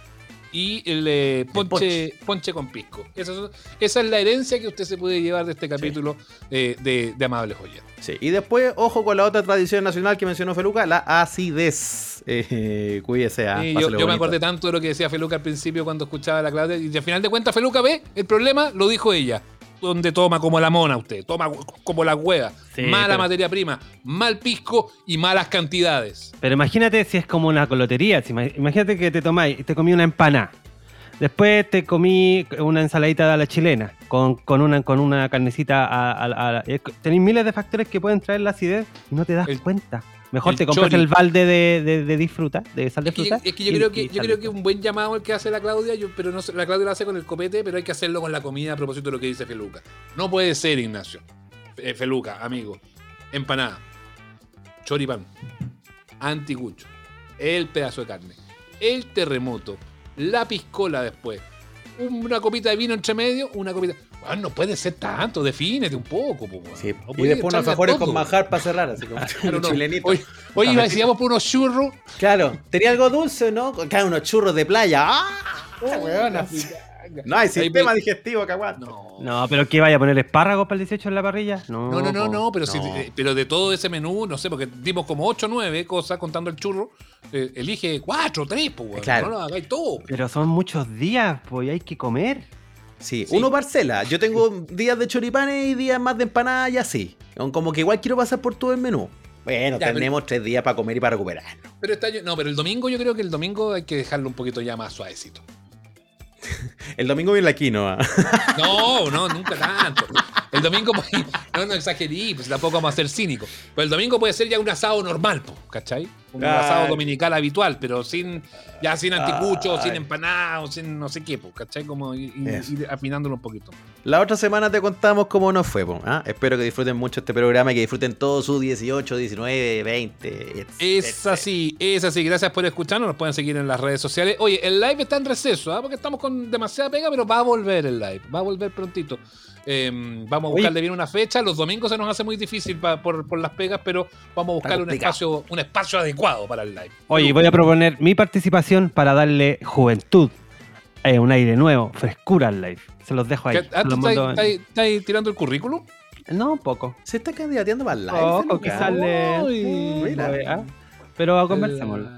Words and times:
y 0.55 0.89
el 0.89 1.05
eh, 1.09 1.47
ponche, 1.53 2.15
ponche 2.25 2.53
con 2.53 2.71
pisco. 2.71 3.05
Esa 3.17 3.33
es, 3.33 3.39
esa 3.81 4.01
es 4.01 4.07
la 4.07 4.21
herencia 4.21 4.61
que 4.61 4.69
usted 4.69 4.85
se 4.85 4.97
puede 4.97 5.21
llevar 5.21 5.45
de 5.45 5.53
este 5.53 5.69
capítulo 5.69 6.17
eh, 6.49 6.77
de, 6.81 7.13
de 7.19 7.25
Amables 7.25 7.59
Joyas. 7.59 7.83
Sí. 8.01 8.17
Y 8.21 8.31
después, 8.31 8.73
ojo 8.77 9.05
con 9.05 9.17
la 9.17 9.25
otra 9.25 9.43
tradición 9.43 9.83
nacional 9.83 10.17
que 10.17 10.27
mencionó 10.27 10.55
Feluca, 10.55 10.87
la 10.87 10.99
acidez. 10.99 12.23
Eh, 12.27 13.03
cuídese. 13.05 13.49
ah, 13.49 13.61
Sí, 13.63 13.75
yo, 13.75 13.91
yo 13.91 14.07
me 14.07 14.13
acordé 14.15 14.39
tanto 14.39 14.69
de 14.69 14.75
lo 14.75 14.81
que 14.81 14.89
decía 14.89 15.11
Feluca 15.11 15.37
al 15.37 15.43
principio 15.43 15.85
cuando 15.85 16.05
escuchaba 16.05 16.39
a 16.39 16.43
la 16.43 16.53
Claudia. 16.53 16.77
Y 16.77 16.97
al 16.97 17.03
final 17.03 17.21
de 17.21 17.29
cuentas, 17.31 17.53
Feluca 17.53 17.83
ve, 17.83 18.03
el 18.15 18.25
problema 18.25 18.71
lo 18.71 18.87
dijo 18.89 19.13
ella. 19.13 19.43
Donde 19.85 20.13
toma 20.13 20.41
como 20.41 20.59
la 20.61 20.71
mona 20.71 20.97
usted, 20.97 21.25
toma 21.25 21.51
como 21.85 22.05
la 22.05 22.15
hueva. 22.17 22.51
Sí, 22.75 22.83
Mala 22.83 23.07
pero- 23.09 23.19
materia 23.19 23.49
prima, 23.49 23.79
mal 24.03 24.39
pisco 24.39 24.91
y 25.07 25.19
malas 25.19 25.49
cantidades. 25.49 26.33
Pero 26.41 26.55
imagínate 26.55 27.05
si 27.05 27.19
es 27.19 27.27
como 27.27 27.49
una 27.49 27.67
colotería. 27.67 28.23
si 28.23 28.33
imagínate 28.33 28.97
que 28.97 29.11
te 29.11 29.21
tomáis, 29.21 29.65
te 29.65 29.75
comí 29.75 29.93
una 29.93 30.05
empanada. 30.05 30.51
Después 31.21 31.69
te 31.71 31.85
comí 31.85 32.45
una 32.59 32.81
ensaladita 32.81 33.31
de 33.31 33.37
la 33.37 33.47
chilena 33.47 33.93
con, 34.09 34.35
con 34.35 34.61
una, 34.63 34.83
con 34.83 34.99
una 34.99 35.29
carnecita. 35.29 35.85
A, 35.87 36.13
a- 36.13 36.59
a- 36.59 36.63
que 36.63 36.81
tenéis 37.03 37.23
miles 37.23 37.45
de 37.45 37.53
factores 37.53 37.87
que 37.87 38.01
pueden 38.01 38.21
traer 38.21 38.41
la 38.41 38.51
acidez 38.51 38.87
y 39.13 39.15
no 39.15 39.25
te 39.25 39.35
das 39.35 39.47
El- 39.49 39.61
cuenta. 39.61 40.03
Mejor 40.35 40.53
el 40.53 40.59
te 40.59 40.67
compras 40.67 40.91
chori. 40.91 41.01
el 41.03 41.09
balde 41.09 41.45
de, 41.47 41.83
de, 41.85 42.05
de 42.05 42.17
disfruta, 42.17 42.63
de 42.75 42.91
sal 42.91 43.05
de 43.05 43.11
Es 43.11 43.17
que, 43.17 43.23
fruta. 43.23 43.39
yo- 43.39 43.49
es 43.51 43.55
que 43.55 43.65
yo 43.65 43.71
y- 43.71 43.75
creo 43.77 43.91
que 43.93 44.09
yo 44.09 44.23
creo 44.23 44.39
que 44.41 44.49
un 44.49 44.63
buen 44.63 44.83
llamado 44.83 45.17
el 45.17 45.23
que 45.23 45.33
hace 45.33 45.51
la 45.51 45.61
Claudia, 45.61 45.95
yo- 45.95 46.11
pero 46.17 46.31
no 46.31 46.41
la 46.55 46.67
Claudia 46.67 46.85
lo 46.85 46.91
hace 46.91 47.05
con 47.05 47.17
el 47.17 47.25
copete, 47.25 47.65
pero 47.65 47.77
hay 47.79 47.83
que 47.83 47.93
hacerlo 47.93 48.21
con 48.21 48.31
la 48.33 48.43
comida 48.43 48.75
a 48.75 48.77
propósito 48.77 49.07
de 49.11 49.13
lo 49.13 49.21
que 49.21 49.27
dice 49.27 49.47
Feluca. 49.47 49.83
No 50.17 50.29
puede 50.31 50.55
ser, 50.55 50.79
Ignacio. 50.79 51.21
Eh, 51.77 51.95
Feluca, 51.95 52.45
amigo. 52.45 52.79
Empanada. 53.33 53.79
Choripán. 54.85 55.25
Anticucho. 56.21 56.87
El 57.39 57.69
pedazo 57.69 58.03
de 58.03 58.07
carne. 58.07 58.35
El 58.81 59.07
terremoto. 59.07 59.77
La 60.17 60.47
piscola 60.47 61.03
después. 61.03 61.41
Una 61.99 62.41
copita 62.41 62.71
de 62.71 62.77
vino 62.77 62.95
entre 62.95 63.15
medio, 63.15 63.51
una 63.55 63.73
copita. 63.73 63.95
Ah, 64.27 64.37
no 64.37 64.51
puede 64.51 64.77
ser 64.77 64.95
tanto, 64.95 65.43
defínete 65.43 65.95
un 65.95 66.03
poco. 66.03 66.47
po, 66.47 66.57
weón. 66.57 66.77
Sí, 66.77 66.93
No 66.93 67.25
y 67.25 67.29
después 67.29 67.53
unos 67.55 67.67
alfajores 67.67 67.97
con 67.97 68.13
manjar 68.13 68.49
para 68.49 68.63
cerrar, 68.63 68.91
así 68.91 69.07
como 69.07 69.21
Claro, 69.41 69.61
no. 69.61 69.69
chilenito. 69.71 70.09
Oye, 70.09 70.25
oye, 70.55 70.69
Cafecito. 70.75 70.91
si 70.95 70.99
íbamos 70.99 71.19
por 71.19 71.31
unos 71.31 71.45
churros. 71.45 71.93
Claro, 72.19 72.57
tenía 72.71 72.91
algo 72.91 73.11
dulce, 73.11 73.53
¿no? 73.53 73.73
Claro, 73.73 74.07
unos 74.09 74.23
churros 74.23 74.55
de 74.55 74.65
playa. 74.67 75.07
¡Ah! 75.09 75.27
weona. 75.83 76.47
No 77.27 77.37
hay 77.37 77.49
sistema 77.49 77.91
Ahí- 77.91 77.97
digestivo, 77.99 78.47
caguán. 78.47 78.81
No. 78.81 79.17
No, 79.21 79.47
pero 79.49 79.69
¿qué 79.69 79.81
vaya 79.81 79.97
a 79.97 79.99
poner 79.99 80.19
espárragos 80.19 80.67
para 80.67 80.77
el 80.81 80.87
18 80.89 81.11
en 81.11 81.15
la 81.15 81.23
parrilla? 81.23 81.63
No, 81.69 81.91
No, 81.91 82.01
no, 82.01 82.11
no, 82.13 82.25
po. 82.27 82.33
no, 82.33 82.51
pero, 82.53 82.67
si- 82.67 82.79
No. 82.79 82.97
eh, 82.97 83.13
pero 83.15 83.35
de 83.35 83.45
todo 83.45 83.73
ese 83.75 83.89
menú, 83.91 84.27
no 84.27 84.39
sé, 84.39 84.49
porque 84.49 84.67
dimos 84.81 85.05
como 85.05 85.27
8 85.27 85.45
o 85.47 85.49
9 85.51 85.85
cosas 85.87 86.19
contando 86.19 86.49
el 86.51 86.57
churro. 86.57 86.91
eh, 87.33 87.53
elige 87.57 88.01
4 88.01 88.47
3, 88.47 88.71
pues. 88.71 89.03
Claro. 89.03 89.27
No 89.27 89.33
lo 89.35 89.41
hagáis 89.43 89.69
todo. 89.69 89.99
Pero 90.07 90.29
son 90.29 90.49
muchos 90.49 90.91
días, 90.97 91.41
pues 91.49 91.69
hay 91.71 91.81
que 91.81 91.97
comer. 91.97 92.45
Sí, 93.05 93.27
Sí. 93.29 93.37
uno 93.37 93.51
parcela. 93.51 94.03
Yo 94.05 94.19
tengo 94.19 94.65
días 94.71 94.99
de 94.99 95.07
choripanes 95.07 95.67
y 95.67 95.75
días 95.75 96.01
más 96.01 96.17
de 96.17 96.25
empanadas 96.25 96.71
y 96.73 96.79
así. 96.79 97.17
Como 97.53 97.71
que 97.73 97.81
igual 97.81 98.01
quiero 98.01 98.17
pasar 98.17 98.41
por 98.41 98.55
todo 98.55 98.73
el 98.73 98.79
menú. 98.81 99.11
Bueno, 99.45 99.77
Ya, 99.79 99.87
pero- 99.89 99.99
tenemos 99.99 100.25
tres 100.25 100.43
días 100.43 100.63
para 100.63 100.75
comer 100.75 100.97
y 100.97 101.01
para 101.01 101.11
recuperarnos. 101.17 101.67
Pero 101.81 101.93
está, 101.93 102.09
no, 102.23 102.35
pero 102.35 102.49
el 102.49 102.57
domingo 102.57 102.89
yo 102.89 102.97
creo 102.99 103.15
que 103.15 103.21
el 103.21 103.31
domingo 103.31 103.75
hay 103.75 103.83
que 103.83 103.97
dejarlo 103.97 104.27
un 104.29 104.35
poquito 104.35 104.63
ya 104.63 104.75
más 104.77 104.95
suavecito. 104.95 105.43
El 106.97 107.07
domingo 107.09 107.33
viene 107.33 107.47
la 107.47 107.55
quinoa. 107.55 107.99
No, 108.59 109.11
no, 109.11 109.29
nunca 109.29 109.55
tanto. 109.57 110.07
El 110.53 110.63
domingo, 110.63 110.93
no, 111.55 111.67
no 111.67 111.75
exagerí, 111.75 112.35
pues 112.35 112.49
tampoco 112.49 112.77
vamos 112.77 112.93
a 112.93 112.97
ser 112.97 113.09
cínicos. 113.09 113.49
Pero 113.75 113.85
el 113.85 113.91
domingo 113.91 114.19
puede 114.19 114.33
ser 114.33 114.49
ya 114.49 114.59
un 114.59 114.69
asado 114.69 115.03
normal, 115.03 115.43
¿cachai? 115.71 116.07
Un 116.35 116.45
asado 116.45 116.89
dominical 116.89 117.33
habitual, 117.33 117.79
pero 117.81 118.03
sin, 118.05 118.43
ya 118.83 118.97
sin 118.97 119.15
anticucho, 119.15 119.81
sin 119.81 119.95
empanados, 119.95 120.75
sin 120.75 120.99
no 120.99 121.09
sé 121.09 121.23
qué, 121.23 121.39
pues, 121.39 121.55
¿cachai? 121.55 121.85
Como 121.85 122.15
ir, 122.15 122.33
ir- 122.37 122.87
afinándolo 122.91 123.37
un 123.37 123.41
poquito. 123.41 123.71
La 124.05 124.21
otra 124.21 124.37
semana 124.37 124.71
te 124.71 124.81
contamos 124.81 125.29
cómo 125.29 125.53
nos 125.53 125.67
fue. 125.67 125.87
po, 125.87 126.01
¿ah? 126.05 126.23
Espero 126.27 126.57
que 126.59 126.65
disfruten 126.65 126.97
mucho 126.97 127.21
este 127.21 127.33
programa 127.33 127.71
y 127.73 127.77
que 127.77 127.81
disfruten 127.83 128.15
todo 128.15 128.43
su 128.43 128.59
18, 128.61 129.17
19, 129.17 129.83
20. 129.85 130.61
etc. 130.61 130.69
Es 130.81 131.27
así, 131.27 131.77
es 131.79 132.05
así. 132.05 132.23
Gracias 132.25 132.51
por 132.51 132.67
escucharnos. 132.67 133.07
Nos 133.07 133.17
pueden 133.17 133.33
seguir 133.33 133.57
en 133.57 133.67
las 133.69 133.79
redes 133.81 134.01
sociales. 134.01 134.37
Oye, 134.41 134.61
el 134.67 134.81
live 134.81 135.03
está 135.03 135.17
en 135.17 135.25
receso, 135.25 135.73
¿ah? 135.73 135.81
porque 135.81 135.95
estamos 135.97 136.19
con 136.21 136.51
demasiada 136.51 136.91
pega, 136.91 137.09
pero 137.11 137.25
va 137.25 137.39
a 137.39 137.43
volver 137.43 137.87
el 137.87 137.99
live. 137.99 138.21
Va 138.35 138.41
a 138.41 138.43
volver 138.43 138.71
prontito. 138.73 139.19
Eh, 139.67 139.91
vamos 140.29 140.51
a 140.51 140.53
Oye. 140.53 140.61
buscarle 140.61 140.81
bien 140.83 140.93
una 140.93 141.07
fecha. 141.07 141.41
Los 141.41 141.57
domingos 141.57 141.91
se 141.91 141.97
nos 141.97 142.07
hace 142.09 142.23
muy 142.23 142.37
difícil 142.37 142.77
pa- 142.77 143.01
por, 143.01 143.27
por 143.27 143.39
las 143.39 143.53
pegas, 143.53 143.81
pero 143.83 144.07
vamos 144.37 144.53
a 144.53 144.55
buscar 144.57 144.83
un 144.83 144.91
espacio, 144.91 145.45
un 145.49 145.59
espacio 145.59 145.99
adecuado 146.01 146.24
para 146.49 146.63
el 146.63 146.71
live. 146.71 146.91
Oye, 147.09 147.33
voy 147.33 147.47
a 147.47 147.53
proponer 147.53 147.97
mi 148.01 148.15
participación 148.15 148.89
para 148.91 149.15
darle 149.15 149.59
juventud, 149.65 150.31
eh, 151.03 151.19
un 151.19 151.31
aire 151.33 151.57
nuevo, 151.57 151.91
frescura 151.95 152.49
al 152.49 152.61
live. 152.61 152.79
Se 153.07 153.15
los 153.15 153.29
dejo 153.29 153.49
ahí. 153.51 153.57
¿Qué- 153.59 153.69
ah, 153.75 153.83
Se 153.83 153.89
¿Tú 153.89 153.97
los 153.97 154.31
estás, 154.39 155.05
tirando 155.05 155.31
el 155.31 155.37
currículum? 155.37 155.85
No, 156.29 156.53
un 156.53 156.59
poco. 156.59 156.97
Se 157.03 157.19
está 157.19 157.33
candidateando 157.33 157.85
para 157.85 158.01
el 158.01 158.07
live. 158.07 158.19
Poco, 158.19 158.43
Feluca. 158.43 158.63
quizás 158.71 158.93
le... 158.93 159.27
Ay, 159.37 159.65
mira. 160.05 160.29
Mira. 160.29 160.65
Pero 161.17 161.47
conversémoslo. 161.49 162.09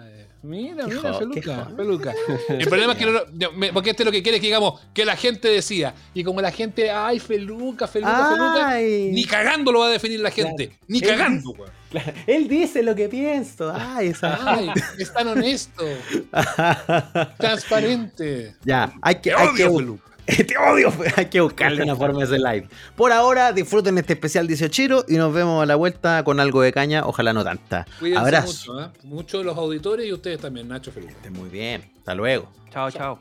Mira, 0.42 0.86
mira, 0.86 1.12
jo- 1.12 1.18
Feluca, 1.18 1.64
jo- 1.68 1.76
Feluca. 1.76 2.14
El 2.50 2.68
problema 2.68 2.92
es 2.92 2.98
que 3.00 3.06
no, 3.06 3.72
porque 3.72 3.90
este 3.90 4.04
lo 4.04 4.12
que 4.12 4.22
quiere 4.22 4.36
es 4.36 4.40
que 4.40 4.46
digamos 4.46 4.80
que 4.94 5.04
la 5.04 5.16
gente 5.16 5.48
decida. 5.48 5.92
Y 6.14 6.22
como 6.22 6.40
la 6.40 6.52
gente, 6.52 6.88
ay, 6.88 7.18
Feluca, 7.18 7.88
Feluca, 7.88 8.28
Feluca, 8.28 8.68
Ay. 8.68 9.10
ni 9.12 9.24
cagando 9.24 9.72
lo 9.72 9.80
va 9.80 9.86
a 9.88 9.90
definir 9.90 10.20
la 10.20 10.30
gente. 10.30 10.70
Ni 10.86 11.00
cagando, 11.00 11.50
weón. 11.50 11.70
Claro, 12.02 12.12
Él 12.26 12.48
dice 12.48 12.82
lo 12.82 12.94
que 12.94 13.08
pienso. 13.08 13.72
Ay, 13.74 14.08
esa. 14.08 14.38
Ay, 14.44 14.70
es 14.98 15.12
tan 15.12 15.28
honesto, 15.28 15.84
transparente. 17.38 18.54
ya, 18.64 18.92
hay 19.02 19.16
que, 19.16 19.30
Te 19.30 19.34
hay 19.36 19.48
odio, 19.48 19.98
que, 20.26 20.44
te 20.44 20.58
odio. 20.58 20.92
Hay 21.16 21.26
que 21.26 21.40
buscarle 21.40 21.82
una 21.82 21.96
forma 21.96 22.18
de 22.18 22.24
hacer 22.24 22.40
live. 22.40 22.68
Por 22.96 23.12
ahora, 23.12 23.52
disfruten 23.52 23.96
este 23.98 24.14
especial 24.14 24.46
18 24.46 25.06
y 25.08 25.14
nos 25.16 25.32
vemos 25.32 25.62
a 25.62 25.66
la 25.66 25.76
vuelta 25.76 26.22
con 26.24 26.40
algo 26.40 26.62
de 26.62 26.72
caña. 26.72 27.06
Ojalá 27.06 27.32
no 27.32 27.44
tanta. 27.44 27.86
Cuídense 27.98 28.20
Abrazo. 28.20 28.72
mucho, 28.72 28.84
¿eh? 28.84 28.90
Mucho 29.04 29.38
de 29.38 29.44
los 29.44 29.56
auditores 29.56 30.06
y 30.06 30.12
ustedes 30.12 30.40
también, 30.40 30.68
Nacho. 30.68 30.90
Estén 30.90 31.32
Muy 31.32 31.48
bien. 31.48 31.90
Hasta 31.98 32.14
luego. 32.14 32.48
Chao, 32.70 32.90
chao. 32.90 33.20